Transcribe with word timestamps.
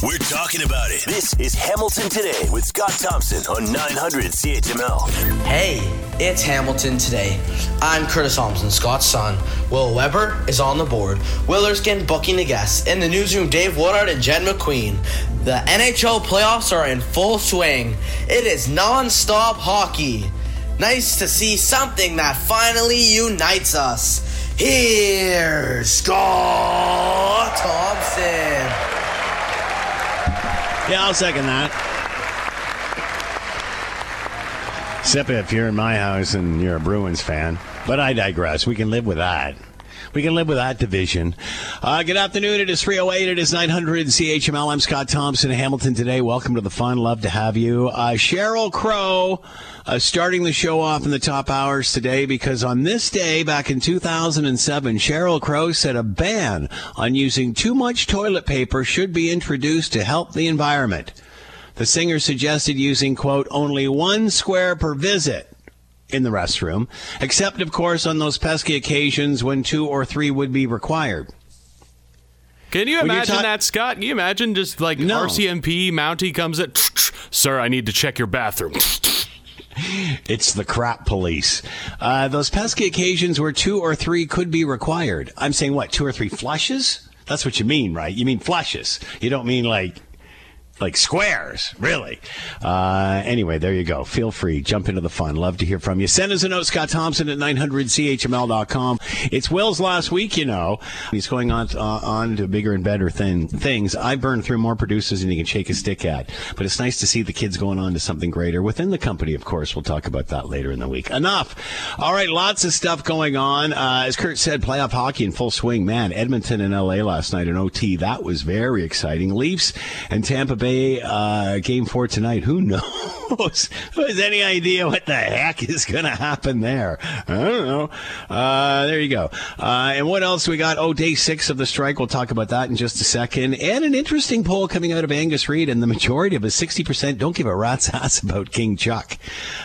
We're 0.00 0.16
talking 0.18 0.62
about 0.62 0.92
it. 0.92 1.04
This 1.06 1.34
is 1.40 1.54
Hamilton 1.54 2.08
Today 2.08 2.48
with 2.52 2.64
Scott 2.64 2.92
Thompson 2.92 3.44
on 3.52 3.72
900 3.72 4.26
CHML. 4.26 5.10
Hey, 5.42 5.80
it's 6.24 6.40
Hamilton 6.40 6.98
Today. 6.98 7.40
I'm 7.82 8.06
Curtis 8.06 8.36
Thompson, 8.36 8.70
Scott's 8.70 9.06
son. 9.06 9.36
Will 9.72 9.92
Weber 9.92 10.44
is 10.46 10.60
on 10.60 10.78
the 10.78 10.84
board. 10.84 11.18
Willerskin 11.48 12.06
booking 12.06 12.36
the 12.36 12.44
guests. 12.44 12.86
In 12.86 13.00
the 13.00 13.08
newsroom, 13.08 13.48
Dave 13.48 13.76
Woodard 13.76 14.08
and 14.08 14.22
Jen 14.22 14.44
McQueen. 14.44 15.02
The 15.44 15.64
NHL 15.66 16.20
playoffs 16.20 16.72
are 16.72 16.86
in 16.86 17.00
full 17.00 17.40
swing. 17.40 17.96
It 18.28 18.46
is 18.46 18.68
non-stop 18.68 19.56
hockey. 19.56 20.30
Nice 20.78 21.18
to 21.18 21.26
see 21.26 21.56
something 21.56 22.14
that 22.16 22.36
finally 22.36 23.02
unites 23.02 23.74
us. 23.74 24.54
Here's 24.56 25.90
Scott 25.90 27.56
Thompson. 27.56 28.97
Yeah, 30.90 31.04
I'll 31.04 31.12
second 31.12 31.44
that. 31.44 31.70
Except 35.00 35.28
if 35.30 35.52
you're 35.52 35.68
in 35.68 35.76
my 35.76 35.96
house 35.96 36.34
and 36.34 36.60
you're 36.62 36.76
a 36.76 36.80
Bruins 36.80 37.20
fan. 37.20 37.58
But 37.86 38.00
I 38.00 38.12
digress. 38.12 38.66
We 38.66 38.74
can 38.74 38.90
live 38.90 39.06
with 39.06 39.18
that. 39.18 39.54
We 40.18 40.24
can 40.24 40.34
live 40.34 40.48
with 40.48 40.56
that 40.56 40.80
division. 40.80 41.36
Uh, 41.80 42.02
good 42.02 42.16
afternoon. 42.16 42.60
It 42.60 42.68
is 42.68 42.82
308. 42.82 43.28
It 43.28 43.38
is 43.38 43.52
900 43.52 44.08
CHML. 44.08 44.72
I'm 44.72 44.80
Scott 44.80 45.08
Thompson, 45.08 45.52
Hamilton 45.52 45.94
today. 45.94 46.20
Welcome 46.20 46.56
to 46.56 46.60
the 46.60 46.70
fun. 46.70 46.98
Love 46.98 47.22
to 47.22 47.28
have 47.28 47.56
you. 47.56 47.86
Uh, 47.90 48.14
Sheryl 48.14 48.72
Crow 48.72 49.42
uh, 49.86 50.00
starting 50.00 50.42
the 50.42 50.52
show 50.52 50.80
off 50.80 51.04
in 51.04 51.12
the 51.12 51.20
top 51.20 51.48
hours 51.48 51.92
today 51.92 52.26
because 52.26 52.64
on 52.64 52.82
this 52.82 53.10
day 53.10 53.44
back 53.44 53.70
in 53.70 53.78
2007, 53.78 54.96
Sheryl 54.96 55.40
Crow 55.40 55.70
said 55.70 55.94
a 55.94 56.02
ban 56.02 56.68
on 56.96 57.14
using 57.14 57.54
too 57.54 57.76
much 57.76 58.08
toilet 58.08 58.44
paper 58.44 58.82
should 58.82 59.12
be 59.12 59.30
introduced 59.30 59.92
to 59.92 60.02
help 60.02 60.32
the 60.32 60.48
environment. 60.48 61.12
The 61.76 61.86
singer 61.86 62.18
suggested 62.18 62.76
using, 62.76 63.14
quote, 63.14 63.46
only 63.52 63.86
one 63.86 64.30
square 64.30 64.74
per 64.74 64.96
visit 64.96 65.56
in 66.10 66.22
the 66.22 66.30
restroom, 66.30 66.88
except, 67.20 67.60
of 67.60 67.72
course, 67.72 68.06
on 68.06 68.18
those 68.18 68.38
pesky 68.38 68.74
occasions 68.76 69.44
when 69.44 69.62
two 69.62 69.86
or 69.86 70.04
three 70.04 70.30
would 70.30 70.52
be 70.52 70.66
required. 70.66 71.28
Can 72.70 72.86
you 72.88 73.00
imagine 73.00 73.36
ta- 73.36 73.42
that, 73.42 73.62
Scott? 73.62 73.96
Can 73.96 74.02
you 74.02 74.12
imagine 74.12 74.54
just 74.54 74.80
like 74.80 74.98
No. 74.98 75.26
RCMP 75.26 75.90
Mountie 75.90 76.34
comes 76.34 76.60
at, 76.60 76.76
sir, 77.30 77.58
I 77.58 77.68
need 77.68 77.86
to 77.86 77.92
check 77.92 78.18
your 78.18 78.26
bathroom. 78.26 78.74
It's 80.28 80.52
the 80.52 80.64
crap 80.64 81.06
police. 81.06 81.62
Uh, 82.00 82.28
those 82.28 82.50
pesky 82.50 82.86
occasions 82.86 83.40
where 83.40 83.52
two 83.52 83.80
or 83.80 83.94
three 83.94 84.26
could 84.26 84.50
be 84.50 84.64
required. 84.64 85.32
I'm 85.36 85.52
saying 85.52 85.74
what, 85.74 85.92
two 85.92 86.04
or 86.04 86.12
three 86.12 86.28
flushes? 86.28 87.08
That's 87.26 87.44
what 87.44 87.58
you 87.58 87.64
mean, 87.64 87.94
right? 87.94 88.14
You 88.14 88.24
mean 88.24 88.38
flushes. 88.38 89.00
You 89.20 89.30
don't 89.30 89.46
mean 89.46 89.64
like 89.64 89.96
like 90.80 90.96
squares, 90.96 91.74
really. 91.78 92.18
Uh, 92.62 93.22
anyway, 93.24 93.58
there 93.58 93.72
you 93.72 93.84
go. 93.84 94.04
Feel 94.04 94.30
free. 94.30 94.60
Jump 94.60 94.88
into 94.88 95.00
the 95.00 95.08
fun. 95.08 95.36
Love 95.36 95.56
to 95.58 95.66
hear 95.66 95.78
from 95.78 96.00
you. 96.00 96.06
Send 96.06 96.32
us 96.32 96.42
a 96.42 96.48
note, 96.48 96.66
Scott 96.66 96.88
Thompson 96.88 97.28
at 97.28 97.38
900CHML.com. 97.38 98.98
It's 99.32 99.50
Will's 99.50 99.80
last 99.80 100.12
week, 100.12 100.36
you 100.36 100.44
know. 100.44 100.78
He's 101.10 101.26
going 101.26 101.50
on 101.50 101.68
to, 101.68 101.80
uh, 101.80 102.00
on 102.02 102.36
to 102.36 102.48
bigger 102.48 102.72
and 102.72 102.84
better 102.84 103.10
thing, 103.10 103.48
things. 103.48 103.94
I 103.94 104.16
burned 104.16 104.44
through 104.44 104.58
more 104.58 104.76
producers 104.76 105.20
than 105.20 105.30
he 105.30 105.36
can 105.36 105.46
shake 105.46 105.70
a 105.70 105.74
stick 105.74 106.04
at. 106.04 106.30
But 106.56 106.66
it's 106.66 106.78
nice 106.78 106.98
to 107.00 107.06
see 107.06 107.22
the 107.22 107.32
kids 107.32 107.56
going 107.56 107.78
on 107.78 107.92
to 107.94 108.00
something 108.00 108.30
greater 108.30 108.62
within 108.62 108.90
the 108.90 108.98
company, 108.98 109.34
of 109.34 109.44
course. 109.44 109.74
We'll 109.74 109.82
talk 109.82 110.06
about 110.06 110.28
that 110.28 110.48
later 110.48 110.70
in 110.70 110.78
the 110.78 110.88
week. 110.88 111.10
Enough. 111.10 111.54
All 111.98 112.12
right, 112.12 112.28
lots 112.28 112.64
of 112.64 112.72
stuff 112.72 113.04
going 113.04 113.36
on. 113.36 113.72
Uh, 113.72 114.04
as 114.06 114.16
Kurt 114.16 114.38
said, 114.38 114.62
playoff 114.62 114.92
hockey 114.92 115.24
in 115.24 115.32
full 115.32 115.50
swing. 115.50 115.84
Man, 115.84 116.12
Edmonton 116.12 116.60
and 116.60 116.74
LA 116.74 116.96
last 116.96 117.32
night 117.32 117.48
in 117.48 117.56
OT. 117.56 117.96
That 117.96 118.22
was 118.22 118.42
very 118.42 118.84
exciting. 118.84 119.34
Leafs 119.34 119.72
and 120.10 120.24
Tampa 120.24 120.56
Bay 120.56 120.67
uh, 120.68 121.58
game 121.60 121.86
four 121.86 122.08
tonight. 122.08 122.44
Who 122.44 122.60
knows? 122.60 122.82
Who 123.94 124.06
has 124.06 124.18
any 124.18 124.42
idea 124.42 124.86
what 124.86 125.06
the 125.06 125.14
heck 125.14 125.62
is 125.62 125.84
going 125.84 126.04
to 126.04 126.10
happen 126.10 126.60
there? 126.60 126.98
I 127.02 127.34
don't 127.34 127.66
know. 127.66 127.90
Uh, 128.30 128.86
there 128.86 129.00
you 129.00 129.08
go. 129.08 129.30
Uh, 129.58 129.92
and 129.96 130.06
what 130.06 130.22
else 130.22 130.48
we 130.48 130.56
got? 130.56 130.78
Oh, 130.78 130.92
day 130.92 131.14
six 131.14 131.50
of 131.50 131.56
the 131.56 131.66
strike. 131.66 131.98
We'll 131.98 132.08
talk 132.08 132.30
about 132.30 132.48
that 132.50 132.70
in 132.70 132.76
just 132.76 133.00
a 133.00 133.04
second. 133.04 133.54
And 133.54 133.84
an 133.84 133.94
interesting 133.94 134.44
poll 134.44 134.68
coming 134.68 134.92
out 134.92 135.04
of 135.04 135.12
Angus 135.12 135.48
Reid, 135.48 135.68
and 135.68 135.82
the 135.82 135.86
majority 135.86 136.36
of 136.36 136.44
us, 136.44 136.58
60%, 136.60 137.18
don't 137.18 137.36
give 137.36 137.46
a 137.46 137.54
rat's 137.54 137.88
ass 137.94 138.22
about 138.22 138.50
King 138.50 138.76
Chuck. 138.76 139.18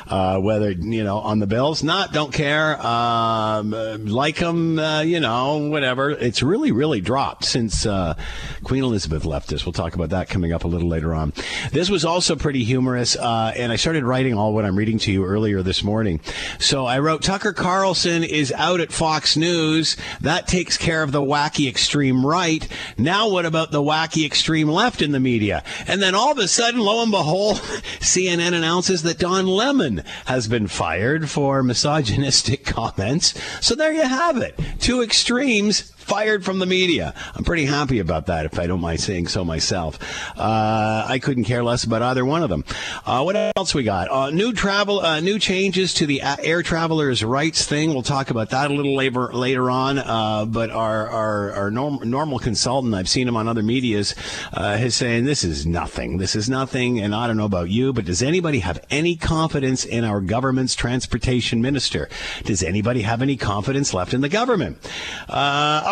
Uh, 0.08 0.40
whether, 0.40 0.72
you 0.72 1.03
know, 1.03 1.20
on 1.20 1.40
the 1.40 1.47
Bills, 1.47 1.84
not, 1.84 2.14
don't 2.14 2.34
care. 2.34 2.80
Um, 2.85 3.72
like 4.06 4.38
him, 4.38 4.80
uh, 4.80 5.02
you 5.02 5.20
know, 5.20 5.70
whatever. 5.70 6.12
It's 6.12 6.44
really, 6.44 6.72
really 6.72 7.02
dropped 7.02 7.46
since 7.46 7.85
uh, 7.85 8.16
Queen 8.64 8.84
Elizabeth 8.84 9.25
left 9.25 9.52
us. 9.53 9.66
We'll 9.66 9.74
talk 9.74 9.96
about 9.96 10.09
that 10.09 10.30
coming 10.30 10.52
up 10.52 10.64
a 10.64 10.68
little 10.68 10.90
later 10.90 10.93
on. 11.02 11.34
This 11.72 11.90
was 11.90 12.06
also 12.06 12.36
pretty 12.36 12.64
humorous, 12.64 13.16
uh, 13.16 13.54
and 13.56 13.72
I 13.72 13.78
started 13.78 14.04
writing 14.04 14.36
all 14.36 14.54
what 14.54 14.66
I'm 14.66 14.76
reading 14.76 15.00
to 15.00 15.12
you 15.12 15.26
earlier 15.26 15.64
this 15.64 15.84
morning. 15.84 16.20
So 16.59 16.86
I 16.86 17.00
wrote 17.00 17.24
Tucker 17.24 17.54
Carlson 17.54 18.24
is 18.24 18.52
out 18.52 18.80
at 18.80 18.92
Fox 18.92 19.36
News. 19.36 19.98
That 20.22 20.48
takes 20.48 20.78
care 20.78 21.02
of 21.02 21.12
the 21.12 21.22
wacky 21.22 21.68
extreme 21.68 22.26
right. 22.26 22.68
Now 22.98 23.30
what 23.30 23.46
about 23.46 23.72
the 23.72 23.82
wacky 23.82 24.26
extreme 24.26 24.68
left 24.68 25.02
in 25.02 25.12
the 25.12 25.20
media? 25.20 25.64
And 25.88 26.02
then 26.02 26.14
all 26.14 26.32
of 26.32 26.38
a 26.38 26.48
sudden, 26.48 26.82
lo 26.82 27.02
and 27.02 27.12
behold, 27.12 27.58
CNN 28.00 28.53
announces 28.53 29.03
that 29.03 29.18
Don 29.18 29.48
Lemon 29.48 30.03
has 30.26 30.48
been 30.48 30.68
fired 30.68 31.30
for 31.30 31.64
misogynistic 31.64 32.66
comments. 32.66 33.34
So 33.66 33.74
there 33.74 33.94
you 33.94 34.08
have 34.08 34.38
it. 34.38 34.59
Two 34.80 35.02
extremes 35.02 35.93
fired 36.03 36.44
from 36.44 36.59
the 36.59 36.66
media. 36.66 37.14
I'm 37.36 37.44
pretty 37.44 37.66
happy 37.66 38.00
about 38.00 38.28
that, 38.28 38.46
if 38.46 38.59
I 38.59 38.68
don't 38.68 38.81
mind 38.81 39.00
saying 39.00 39.28
so 39.28 39.46
myself. 39.46 39.97
Uh, 40.38 41.06
I 41.08 41.19
couldn't 41.19 41.46
care 41.46 41.64
less 41.64 41.84
about 41.84 42.02
either 42.02 42.25
one 42.25 42.44
of 42.44 42.50
them. 42.50 42.66
Uh, 43.06 43.22
what 43.24 43.36
else 43.56 43.74
we 43.74 43.84
got? 43.84 44.12
Uh, 44.12 44.30
new 44.30 44.53
travel, 44.53 45.00
uh, 45.00 45.19
new 45.19 45.40
changes 45.40 45.94
to 45.96 46.06
the 46.06 46.22
air 46.22 46.62
travelers' 46.62 47.24
rights 47.24 47.66
thing. 47.66 47.94
We'll 47.94 48.03
talk 48.03 48.30
about 48.30 48.50
that 48.50 48.69
a 48.69 48.74
little 48.74 48.96
later 48.96 49.34
later 49.34 49.69
on. 49.69 49.97
Uh, 49.97 50.46
but 50.46 50.69
our 50.69 51.08
our, 51.08 51.52
our 51.53 51.72
norm, 51.72 52.00
normal 52.03 52.40
consultant, 52.40 52.94
I've 52.94 53.09
seen 53.09 53.28
him 53.28 53.38
on 53.38 53.47
other 53.47 53.64
media's, 53.64 54.16
uh, 54.53 54.78
is 54.80 54.96
saying 54.96 55.25
this 55.25 55.44
is 55.44 55.66
nothing. 55.66 56.18
This 56.18 56.35
is 56.35 56.50
nothing. 56.50 57.00
And 57.00 57.16
I 57.16 57.28
don't 57.28 57.38
know 57.38 57.46
about 57.46 57.70
you, 57.70 57.94
but 57.94 58.06
does 58.06 58.22
anybody 58.22 58.59
have 58.59 58.85
any 58.90 59.16
confidence 59.16 59.85
in 59.85 60.03
our 60.03 60.22
government's 60.22 60.75
transportation 60.75 61.62
minister? 61.62 62.09
Does 62.44 62.62
anybody 62.64 63.02
have 63.02 63.22
any 63.22 63.38
confidence 63.38 63.94
left 63.94 64.14
in 64.14 64.22
the 64.22 64.30
government? 64.30 64.78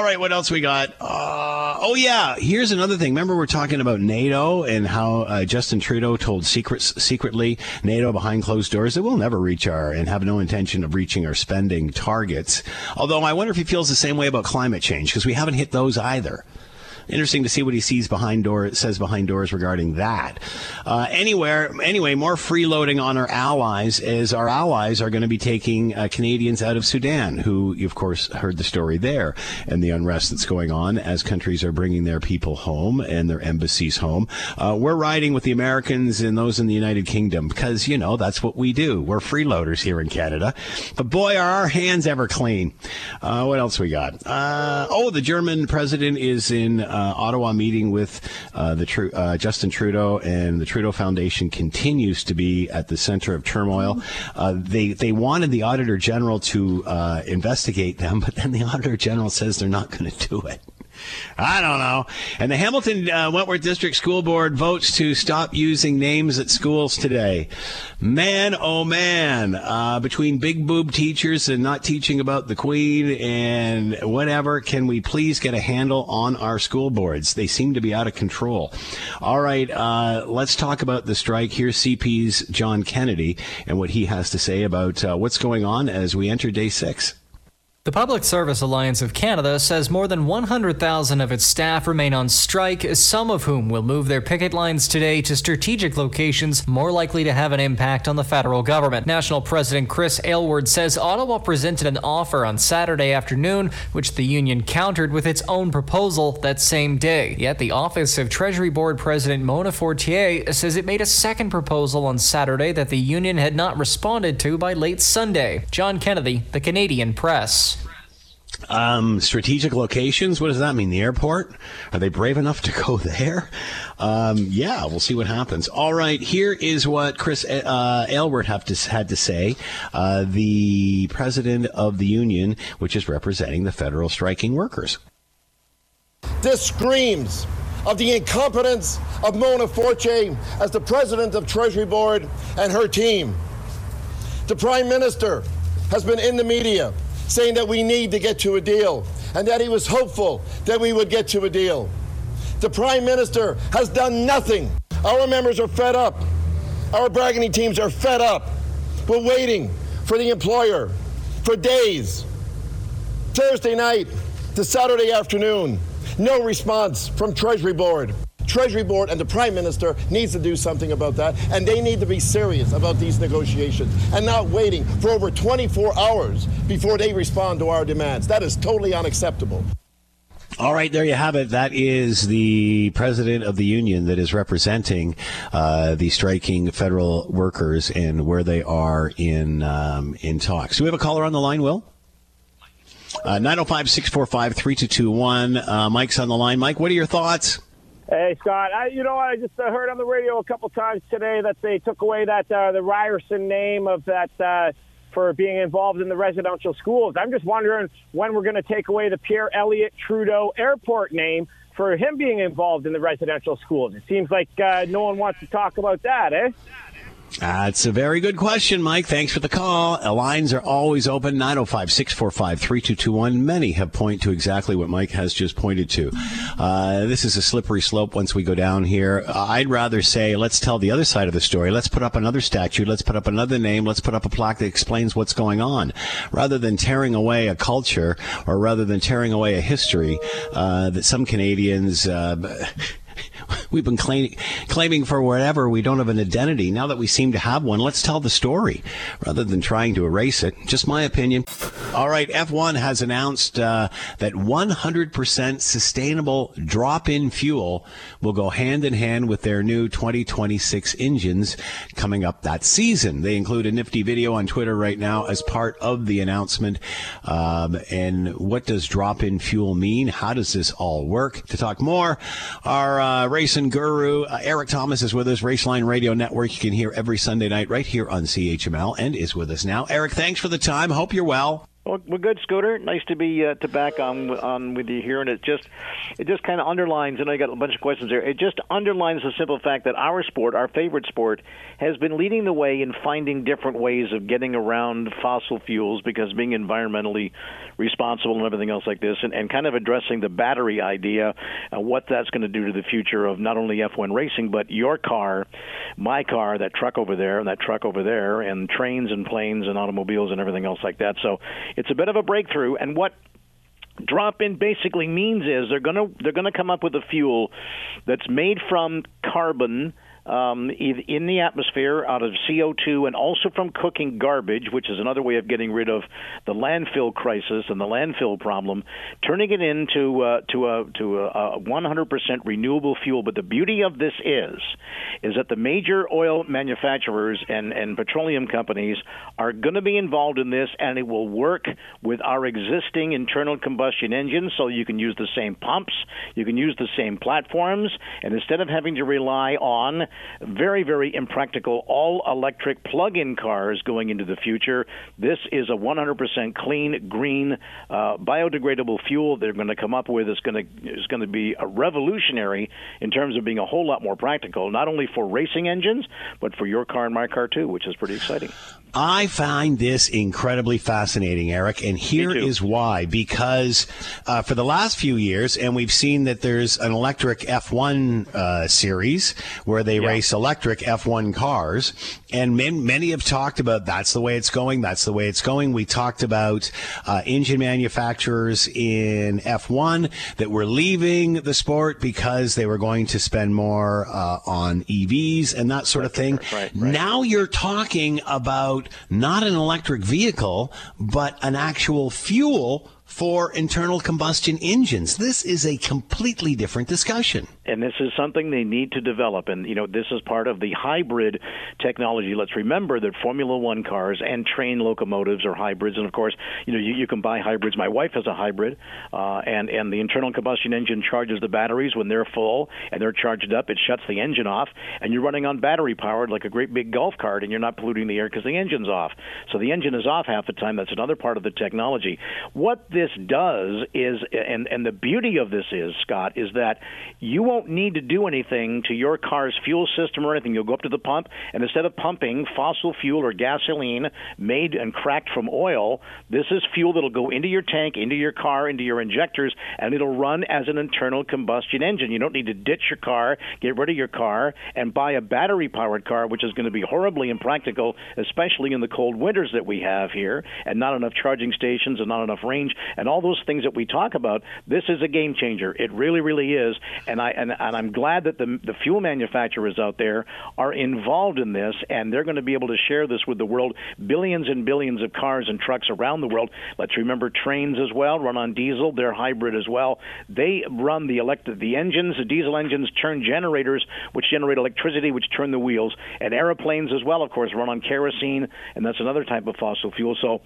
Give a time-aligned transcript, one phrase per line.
[0.01, 0.95] All right, what else we got?
[0.99, 3.13] Uh, oh yeah, here's another thing.
[3.13, 8.41] Remember we're talking about NATO and how uh, Justin Trudeau told secrets secretly NATO behind
[8.41, 11.91] closed doors that we'll never reach our and have no intention of reaching our spending
[11.91, 12.63] targets.
[12.97, 15.53] Although I wonder if he feels the same way about climate change because we haven't
[15.53, 16.45] hit those either.
[17.07, 20.39] Interesting to see what he sees behind door says behind doors regarding that.
[20.85, 25.37] Uh, anywhere, anyway, more freeloading on our allies as our allies are going to be
[25.37, 29.35] taking uh, Canadians out of Sudan, who you of course heard the story there
[29.67, 33.41] and the unrest that's going on as countries are bringing their people home and their
[33.41, 34.27] embassies home.
[34.57, 38.17] Uh, we're riding with the Americans and those in the United Kingdom because you know
[38.17, 39.01] that's what we do.
[39.01, 40.53] We're freeloaders here in Canada,
[40.95, 42.73] but boy, are our hands ever clean.
[43.21, 44.25] Uh, what else we got?
[44.25, 48.21] Uh, oh, the German president is in uh, Ottawa meeting with
[48.53, 53.33] uh, the uh, Justin Trudeau, and the Trudeau Foundation continues to be at the center
[53.33, 54.01] of turmoil.
[54.35, 58.97] Uh, they they wanted the Auditor General to uh, investigate them, but then the Auditor
[58.97, 60.59] General says they're not going to do it.
[61.37, 62.05] I don't know.
[62.39, 66.97] And the Hamilton uh, Wentworth District School Board votes to stop using names at schools
[66.97, 67.47] today.
[67.99, 73.97] Man, oh man, uh, between big boob teachers and not teaching about the Queen and
[74.01, 77.33] whatever, can we please get a handle on our school boards?
[77.33, 78.73] They seem to be out of control.
[79.21, 81.51] All right, uh, let's talk about the strike.
[81.53, 83.37] Here's CP's John Kennedy
[83.67, 86.69] and what he has to say about uh, what's going on as we enter day
[86.69, 87.20] six.
[87.83, 92.29] The Public Service Alliance of Canada says more than 100,000 of its staff remain on
[92.29, 97.23] strike, some of whom will move their picket lines today to strategic locations more likely
[97.23, 99.07] to have an impact on the federal government.
[99.07, 104.61] National President Chris Aylward says Ottawa presented an offer on Saturday afternoon, which the union
[104.61, 107.35] countered with its own proposal that same day.
[107.39, 112.05] Yet the Office of Treasury Board President Mona Fortier says it made a second proposal
[112.05, 115.65] on Saturday that the union had not responded to by late Sunday.
[115.71, 117.70] John Kennedy, The Canadian Press.
[118.69, 120.39] Um, strategic locations.
[120.39, 120.89] What does that mean?
[120.89, 121.53] The airport?
[121.93, 123.49] Are they brave enough to go there?
[123.97, 125.67] Um, yeah, we'll see what happens.
[125.67, 129.55] All right, here is what Chris uh, Aylward to, had to say.
[129.93, 134.97] Uh, the president of the union, which is representing the federal striking workers.
[136.41, 137.47] This screams
[137.85, 142.27] of the incompetence of Mona Fortier as the president of Treasury Board
[142.57, 143.35] and her team.
[144.47, 145.43] The prime minister
[145.89, 146.93] has been in the media
[147.31, 149.05] saying that we need to get to a deal
[149.35, 151.89] and that he was hopeful that we would get to a deal.
[152.59, 154.69] The Prime Minister has done nothing.
[155.05, 156.21] Our members are fed up.
[156.93, 158.49] Our bargaining teams are fed up.
[159.07, 159.71] We're waiting
[160.05, 160.91] for the employer
[161.43, 162.25] for days.
[163.33, 164.09] Thursday night
[164.55, 165.79] to Saturday afternoon,
[166.17, 168.13] no response from Treasury Board.
[168.47, 171.99] Treasury Board and the Prime Minister needs to do something about that, and they need
[171.99, 177.13] to be serious about these negotiations and not waiting for over 24 hours before they
[177.13, 178.27] respond to our demands.
[178.27, 179.63] That is totally unacceptable.
[180.59, 181.49] All right, there you have it.
[181.49, 185.15] That is the president of the union that is representing
[185.53, 190.77] uh, the striking federal workers and where they are in um, in talks.
[190.77, 191.83] Do we have a caller on the line, Will?
[193.23, 195.57] Uh, 905 645 3221.
[195.57, 196.59] Uh, Mike's on the line.
[196.59, 197.59] Mike, what are your thoughts?
[198.11, 201.01] Hey Scott, I, you know I just uh, heard on the radio a couple times
[201.09, 204.73] today that they took away that uh, the Ryerson name of that uh,
[205.13, 207.15] for being involved in the residential schools.
[207.17, 211.47] I'm just wondering when we're going to take away the Pierre Elliott Trudeau Airport name
[211.77, 213.95] for him being involved in the residential schools.
[213.95, 216.49] It seems like uh, no one wants to talk about that, eh?
[217.39, 219.07] That's a very good question, Mike.
[219.07, 219.97] Thanks for the call.
[219.97, 223.45] The lines are always open 905 645 3221.
[223.45, 226.11] Many have pointed to exactly what Mike has just pointed to.
[226.59, 229.23] Uh, this is a slippery slope once we go down here.
[229.27, 231.71] I'd rather say, let's tell the other side of the story.
[231.71, 232.85] Let's put up another statue.
[232.85, 233.85] Let's put up another name.
[233.85, 235.93] Let's put up a plaque that explains what's going on
[236.31, 240.19] rather than tearing away a culture or rather than tearing away a history
[240.53, 242.07] uh, that some Canadians.
[242.07, 242.67] Uh,
[243.71, 244.35] we've been claim,
[244.67, 246.71] claiming for whatever we don't have an identity.
[246.71, 248.83] Now that we seem to have one, let's tell the story
[249.25, 250.55] rather than trying to erase it.
[250.65, 251.45] Just my opinion.
[251.93, 253.89] All right, F1 has announced uh,
[254.19, 257.85] that 100% sustainable drop-in fuel
[258.21, 261.57] will go hand in hand with their new 2026 engines
[261.95, 263.21] coming up that season.
[263.21, 266.79] They include a nifty video on Twitter right now as part of the announcement.
[267.23, 270.07] Um, and what does drop-in fuel mean?
[270.07, 271.45] How does this all work?
[271.47, 272.17] To talk more,
[272.63, 275.41] our uh, racing guru uh, Erik Tomas is with us.
[275.41, 276.53] Raceline Radio Network.
[276.53, 279.85] You can hear every Sunday night right here on CHML, and is with us now.
[279.85, 280.91] Erik, thanks for the time.
[280.91, 281.67] Hope you're well.
[281.83, 282.77] Well, we're good, Scooter.
[282.77, 285.67] Nice to be uh, to back on on with you here, and it just
[286.19, 287.19] it just kind of underlines.
[287.19, 288.21] And I got a bunch of questions there.
[288.21, 291.41] It just underlines the simple fact that our sport, our favorite sport,
[291.79, 296.31] has been leading the way in finding different ways of getting around fossil fuels because
[296.33, 297.31] being environmentally
[297.77, 301.33] responsible and everything else like this, and, and kind of addressing the battery idea,
[301.75, 304.69] uh, what that's going to do to the future of not only F1 racing but
[304.69, 305.47] your car,
[305.97, 309.67] my car, that truck over there, and that truck over there, and trains and planes
[309.67, 311.15] and automobiles and everything else like that.
[311.23, 311.39] So
[311.81, 312.75] it's a bit of a breakthrough.
[312.75, 313.13] And what
[314.05, 317.01] drop in basically means is they're going to they're going to come up with a
[317.09, 317.49] fuel
[318.05, 319.93] that's made from carbon
[320.25, 325.21] um, in the atmosphere out of CO2 and also from cooking garbage, which is another
[325.21, 326.03] way of getting rid of
[326.45, 328.83] the landfill crisis and the landfill problem,
[329.25, 332.07] turning it into uh, to a to a, 100%
[332.45, 333.23] renewable fuel.
[333.23, 334.59] But the beauty of this is
[335.23, 338.97] is that the major oil manufacturers and and petroleum companies
[339.39, 341.65] are going to be involved in this, and it will work
[342.03, 344.53] with our existing internal combustion engines.
[344.55, 345.93] So you can use the same pumps,
[346.35, 347.89] you can use the same platforms,
[348.21, 350.07] and instead of having to rely on
[350.41, 354.85] very, very impractical all electric plug in cars going into the future.
[355.17, 357.57] This is a 100% clean, green,
[357.89, 360.27] uh, biodegradable fuel they're going to come up with.
[360.29, 363.85] It's going to, is going to be a revolutionary in terms of being a whole
[363.85, 366.07] lot more practical, not only for racing engines,
[366.39, 368.51] but for your car and my car too, which is pretty exciting.
[368.93, 373.05] I find this incredibly fascinating, Erik, and here is why.
[373.05, 373.87] Because
[374.27, 378.67] uh, for the last few years, and we've seen that there's an electric F1 uh,
[378.67, 379.31] series
[379.63, 380.07] where they yeah.
[380.07, 381.93] race electric F1 cars.
[382.33, 384.81] And men, many have talked about that's the way it's going.
[384.81, 385.71] That's the way it's going.
[385.71, 386.69] We talked about
[387.05, 393.19] uh, engine manufacturers in F1 that were leaving the sport because they were going to
[393.19, 396.37] spend more uh, on EVs and that sort of thing.
[396.51, 396.93] Right, right.
[396.93, 404.57] Now you're talking about not an electric vehicle, but an actual fuel for internal combustion
[404.61, 405.17] engines.
[405.17, 409.47] This is a completely different discussion and this is something they need to develop.
[409.47, 411.39] And you know, this is part of the hybrid
[411.79, 412.33] technology.
[412.35, 416.73] Let's remember that Formula One cars and train locomotives are hybrids, and of course, you
[416.73, 417.77] know, you, you can buy hybrids.
[417.77, 418.77] My wife has a hybrid,
[419.13, 423.11] uh, and and the internal combustion engine charges the batteries when they're full and they're
[423.13, 423.69] charged up.
[423.69, 426.91] It shuts the engine off, and you're running on battery powered like a great big
[426.91, 429.11] golf cart, and you're not polluting the air because the engine's off.
[429.51, 430.77] So the engine is off half the time.
[430.77, 432.17] That's another part of the technology.
[432.53, 436.79] What this does is, and and the beauty of this is, Scott, is that
[437.19, 440.53] you won't need to do anything to your car's fuel system or anything.
[440.53, 444.73] You'll go up to the pump, and instead of pumping fossil fuel or gasoline made
[444.73, 448.69] and cracked from oil, this is fuel that'll go into your tank, into your car,
[448.69, 452.09] into your injectors, and it'll run as an internal combustion engine.
[452.09, 455.21] You don't need to ditch your car, get rid of your car, and buy a
[455.21, 459.51] battery powered car, which is going to be horribly impractical, especially in the cold winters
[459.53, 463.19] that we have here, and not enough charging stations and not enough range, and all
[463.19, 464.41] those things that we talk about.
[464.67, 465.75] This is a game changer.
[465.77, 466.77] It really, really is.
[467.07, 470.25] And I and, and I'm glad that the the fuel manufacturers out there
[470.57, 473.45] are involved in this, and they're going to be able to share this with the
[473.45, 473.75] world.
[474.05, 476.51] Billions and billions of cars and trucks around the world.
[476.77, 478.91] Let's remember trains as well run on diesel.
[478.91, 479.99] They're hybrid as well.
[480.29, 482.15] They run the electric the engines.
[482.17, 487.03] The diesel engines turn generators, which generate electricity, which turn the wheels, and airplanes as
[487.03, 487.23] well.
[487.23, 490.15] Of course, run on kerosene, and that's another type of fossil fuel.
[490.21, 490.41] So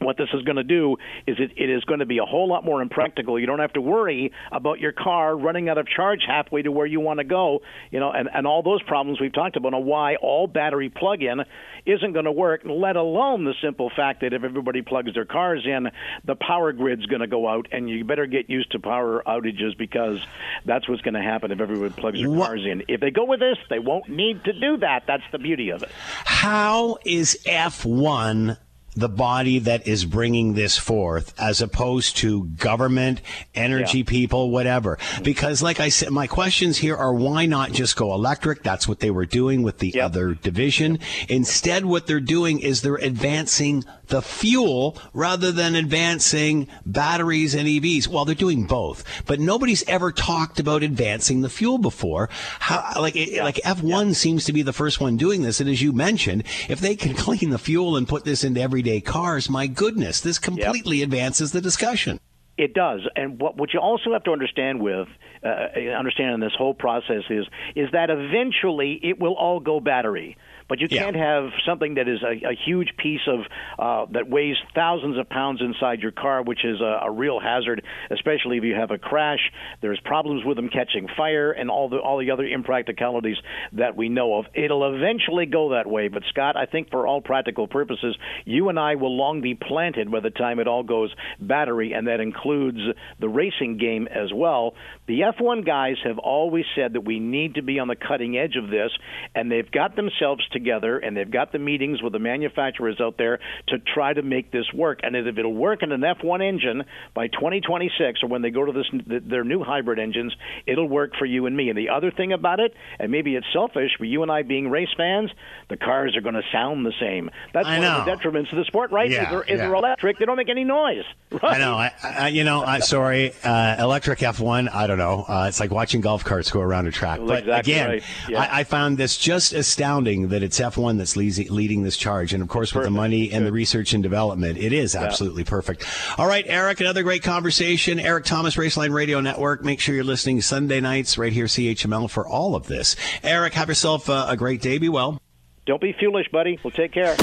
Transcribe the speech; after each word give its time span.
what 0.00 0.16
this 0.16 0.28
is 0.32 0.42
going 0.42 0.56
to 0.56 0.64
do 0.64 0.96
is 1.26 1.36
it, 1.38 1.52
it 1.56 1.68
is 1.70 1.84
going 1.84 2.00
to 2.00 2.06
be 2.06 2.18
a 2.18 2.24
whole 2.24 2.48
lot 2.48 2.64
more 2.64 2.80
impractical. 2.80 3.38
You 3.38 3.46
don't 3.46 3.58
have 3.58 3.74
to 3.74 3.82
worry 3.82 4.32
about 4.50 4.80
your 4.80 4.92
car 4.92 5.36
running 5.36 5.68
out 5.68 5.76
of 5.76 5.86
charge 5.86 6.22
halfway 6.26 6.62
to 6.62 6.72
where 6.72 6.86
you 6.86 7.00
want 7.00 7.18
to 7.18 7.24
go, 7.24 7.60
you 7.90 8.00
know, 8.00 8.10
and, 8.10 8.28
and 8.32 8.46
all 8.46 8.62
those 8.62 8.82
problems 8.82 9.20
we've 9.20 9.32
talked 9.32 9.56
about 9.56 9.74
on 9.74 9.84
why 9.84 10.16
all 10.16 10.46
battery 10.46 10.88
plug-in 10.88 11.42
isn't 11.84 12.12
going 12.12 12.24
to 12.24 12.32
work, 12.32 12.62
let 12.64 12.96
alone 12.96 13.44
the 13.44 13.54
simple 13.62 13.90
fact 13.94 14.22
that 14.22 14.32
if 14.32 14.42
everybody 14.42 14.80
plugs 14.80 15.12
their 15.12 15.26
cars 15.26 15.66
in, 15.66 15.88
the 16.24 16.34
power 16.34 16.72
grid's 16.72 17.04
going 17.06 17.20
to 17.20 17.26
go 17.26 17.46
out, 17.46 17.68
and 17.72 17.88
you 17.88 18.04
better 18.04 18.26
get 18.26 18.48
used 18.48 18.72
to 18.72 18.78
power 18.78 19.22
outages 19.26 19.76
because 19.76 20.18
that's 20.64 20.88
what's 20.88 21.02
going 21.02 21.14
to 21.14 21.22
happen 21.22 21.50
if 21.50 21.60
everybody 21.60 21.92
plugs 21.92 22.18
their 22.18 22.30
what? 22.30 22.46
cars 22.46 22.64
in. 22.64 22.82
If 22.88 23.00
they 23.00 23.10
go 23.10 23.24
with 23.24 23.40
this, 23.40 23.58
they 23.68 23.78
won't 23.78 24.08
need 24.08 24.44
to 24.44 24.52
do 24.52 24.78
that. 24.78 25.04
That's 25.06 25.24
the 25.30 25.38
beauty 25.38 25.70
of 25.70 25.82
it. 25.82 25.90
How 26.24 26.96
is 27.04 27.38
F1 27.46 28.56
the 29.00 29.08
body 29.08 29.58
that 29.58 29.86
is 29.86 30.04
bringing 30.04 30.54
this 30.54 30.78
forth 30.78 31.34
as 31.38 31.60
opposed 31.60 32.16
to 32.18 32.44
government, 32.44 33.20
energy 33.54 33.98
yeah. 33.98 34.04
people, 34.04 34.50
whatever. 34.50 34.96
Mm. 34.96 35.24
Because, 35.24 35.62
like 35.62 35.80
I 35.80 35.88
said, 35.88 36.10
my 36.10 36.26
questions 36.26 36.78
here 36.78 36.96
are 36.96 37.12
why 37.12 37.46
not 37.46 37.72
just 37.72 37.96
go 37.96 38.14
electric? 38.14 38.62
That's 38.62 38.86
what 38.86 39.00
they 39.00 39.10
were 39.10 39.26
doing 39.26 39.62
with 39.62 39.78
the 39.78 39.92
yep. 39.94 40.04
other 40.04 40.34
division. 40.34 40.98
Instead, 41.28 41.84
what 41.86 42.06
they're 42.06 42.20
doing 42.20 42.60
is 42.60 42.82
they're 42.82 42.96
advancing 42.96 43.84
the 44.08 44.20
fuel 44.20 44.98
rather 45.12 45.50
than 45.52 45.74
advancing 45.74 46.68
batteries 46.84 47.54
and 47.54 47.66
EVs. 47.66 48.08
Well, 48.08 48.24
they're 48.24 48.34
doing 48.34 48.66
both, 48.66 49.04
but 49.24 49.40
nobody's 49.40 49.88
ever 49.88 50.12
talked 50.12 50.60
about 50.60 50.82
advancing 50.82 51.40
the 51.40 51.48
fuel 51.48 51.78
before. 51.78 52.28
How, 52.58 53.00
like, 53.00 53.14
yeah. 53.14 53.44
like 53.44 53.56
F1 53.56 54.08
yeah. 54.08 54.12
seems 54.12 54.44
to 54.44 54.52
be 54.52 54.62
the 54.62 54.72
first 54.72 55.00
one 55.00 55.16
doing 55.16 55.42
this. 55.42 55.60
And 55.60 55.70
as 55.70 55.80
you 55.80 55.92
mentioned, 55.92 56.44
if 56.68 56.80
they 56.80 56.96
can 56.96 57.14
clean 57.20 57.50
the 57.50 57.58
fuel 57.58 57.96
and 57.96 58.06
put 58.06 58.24
this 58.24 58.44
into 58.44 58.60
everyday 58.60 58.89
cars, 58.98 59.48
my 59.48 59.68
goodness, 59.68 60.20
this 60.20 60.40
completely 60.40 60.98
yep. 60.98 61.04
advances 61.04 61.52
the 61.52 61.60
discussion. 61.60 62.18
It 62.58 62.74
does, 62.74 63.00
and 63.14 63.40
what 63.40 63.56
what 63.56 63.72
you 63.72 63.80
also 63.80 64.12
have 64.12 64.24
to 64.24 64.32
understand 64.32 64.82
with 64.82 65.08
uh, 65.44 65.48
understand 65.96 66.34
in 66.34 66.40
this 66.40 66.52
whole 66.58 66.74
process 66.74 67.22
is 67.30 67.46
is 67.74 67.88
that 67.92 68.10
eventually 68.10 69.00
it 69.02 69.18
will 69.18 69.34
all 69.34 69.60
go 69.60 69.80
battery. 69.80 70.36
But 70.70 70.80
you 70.80 70.88
can't 70.88 71.16
have 71.16 71.50
something 71.66 71.94
that 71.94 72.06
is 72.06 72.22
a, 72.22 72.48
a 72.48 72.54
huge 72.64 72.96
piece 72.96 73.26
of 73.26 73.40
uh, 73.76 74.06
that 74.12 74.30
weighs 74.30 74.56
thousands 74.72 75.18
of 75.18 75.28
pounds 75.28 75.60
inside 75.60 75.98
your 76.00 76.12
car, 76.12 76.42
which 76.42 76.64
is 76.64 76.80
a, 76.80 77.00
a 77.02 77.10
real 77.10 77.40
hazard, 77.40 77.82
especially 78.10 78.56
if 78.56 78.62
you 78.62 78.76
have 78.76 78.92
a 78.92 78.98
crash. 78.98 79.40
There's 79.82 79.98
problems 80.04 80.44
with 80.44 80.56
them 80.56 80.68
catching 80.68 81.08
fire 81.16 81.50
and 81.50 81.70
all 81.70 81.88
the 81.88 81.98
all 81.98 82.18
the 82.18 82.30
other 82.30 82.44
impracticalities 82.44 83.34
that 83.72 83.96
we 83.96 84.08
know 84.08 84.38
of. 84.38 84.46
It'll 84.54 84.94
eventually 84.94 85.46
go 85.46 85.70
that 85.70 85.88
way, 85.88 86.06
but 86.06 86.22
Scott, 86.28 86.56
I 86.56 86.66
think 86.66 86.90
for 86.90 87.04
all 87.04 87.20
practical 87.20 87.66
purposes, 87.66 88.16
you 88.44 88.68
and 88.68 88.78
I 88.78 88.94
will 88.94 89.16
long 89.16 89.40
be 89.40 89.56
planted 89.56 90.08
by 90.10 90.20
the 90.20 90.30
time 90.30 90.60
it 90.60 90.68
all 90.68 90.84
goes 90.84 91.12
battery, 91.40 91.94
and 91.94 92.06
that 92.06 92.20
includes 92.20 92.78
the 93.18 93.28
racing 93.28 93.78
game 93.78 94.06
as 94.06 94.32
well. 94.32 94.74
The 95.10 95.22
F1 95.22 95.66
guys 95.66 95.96
have 96.04 96.20
always 96.20 96.64
said 96.76 96.92
that 96.92 97.00
we 97.00 97.18
need 97.18 97.56
to 97.56 97.62
be 97.62 97.80
on 97.80 97.88
the 97.88 97.96
cutting 97.96 98.38
edge 98.38 98.54
of 98.54 98.70
this, 98.70 98.92
and 99.34 99.50
they've 99.50 99.68
got 99.68 99.96
themselves 99.96 100.46
together 100.52 100.98
and 101.00 101.16
they've 101.16 101.28
got 101.28 101.50
the 101.50 101.58
meetings 101.58 102.00
with 102.00 102.12
the 102.12 102.20
manufacturers 102.20 103.00
out 103.00 103.18
there 103.18 103.40
to 103.66 103.78
try 103.92 104.12
to 104.12 104.22
make 104.22 104.52
this 104.52 104.66
work. 104.72 105.00
And 105.02 105.16
if 105.16 105.36
it'll 105.36 105.52
work 105.52 105.82
in 105.82 105.90
an 105.90 106.02
F1 106.02 106.48
engine 106.48 106.84
by 107.12 107.26
2026 107.26 108.22
or 108.22 108.28
when 108.28 108.42
they 108.42 108.50
go 108.50 108.64
to 108.64 108.70
this 108.70 108.86
their 109.04 109.42
new 109.42 109.64
hybrid 109.64 109.98
engines, 109.98 110.32
it'll 110.64 110.88
work 110.88 111.16
for 111.18 111.24
you 111.26 111.46
and 111.46 111.56
me. 111.56 111.70
And 111.70 111.76
the 111.76 111.88
other 111.88 112.12
thing 112.12 112.32
about 112.32 112.60
it, 112.60 112.72
and 113.00 113.10
maybe 113.10 113.34
it's 113.34 113.48
selfish, 113.52 113.90
but 113.98 114.06
you 114.06 114.22
and 114.22 114.30
I 114.30 114.42
being 114.42 114.70
race 114.70 114.94
fans, 114.96 115.32
the 115.70 115.76
cars 115.76 116.16
are 116.16 116.20
going 116.20 116.36
to 116.36 116.44
sound 116.52 116.86
the 116.86 116.94
same. 117.00 117.30
That's 117.52 117.66
I 117.66 117.80
one 117.80 117.82
know. 117.82 117.96
of 117.96 118.04
the 118.04 118.12
detriments 118.12 118.52
of 118.52 118.58
the 118.58 118.64
sport, 118.66 118.92
right? 118.92 119.10
Yeah, 119.10 119.24
if, 119.24 119.30
they're, 119.30 119.42
if 119.42 119.48
yeah. 119.48 119.56
they're 119.56 119.74
electric, 119.74 120.20
they 120.20 120.24
don't 120.24 120.36
make 120.36 120.50
any 120.50 120.62
noise. 120.62 121.04
Right? 121.42 121.56
I 121.56 121.58
know. 121.58 121.74
I, 121.74 121.92
I, 122.02 122.28
you 122.28 122.42
know, 122.44 122.62
I, 122.62 122.80
sorry, 122.80 123.32
uh, 123.44 123.76
electric 123.78 124.18
F1. 124.18 124.68
I 124.74 124.86
don't 124.88 124.99
know. 125.00 125.24
Uh, 125.26 125.46
it's 125.48 125.58
like 125.58 125.70
watching 125.70 126.00
golf 126.00 126.24
carts 126.24 126.50
go 126.50 126.60
around 126.60 126.86
a 126.86 126.90
track. 126.92 127.18
Well, 127.18 127.28
but 127.28 127.38
exactly 127.40 127.72
again, 127.72 127.88
right. 127.88 128.02
yeah. 128.28 128.40
I, 128.42 128.60
I 128.60 128.64
found 128.64 128.98
this 128.98 129.16
just 129.16 129.52
astounding 129.52 130.28
that 130.28 130.42
it's 130.42 130.60
F1 130.60 130.98
that's 130.98 131.16
leading 131.16 131.82
this 131.82 131.96
charge. 131.96 132.32
And 132.32 132.42
of 132.42 132.48
course, 132.48 132.74
with 132.74 132.84
the 132.84 132.90
money 132.90 133.32
and 133.32 133.40
Good. 133.40 133.48
the 133.48 133.52
research 133.52 133.92
and 133.92 134.02
development, 134.02 134.58
it 134.58 134.72
is 134.72 134.94
absolutely 134.94 135.42
yeah. 135.42 135.50
perfect. 135.50 135.84
All 136.18 136.26
right, 136.26 136.44
Erik, 136.46 136.80
another 136.80 137.02
great 137.02 137.22
conversation. 137.22 137.98
Erik 137.98 138.24
Tomas, 138.24 138.56
Raceline 138.56 138.92
Radio 138.92 139.20
Network. 139.20 139.64
Make 139.64 139.80
sure 139.80 139.94
you're 139.94 140.04
listening 140.04 140.40
Sunday 140.42 140.80
nights 140.80 141.18
right 141.18 141.32
here, 141.32 141.46
CHML, 141.46 142.08
for 142.10 142.26
all 142.26 142.54
of 142.54 142.66
this. 142.66 142.96
Erik, 143.22 143.54
have 143.54 143.68
yourself 143.68 144.08
a, 144.08 144.26
a 144.28 144.36
great 144.36 144.60
day. 144.60 144.78
Be 144.78 144.88
well. 144.88 145.20
Don't 145.66 145.80
be 145.80 145.94
foolish, 145.98 146.28
buddy. 146.30 146.58
We'll 146.64 146.72
take 146.72 146.92
care. 146.92 147.16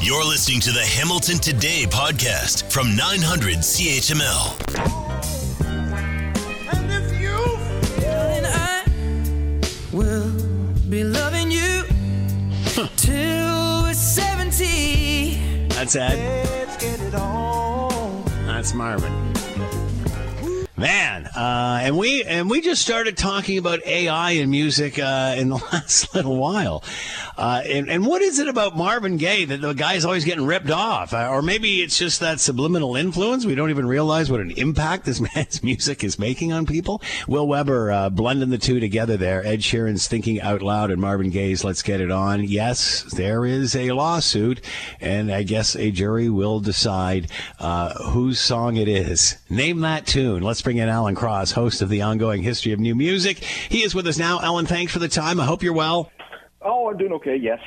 You're 0.00 0.24
listening 0.24 0.60
to 0.60 0.70
the 0.70 0.84
Hamilton 0.84 1.38
Today 1.38 1.84
podcast 1.86 2.70
from 2.70 2.94
900 2.94 3.56
CHML. 3.58 5.07
Be 10.88 11.04
loving 11.04 11.50
you 11.50 11.84
till 12.96 13.82
we're 13.82 13.92
70. 13.92 15.68
That's 15.68 15.94
Ed. 15.96 16.48
That's 18.46 18.72
Marvin. 18.72 19.87
Man, 20.78 21.26
uh, 21.26 21.80
and 21.82 21.98
we 21.98 22.22
and 22.22 22.48
we 22.48 22.60
just 22.60 22.80
started 22.80 23.16
talking 23.16 23.58
about 23.58 23.84
AI 23.84 24.30
and 24.32 24.48
music 24.48 24.96
uh, 24.96 25.34
in 25.36 25.48
the 25.48 25.56
last 25.72 26.14
little 26.14 26.36
while. 26.36 26.84
Uh, 27.36 27.62
and, 27.66 27.90
and 27.90 28.06
what 28.06 28.22
is 28.22 28.38
it 28.38 28.48
about 28.48 28.76
Marvin 28.76 29.16
Gaye 29.16 29.44
that 29.44 29.60
the 29.60 29.72
guy's 29.72 30.04
always 30.04 30.24
getting 30.24 30.44
ripped 30.44 30.70
off? 30.70 31.12
Uh, 31.12 31.28
or 31.30 31.42
maybe 31.42 31.82
it's 31.82 31.98
just 31.98 32.20
that 32.20 32.38
subliminal 32.38 32.94
influence. 32.94 33.44
We 33.44 33.56
don't 33.56 33.70
even 33.70 33.86
realize 33.86 34.30
what 34.30 34.40
an 34.40 34.52
impact 34.52 35.04
this 35.04 35.20
man's 35.34 35.62
music 35.64 36.04
is 36.04 36.16
making 36.16 36.52
on 36.52 36.64
people. 36.64 37.02
Will 37.26 37.46
Weber 37.46 37.90
uh, 37.90 38.10
blending 38.10 38.50
the 38.50 38.58
two 38.58 38.78
together 38.78 39.16
there. 39.16 39.44
Ed 39.44 39.60
Sheeran's 39.60 40.06
Thinking 40.06 40.40
Out 40.40 40.62
Loud 40.62 40.92
and 40.92 41.00
Marvin 41.00 41.30
Gaye's 41.30 41.64
Let's 41.64 41.82
Get 41.82 42.00
It 42.00 42.12
On. 42.12 42.42
Yes, 42.44 43.02
there 43.02 43.44
is 43.44 43.74
a 43.74 43.92
lawsuit, 43.92 44.60
and 45.00 45.32
I 45.32 45.42
guess 45.42 45.74
a 45.74 45.90
jury 45.90 46.28
will 46.28 46.60
decide 46.60 47.30
uh, 47.58 47.94
whose 48.10 48.38
song 48.38 48.76
it 48.76 48.88
is. 48.88 49.38
Name 49.50 49.80
that 49.80 50.06
tune. 50.06 50.42
Let's 50.42 50.62
bring 50.68 50.76
in 50.76 50.90
Alan 50.90 51.14
Cross, 51.14 51.52
host 51.52 51.80
of 51.80 51.88
the 51.88 52.02
ongoing 52.02 52.42
history 52.42 52.72
of 52.72 52.78
new 52.78 52.94
music. 52.94 53.38
He 53.38 53.84
is 53.84 53.94
with 53.94 54.06
us 54.06 54.18
now. 54.18 54.38
Alan, 54.42 54.66
thanks 54.66 54.92
for 54.92 54.98
the 54.98 55.08
time. 55.08 55.40
I 55.40 55.46
hope 55.46 55.62
you're 55.62 55.72
well. 55.72 56.12
Oh, 56.60 56.90
I'm 56.90 56.98
doing 56.98 57.14
okay. 57.14 57.36
Yes. 57.36 57.58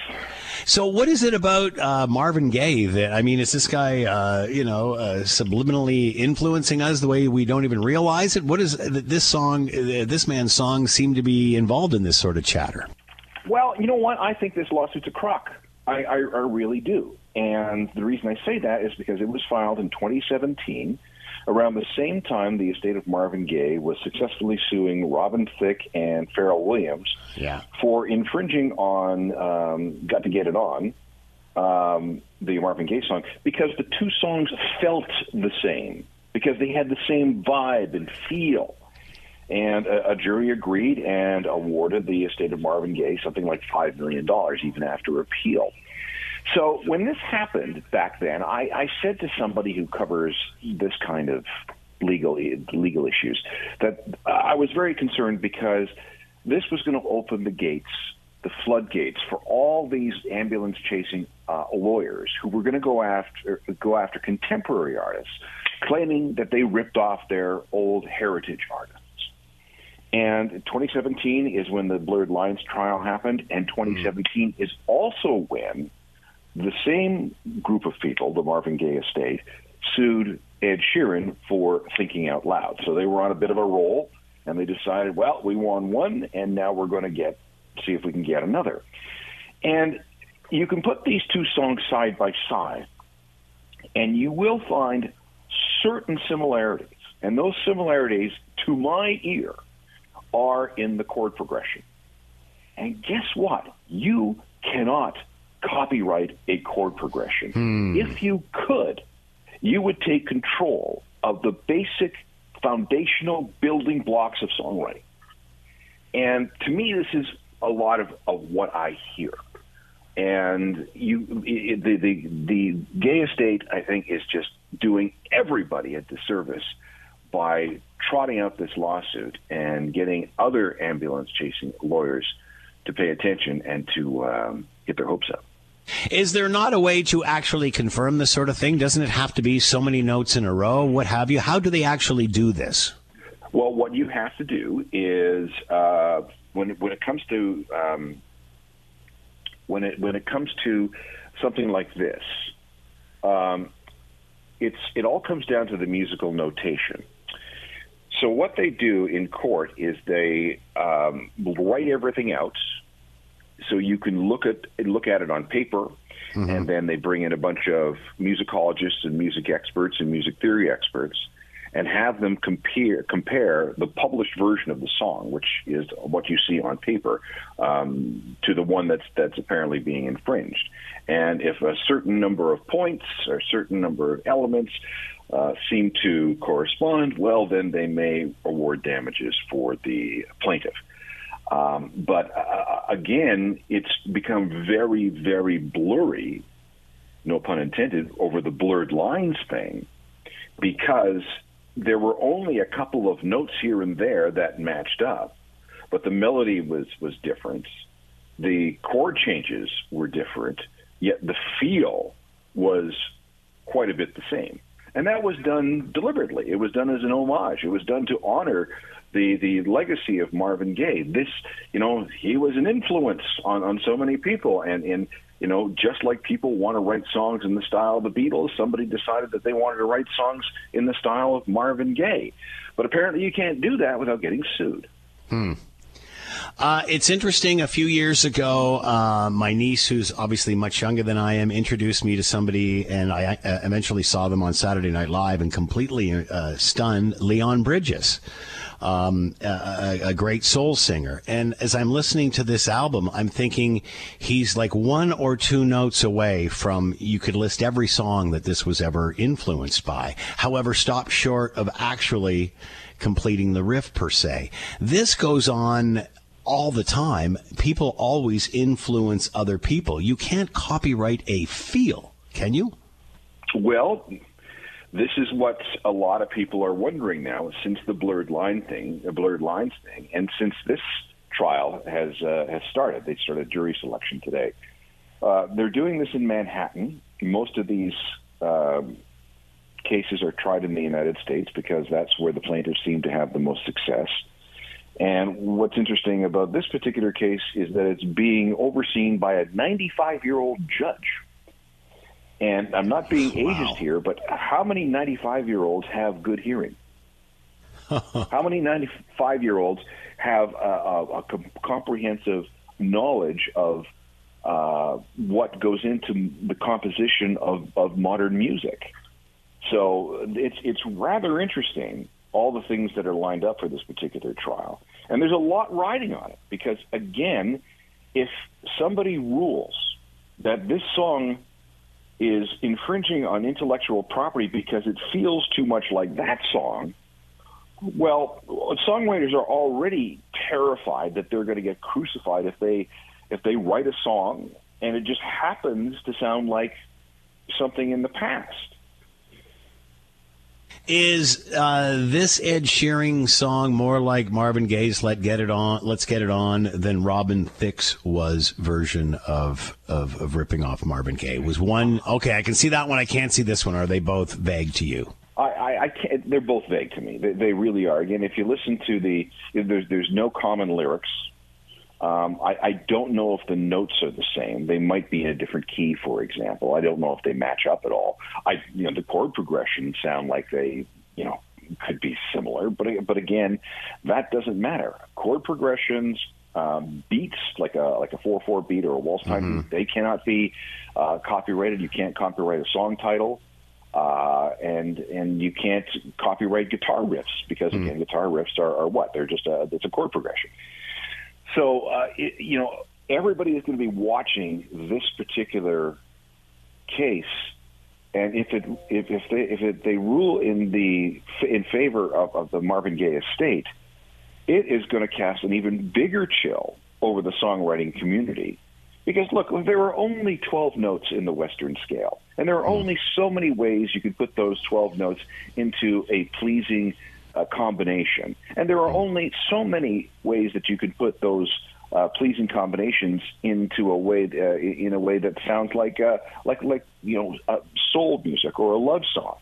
So, 0.66 0.86
what 0.86 1.08
is 1.08 1.24
it 1.24 1.34
about 1.34 1.80
uh, 1.80 2.06
Marvin 2.06 2.52
Gaye 2.52 2.86
that 2.86 3.12
I 3.12 3.24
mean? 3.24 3.40
Is 3.40 3.52
this 3.52 3.66
guy, 3.66 4.04
uh, 4.04 4.46
you 4.46 4.64
know, 4.64 4.94
uh, 4.94 5.22
subliminally 5.22 6.14
influencing 6.14 6.80
us 6.84 7.00
the 7.00 7.08
way 7.08 7.28
we 7.28 7.44
don't 7.44 7.64
even 7.64 7.82
realize 7.82 8.36
it? 8.36 8.44
What 8.44 8.62
is 8.62 8.78
this 8.78 9.24
song? 9.24 9.68
Uh, 9.70 10.06
this 10.06 10.28
man's 10.28 10.54
song 10.54 10.88
seem 10.88 11.16
to 11.16 11.24
be 11.24 11.56
involved 11.56 11.96
in 11.96 12.04
this 12.04 12.18
sort 12.18 12.38
of 12.38 12.44
chatter. 12.44 12.88
Well, 13.50 13.74
you 13.80 13.88
know 13.88 13.96
what? 13.96 14.20
I 14.20 14.36
think 14.36 14.54
this 14.54 14.72
lawsuit's 14.72 15.08
a 15.08 15.12
crock. 15.12 15.50
I, 15.88 16.04
I, 16.04 16.18
I 16.18 16.18
really 16.18 16.82
do. 16.82 17.18
And 17.36 17.90
the 17.96 18.06
reason 18.06 18.28
I 18.28 18.38
say 18.46 18.60
that 18.60 18.84
is 18.84 18.94
because 18.94 19.22
it 19.22 19.28
was 19.28 19.42
filed 19.50 19.80
in 19.80 19.90
2017 19.90 21.00
Around 21.48 21.76
the 21.76 21.86
same 21.98 22.22
time, 22.22 22.58
the 22.58 22.70
estate 22.70 22.96
of 22.96 23.08
Marvin 23.08 23.46
Gaye 23.46 23.80
was 23.80 23.98
successfully 24.04 24.60
suing 24.70 25.10
Robin 25.10 25.50
Thicke 25.60 25.90
and 25.94 26.32
Pharrell 26.34 26.64
Williams 26.64 27.16
yeah. 27.36 27.62
for 27.82 28.08
infringing 28.08 28.74
on 28.74 29.36
um, 29.36 30.06
"Got 30.06 30.24
to 30.24 30.30
Get 30.30 30.48
It 30.48 30.56
On," 30.56 30.94
um, 31.56 32.22
the 32.42 32.60
Marvin 32.60 32.86
Gaye 32.86 33.02
song, 33.08 33.24
because 33.44 33.70
the 33.78 33.86
two 34.00 34.10
songs 34.20 34.50
felt 34.82 35.10
the 35.34 35.52
same, 35.64 36.06
because 36.34 36.60
they 36.60 36.72
had 36.72 36.90
the 36.90 36.98
same 37.08 37.44
vibe 37.44 37.96
and 37.96 38.10
feel. 38.30 38.76
And 39.50 39.86
a, 39.86 40.12
a 40.12 40.16
jury 40.16 40.52
agreed 40.52 41.00
and 41.00 41.46
awarded 41.46 42.06
the 42.06 42.24
estate 42.24 42.54
of 42.54 42.60
Marvin 42.62 42.94
Gaye 42.94 43.20
something 43.24 43.46
like 43.46 43.62
$5 43.74 43.98
million, 43.98 44.26
even 44.64 44.84
after 44.84 45.20
appeal. 45.20 45.72
So 46.56 46.82
when 46.86 47.06
this 47.06 47.18
happened 47.18 47.84
back 47.92 48.20
then, 48.20 48.44
I, 48.44 48.70
I 48.74 48.88
said 49.02 49.20
to 49.22 49.30
somebody 49.40 49.74
who 49.74 49.88
covers 49.88 50.36
this 50.64 50.94
kind 51.06 51.30
of 51.30 51.46
legal 52.02 52.34
legal 52.74 53.06
issues 53.06 53.42
that 53.80 54.04
I 54.26 54.56
was 54.56 54.72
very 54.72 54.96
concerned 54.96 55.42
because 55.42 55.88
this 56.46 56.64
was 56.72 56.82
going 56.82 57.00
to 57.00 57.08
open 57.08 57.44
the 57.44 57.52
gates, 57.52 57.90
the 58.44 58.50
floodgates 58.66 59.20
for 59.30 59.38
all 59.46 59.88
these 59.88 60.14
ambulance 60.32 60.78
chasing 60.90 61.28
uh, 61.48 61.66
lawyers 61.74 62.32
who 62.42 62.50
were 62.50 62.64
going 62.64 62.74
to 62.74 62.80
go 62.80 63.04
after 63.04 63.62
go 63.80 63.98
after 63.98 64.20
contemporary 64.20 64.98
artists, 64.98 65.32
claiming 65.84 66.36
that 66.36 66.52
they 66.52 66.64
ripped 66.64 66.98
off 66.98 67.22
their 67.30 67.62
old 67.72 68.08
heritage 68.08 68.62
artists. 68.72 68.98
And 70.14 70.52
2017 70.66 71.58
is 71.58 71.70
when 71.70 71.88
the 71.88 71.98
Blurred 71.98 72.30
Lines 72.30 72.60
trial 72.64 73.02
happened, 73.02 73.44
and 73.50 73.68
2017 73.68 74.56
is 74.58 74.70
also 74.86 75.46
when 75.48 75.90
the 76.56 76.72
same 76.86 77.36
group 77.62 77.86
of 77.86 77.94
people, 78.02 78.34
the 78.34 78.44
Marvin 78.44 78.78
Gaye 78.78 78.98
estate, 78.98 79.42
sued 79.96 80.40
Ed 80.62 80.80
Sheeran 80.94 81.36
for 81.48 81.84
thinking 81.98 82.30
out 82.30 82.46
loud. 82.46 82.80
So 82.86 82.94
they 82.94 83.06
were 83.06 83.22
on 83.22 83.32
a 83.32 83.36
bit 83.36 83.52
of 83.52 83.58
a 83.58 83.64
roll, 83.64 84.10
and 84.46 84.60
they 84.60 84.66
decided, 84.66 85.16
well, 85.16 85.42
we 85.44 85.56
won 85.56 85.92
one, 85.92 86.30
and 86.34 86.56
now 86.56 86.74
we're 86.74 86.88
going 86.88 87.04
to 87.04 87.10
get 87.10 87.40
see 87.86 87.94
if 87.94 88.04
we 88.04 88.12
can 88.12 88.24
get 88.24 88.44
another. 88.44 88.82
And 89.64 90.02
you 90.50 90.68
can 90.68 90.82
put 90.82 91.04
these 91.04 91.22
two 91.34 91.46
songs 91.56 91.80
side 91.90 92.18
by 92.18 92.34
side, 92.50 92.88
and 93.96 94.18
you 94.18 94.32
will 94.32 94.60
find 94.68 95.14
certain 95.82 96.20
similarities. 96.28 96.90
And 97.22 97.38
those 97.38 97.56
similarities, 97.66 98.32
to 98.66 98.76
my 98.76 99.20
ear, 99.24 99.56
are 100.34 100.68
in 100.68 100.98
the 100.98 101.04
chord 101.04 101.36
progression. 101.36 101.84
And 102.78 103.02
guess 103.02 103.26
what? 103.36 103.74
You 103.88 104.42
cannot 104.64 105.18
copyright 105.62 106.38
a 106.48 106.58
chord 106.60 106.96
progression. 106.96 107.52
Hmm. 107.52 107.96
If 107.98 108.24
you 108.24 108.44
could, 108.52 109.02
you 109.62 109.82
would 109.82 110.02
take 110.02 110.28
control 110.28 111.04
of 111.24 111.42
the 111.42 111.52
basic 111.52 112.16
foundational 112.62 113.52
building 113.62 114.02
blocks 114.02 114.42
of 114.42 114.50
songwriting. 114.60 115.04
And 116.14 116.52
to 116.62 116.72
me, 116.72 116.94
this 116.94 117.08
is 117.14 117.26
a 117.62 117.70
lot 117.70 118.00
of, 118.00 118.14
of 118.28 118.52
what 118.52 118.76
I 118.76 118.98
hear. 119.16 119.34
And 120.18 120.90
you, 120.94 121.26
the, 121.26 121.96
the 121.96 122.28
the 122.28 122.72
Gaye 123.00 123.22
estate, 123.22 123.64
I 123.72 123.80
think, 123.82 124.08
is 124.10 124.22
just 124.30 124.50
doing 124.78 125.14
everybody 125.32 125.96
a 125.96 126.02
disservice 126.02 126.66
by 127.32 127.80
trotting 128.10 128.40
out 128.40 128.58
this 128.58 128.72
lawsuit 128.76 129.38
and 129.50 129.94
getting 129.94 130.30
other 130.38 130.82
ambulance 130.82 131.30
chasing 131.32 131.74
lawyers 131.82 132.26
to 132.86 132.94
pay 132.94 133.10
attention 133.10 133.62
and 133.66 133.90
to 133.96 134.26
um, 134.26 134.68
get 134.86 134.98
their 134.98 135.08
hopes 135.08 135.30
up. 135.32 135.46
Is 136.10 136.34
there 136.34 136.50
not 136.50 136.74
a 136.74 136.80
way 136.80 137.04
to 137.04 137.24
actually 137.24 137.72
confirm 137.72 138.18
this 138.18 138.32
sort 138.32 138.50
of 138.50 138.58
thing? 138.58 138.78
Doesn't 138.78 139.02
it 139.02 139.10
have 139.10 139.34
to 139.36 139.42
be 139.42 139.60
so 139.60 139.82
many 139.82 140.02
notes 140.02 140.36
in 140.36 140.46
a 140.46 140.54
row? 140.54 140.86
What 140.86 141.08
have 141.08 141.32
you? 141.32 141.40
How 141.40 141.60
do 141.60 141.70
they 141.70 141.84
actually 141.84 142.28
do 142.28 142.52
this? 142.52 142.94
Well, 143.52 143.74
what 143.74 143.94
you 143.94 144.08
have 144.08 144.36
to 144.38 144.44
do 144.44 144.86
is 144.92 145.50
uh, 145.70 146.22
when 146.54 146.70
when 146.72 146.92
it 146.92 147.02
comes 147.02 147.22
to 147.30 147.66
um, 147.76 148.22
when 149.68 149.84
it 149.84 150.00
when 150.00 150.16
it 150.16 150.26
comes 150.26 150.50
to 150.64 150.92
something 151.42 151.70
like 151.70 151.94
this, 151.96 152.24
um, 153.24 153.70
it's 154.60 154.78
it 154.96 155.06
all 155.06 155.20
comes 155.20 155.46
down 155.46 155.68
to 155.68 155.78
the 155.78 155.86
musical 155.86 156.32
notation. 156.32 157.04
So 158.20 158.30
what 158.30 158.56
they 158.56 158.70
do 158.70 159.08
in 159.08 159.28
court 159.28 159.72
is 159.78 159.98
they 160.06 160.60
um, 160.76 161.32
write 161.58 161.88
everything 161.88 162.32
out 162.32 162.56
so 163.70 163.78
you 163.78 163.98
can 163.98 164.28
look 164.28 164.46
at 164.46 164.66
look 164.86 165.08
at 165.08 165.22
it 165.22 165.30
on 165.30 165.46
paper, 165.46 165.88
mm-hmm. 166.34 166.50
and 166.50 166.68
then 166.68 166.88
they 166.88 166.96
bring 166.96 167.24
in 167.24 167.34
a 167.34 167.38
bunch 167.38 167.68
of 167.68 167.96
musicologists 168.20 169.04
and 169.04 169.18
music 169.18 169.50
experts 169.50 169.98
and 170.00 170.12
music 170.12 170.40
theory 170.42 170.72
experts, 170.72 171.18
and 171.74 171.88
have 171.88 172.20
them 172.20 172.38
compare 172.38 173.04
compare 173.04 173.74
the 173.78 173.88
published 173.88 174.38
version 174.38 174.72
of 174.72 174.80
the 174.80 174.90
song, 174.98 175.32
which 175.32 175.48
is 175.66 175.86
what 175.98 176.30
you 176.30 176.38
see 176.48 176.60
on 176.62 176.78
paper, 176.78 177.22
um, 177.60 178.38
to 178.44 178.54
the 178.54 178.64
one 178.64 178.88
that's 178.88 179.08
that's 179.16 179.38
apparently 179.38 179.80
being 179.80 180.06
infringed. 180.06 180.70
And 181.08 181.42
if 181.42 181.62
a 181.62 181.76
certain 181.88 182.20
number 182.20 182.54
of 182.54 182.66
points 182.68 183.06
or 183.28 183.38
a 183.38 183.44
certain 183.50 183.82
number 183.82 184.16
of 184.16 184.22
elements 184.26 184.72
uh, 185.32 185.54
seem 185.70 185.92
to 186.04 186.36
correspond, 186.42 187.18
well, 187.18 187.48
then 187.48 187.72
they 187.72 187.88
may 187.88 188.34
award 188.44 188.84
damages 188.84 189.36
for 189.50 189.76
the 189.84 190.26
plaintiff. 190.42 190.74
Um, 191.52 191.92
but 191.98 192.32
uh, 192.36 192.82
again, 192.88 193.60
it's 193.68 193.92
become 194.10 194.66
very, 194.66 195.10
very 195.10 195.58
blurry, 195.58 196.44
no 197.26 197.40
pun 197.42 197.60
intended, 197.60 198.10
over 198.18 198.42
the 198.42 198.52
blurred 198.52 198.94
lines 198.94 199.36
thing, 199.50 199.86
because 200.60 201.24
there 201.76 202.00
were 202.00 202.16
only 202.22 202.60
a 202.60 202.66
couple 202.66 203.12
of 203.12 203.22
notes 203.24 203.52
here 203.62 203.82
and 203.82 203.98
there 203.98 204.32
that 204.32 204.60
matched 204.60 205.02
up, 205.02 205.36
but 205.90 206.06
the 206.06 206.10
melody 206.10 206.62
was 206.62 206.88
was 207.02 207.14
different, 207.22 207.68
the 208.40 208.80
chord 208.82 209.18
changes 209.18 209.70
were 209.92 210.08
different, 210.08 210.60
yet 211.02 211.20
the 211.22 211.36
feel 211.60 212.16
was 212.56 212.94
quite 213.66 213.90
a 213.90 213.94
bit 213.94 214.16
the 214.16 214.24
same. 214.32 214.60
And 214.94 215.08
that 215.08 215.24
was 215.24 215.38
done 215.44 215.92
deliberately. 215.94 216.50
It 216.50 216.58
was 216.58 216.72
done 216.72 216.90
as 216.90 217.04
an 217.04 217.12
homage. 217.12 217.64
It 217.64 217.70
was 217.70 217.84
done 217.84 218.06
to 218.08 218.20
honor 218.24 218.70
the 219.14 219.38
the 219.38 219.64
legacy 219.64 220.20
of 220.20 220.34
Marvin 220.34 220.74
Gaye. 220.74 221.04
This, 221.04 221.28
you 221.74 221.80
know, 221.80 222.08
he 222.20 222.38
was 222.38 222.56
an 222.58 222.68
influence 222.68 223.22
on 223.46 223.64
on 223.64 223.80
so 223.86 223.96
many 223.98 224.18
people, 224.18 224.62
and 224.62 224.84
in 224.84 225.08
you 225.40 225.48
know, 225.48 225.70
just 225.70 226.04
like 226.04 226.22
people 226.22 226.56
want 226.56 226.76
to 226.76 226.80
write 226.80 227.04
songs 227.12 227.44
in 227.44 227.56
the 227.56 227.64
style 227.64 227.98
of 227.98 228.04
the 228.04 228.12
Beatles, 228.12 228.56
somebody 228.56 228.86
decided 228.86 229.32
that 229.32 229.44
they 229.44 229.54
wanted 229.54 229.78
to 229.78 229.86
write 229.86 230.06
songs 230.16 230.46
in 230.72 230.86
the 230.86 230.94
style 230.94 231.34
of 231.36 231.48
Marvin 231.48 231.96
Gaye. 231.96 232.32
But 232.76 232.86
apparently, 232.86 233.24
you 233.24 233.32
can't 233.32 233.60
do 233.60 233.78
that 233.78 234.00
without 234.00 234.22
getting 234.22 234.44
sued. 234.58 234.88
Hmm. 235.30 235.54
Uh, 236.58 236.84
it's 236.88 237.10
interesting. 237.10 237.62
A 237.62 237.68
few 237.68 237.88
years 237.88 238.26
ago, 238.26 238.78
uh, 238.84 239.30
my 239.32 239.54
niece, 239.54 239.88
who's 239.88 240.12
obviously 240.12 240.54
much 240.56 240.82
younger 240.82 241.04
than 241.04 241.18
I 241.18 241.34
am, 241.36 241.52
introduced 241.52 242.06
me 242.06 242.16
to 242.16 242.24
somebody, 242.24 242.88
and 242.88 243.12
I 243.12 243.38
uh, 243.44 243.60
eventually 243.64 244.04
saw 244.04 244.30
them 244.30 244.44
on 244.44 244.54
Saturday 244.54 244.92
Night 244.92 245.10
Live 245.10 245.42
and 245.42 245.52
completely 245.52 246.14
uh, 246.30 246.56
stunned 246.58 247.20
Leon 247.20 247.64
Bridges 247.64 248.20
um, 248.82 249.36
a, 249.42 250.00
a, 250.06 250.14
great 250.14 250.44
soul 250.44 250.76
singer. 250.76 251.22
And 251.28 251.54
as 251.60 251.76
I'm 251.76 251.92
listening 251.92 252.32
to 252.32 252.44
this 252.44 252.68
album, 252.68 253.10
I'm 253.14 253.30
thinking 253.30 253.84
he's 254.18 254.58
like 254.58 254.74
one 254.74 255.14
or 255.14 255.38
two 255.38 255.64
notes 255.64 256.04
away 256.04 256.48
from 256.48 256.96
you 256.98 257.20
could 257.20 257.36
list 257.36 257.62
every 257.62 257.88
song 257.88 258.32
that 258.32 258.44
this 258.44 258.66
was 258.66 258.82
ever 258.82 259.14
influenced 259.18 259.86
by. 259.86 260.16
However, 260.38 260.74
stop 260.74 261.10
short 261.10 261.56
of 261.56 261.70
actually 261.78 262.54
completing 263.00 263.54
the 263.54 263.64
riff 263.64 263.94
per 263.94 264.10
se. 264.10 264.50
This 264.80 265.16
goes 265.16 265.48
on 265.48 266.08
all 266.52 266.70
the 266.70 266.84
time. 266.84 267.38
People 267.58 267.96
always 267.98 268.54
influence 268.54 269.30
other 269.34 269.58
people. 269.58 270.02
You 270.02 270.18
can't 270.18 270.52
copyright 270.52 271.24
a 271.26 271.46
feel, 271.46 272.14
can 272.34 272.54
you? 272.54 272.74
Well, 273.56 274.06
this 274.92 275.12
is 275.16 275.32
what 275.32 275.62
a 275.86 275.92
lot 275.92 276.22
of 276.22 276.30
people 276.30 276.66
are 276.66 276.74
wondering 276.74 277.24
now 277.24 277.52
since 277.64 277.80
the 277.88 277.94
blurred 277.94 278.30
line 278.30 278.64
thing, 278.64 279.00
the 279.06 279.14
blurred 279.14 279.42
lines 279.42 279.72
thing, 279.86 280.10
and 280.14 280.30
since 280.38 280.54
this 280.68 280.82
trial 281.32 281.82
has 281.86 282.22
uh, 282.22 282.48
has 282.50 282.62
started. 282.70 283.06
They 283.06 283.18
started 283.24 283.50
jury 283.50 283.76
selection 283.80 284.20
today. 284.22 284.52
Uh, 285.24 285.48
they're 285.56 285.70
doing 285.70 286.00
this 286.00 286.10
in 286.14 286.28
Manhattan. 286.28 287.02
Most 287.22 287.58
of 287.58 287.68
these 287.68 287.94
um, 288.42 288.98
cases 289.86 290.22
are 290.22 290.34
tried 290.34 290.66
in 290.66 290.74
the 290.74 290.82
United 290.82 291.18
States 291.24 291.50
because 291.56 291.86
that's 291.90 292.20
where 292.20 292.34
the 292.34 292.42
plaintiffs 292.42 292.84
seem 292.84 293.04
to 293.04 293.10
have 293.10 293.32
the 293.32 293.40
most 293.40 293.66
success. 293.66 294.10
And 295.02 295.58
what's 295.58 295.76
interesting 295.78 296.26
about 296.26 296.52
this 296.52 296.68
particular 296.68 297.12
case 297.12 297.42
is 297.56 297.74
that 297.74 297.88
it's 297.88 298.04
being 298.04 298.56
overseen 298.56 299.18
by 299.18 299.34
a 299.34 299.46
95 299.46 300.24
year 300.24 300.38
old 300.38 300.60
judge. 300.70 301.18
And 302.40 302.76
I'm 302.76 302.88
not 302.88 303.10
being 303.10 303.30
wow. 303.30 303.52
ageist 303.52 303.78
here, 303.78 304.00
but 304.00 304.20
how 304.30 304.64
many 304.64 304.86
95 304.86 305.48
year 305.48 305.64
olds 305.64 305.88
have 305.88 306.22
good 306.22 306.40
hearing? 306.40 306.76
how 307.90 308.44
many 308.44 308.62
95 308.62 309.42
year 309.42 309.58
olds 309.58 309.82
have 310.18 310.54
a, 310.54 310.58
a, 310.58 311.04
a 311.18 311.24
comprehensive 311.64 312.46
knowledge 312.78 313.50
of 313.56 313.86
uh, 314.46 315.00
what 315.18 315.60
goes 315.60 315.84
into 315.84 316.30
the 316.46 316.54
composition 316.54 317.38
of, 317.42 317.70
of 317.76 317.98
modern 317.98 318.38
music? 318.38 318.84
So 319.72 320.28
it's 320.28 320.58
it's 320.64 320.86
rather 320.86 321.40
interesting 321.40 322.08
all 322.32 322.52
the 322.52 322.62
things 322.68 322.92
that 322.96 323.08
are 323.08 323.14
lined 323.14 323.44
up 323.44 323.60
for 323.60 323.68
this 323.68 323.84
particular 323.84 324.34
trial, 324.34 324.82
and 325.10 325.22
there's 325.22 325.32
a 325.32 325.36
lot 325.36 325.74
riding 325.76 326.14
on 326.14 326.32
it 326.32 326.40
because 326.50 326.78
again, 326.92 327.62
if 328.14 328.30
somebody 328.80 329.18
rules 329.18 329.76
that 330.40 330.68
this 330.68 330.82
song 330.96 331.38
is 332.20 332.48
infringing 332.62 333.26
on 333.26 333.46
intellectual 333.46 334.04
property 334.04 334.48
because 334.48 334.86
it 334.86 334.98
feels 335.12 335.48
too 335.56 335.66
much 335.66 335.86
like 335.92 336.16
that 336.18 336.40
song, 336.52 336.94
well, 337.82 338.44
songwriters 338.88 339.34
are 339.34 339.44
already 339.44 340.20
terrified 340.50 341.16
that 341.16 341.30
they're 341.32 341.44
going 341.44 341.56
to 341.56 341.64
get 341.64 341.82
crucified 341.82 342.46
if 342.46 342.56
they 342.60 342.88
if 343.30 343.42
they 343.44 343.56
write 343.56 343.88
a 343.88 343.94
song 344.04 344.52
and 344.82 344.96
it 344.96 345.04
just 345.04 345.22
happens 345.22 345.96
to 346.06 346.14
sound 346.20 346.50
like 346.50 346.74
something 347.58 347.92
in 347.92 348.02
the 348.02 348.10
past. 348.10 348.76
Is 350.88 351.54
uh, 351.54 352.06
this 352.10 352.42
Ed 352.44 352.64
Sheeran 352.64 353.30
song 353.30 353.74
more 353.74 354.00
like 354.00 354.32
Marvin 354.32 354.66
Gaye's 354.66 355.04
"Let 355.04 355.22
Get 355.22 355.40
It 355.40 355.52
On"? 355.52 355.80
Let's 355.84 356.06
get 356.06 356.22
it 356.22 356.30
on 356.30 356.70
than 356.74 357.04
Robin 357.04 357.46
Thicke's 357.46 358.04
was 358.04 358.50
version 358.58 359.16
of, 359.28 359.78
of 359.88 360.20
of 360.20 360.36
ripping 360.36 360.64
off 360.64 360.84
Marvin 360.84 361.16
Gaye. 361.16 361.38
Was 361.38 361.60
one 361.60 362.02
okay? 362.08 362.36
I 362.36 362.42
can 362.42 362.56
see 362.56 362.70
that 362.70 362.90
one. 362.90 362.98
I 362.98 363.06
can't 363.06 363.32
see 363.32 363.44
this 363.44 363.66
one. 363.66 363.76
Are 363.76 363.88
they 363.88 364.00
both 364.00 364.34
vague 364.34 364.74
to 364.76 364.86
you? 364.86 365.14
I, 365.38 365.44
I, 365.44 365.82
I 365.84 365.88
can't. 365.90 366.30
They're 366.30 366.42
both 366.42 366.64
vague 366.68 366.92
to 366.92 367.02
me. 367.02 367.18
They, 367.18 367.34
they 367.34 367.54
really 367.54 367.86
are. 367.86 368.00
Again, 368.00 368.24
if 368.24 368.34
you 368.36 368.46
listen 368.46 368.80
to 368.88 369.00
the, 369.00 369.30
there's 369.54 369.88
there's 369.88 370.10
no 370.12 370.30
common 370.30 370.70
lyrics. 370.70 371.10
Um, 372.02 372.40
I, 372.44 372.56
I 372.62 372.72
don't 372.88 373.12
know 373.12 373.38
if 373.38 373.42
the 373.48 373.56
notes 373.56 373.94
are 374.02 374.10
the 374.10 374.26
same. 374.36 374.66
They 374.66 374.80
might 374.80 375.12
be 375.12 375.22
in 375.22 375.28
a 375.28 375.36
different 375.36 375.68
key, 375.68 375.96
for 376.04 376.24
example. 376.24 376.74
I 376.74 376.82
don't 376.82 377.00
know 377.00 377.16
if 377.16 377.24
they 377.24 377.34
match 377.34 377.68
up 377.70 377.86
at 377.86 377.92
all. 377.92 378.18
I, 378.44 378.54
you 378.74 378.86
know, 378.86 378.92
the 378.96 379.04
chord 379.04 379.34
progressions 379.34 379.96
sound 380.04 380.28
like 380.28 380.50
they, 380.52 380.88
you 381.16 381.24
know, 381.24 381.42
could 381.86 382.02
be 382.02 382.18
similar, 382.34 382.70
but 382.72 382.88
but 383.06 383.18
again, 383.18 383.60
that 384.06 384.32
doesn't 384.32 384.60
matter. 384.60 384.96
Chord 385.16 385.44
progressions, 385.44 386.20
um, 386.56 387.04
beats 387.10 387.38
like 387.60 387.76
a 387.76 387.98
like 388.00 388.14
a 388.14 388.18
four 388.18 388.42
four 388.46 388.64
beat 388.64 388.84
or 388.84 388.94
a 388.94 389.00
waltz 389.00 389.24
time 389.26 389.44
mm-hmm. 389.44 389.62
beat, 389.62 389.70
they 389.70 389.86
cannot 389.86 390.26
be 390.26 390.54
uh, 390.96 391.20
copyrighted. 391.20 391.82
You 391.82 391.90
can't 391.90 392.18
copyright 392.18 392.60
a 392.60 392.66
song 392.74 392.98
title. 392.98 393.42
Uh, 393.94 394.52
and 394.64 395.00
and 395.00 395.42
you 395.42 395.52
can't 395.52 395.86
copyright 396.18 396.70
guitar 396.70 397.02
riffs 397.02 397.26
because 397.50 397.74
again, 397.74 397.98
mm. 397.98 398.00
guitar 398.00 398.28
riffs 398.28 398.58
are, 398.58 398.78
are 398.78 398.88
what 398.88 399.12
they're 399.14 399.28
just 399.28 399.46
a 399.48 399.68
it's 399.70 399.84
a 399.84 399.90
chord 399.90 400.14
progression. 400.14 400.50
So 401.56 401.82
uh, 401.82 402.08
it, 402.18 402.40
you 402.40 402.60
know 402.60 402.84
everybody 403.10 403.52
is 403.52 403.64
going 403.64 403.78
to 403.78 403.82
be 403.82 403.88
watching 403.88 404.68
this 404.72 405.04
particular 405.18 405.98
case, 406.88 407.26
and 408.14 408.36
if 408.36 408.48
it 408.52 408.64
if, 408.90 409.10
if 409.10 409.24
they 409.30 409.42
if 409.42 409.62
it, 409.62 409.84
they 409.84 409.98
rule 409.98 410.40
in 410.40 410.72
the 410.72 411.22
in 411.46 411.66
favor 411.72 412.14
of, 412.14 412.36
of 412.36 412.52
the 412.52 412.62
Marvin 412.62 412.96
Gaye 412.96 413.20
estate, 413.20 413.68
it 414.48 414.68
is 414.68 414.86
going 414.86 415.08
to 415.08 415.14
cast 415.14 415.44
an 415.44 415.54
even 415.54 415.92
bigger 415.94 416.28
chill 416.28 416.78
over 417.02 417.22
the 417.22 417.34
songwriting 417.42 417.98
community. 417.98 418.60
Because 419.06 419.28
look, 419.32 419.48
there 419.66 419.80
are 419.80 419.96
only 419.96 420.38
12 420.38 420.78
notes 420.78 421.08
in 421.10 421.26
the 421.26 421.34
Western 421.34 421.76
scale, 421.84 422.22
and 422.38 422.48
there 422.48 422.58
are 422.58 422.66
hmm. 422.66 422.80
only 422.80 423.00
so 423.16 423.30
many 423.30 423.52
ways 423.52 423.90
you 423.94 424.02
can 424.02 424.14
put 424.14 424.36
those 424.36 424.62
12 424.70 424.98
notes 424.98 425.22
into 425.56 426.06
a 426.10 426.26
pleasing 426.40 426.94
uh, 427.36 427.46
combination, 427.52 428.36
and 428.56 428.70
there 428.70 428.78
are 428.78 428.92
only 428.92 429.32
so 429.50 429.64
many 429.64 430.10
ways 430.24 430.52
that 430.54 430.70
you 430.70 430.78
can 430.78 430.92
put 430.92 431.22
those 431.22 431.52
uh, 431.92 432.08
pleasing 432.10 432.48
combinations 432.48 433.22
into 433.44 433.92
a 433.92 433.98
way 433.98 434.30
uh, 434.34 434.56
in 434.56 434.94
a 434.94 435.00
way 435.00 435.18
that 435.18 435.38
sounds 435.48 435.74
like 435.74 436.00
uh, 436.00 436.18
like 436.46 436.64
like 436.64 436.86
you 437.02 437.18
know 437.18 437.38
uh, 437.48 437.60
soul 437.92 438.22
music 438.24 438.60
or 438.60 438.74
a 438.74 438.78
love 438.78 439.04
song. 439.14 439.36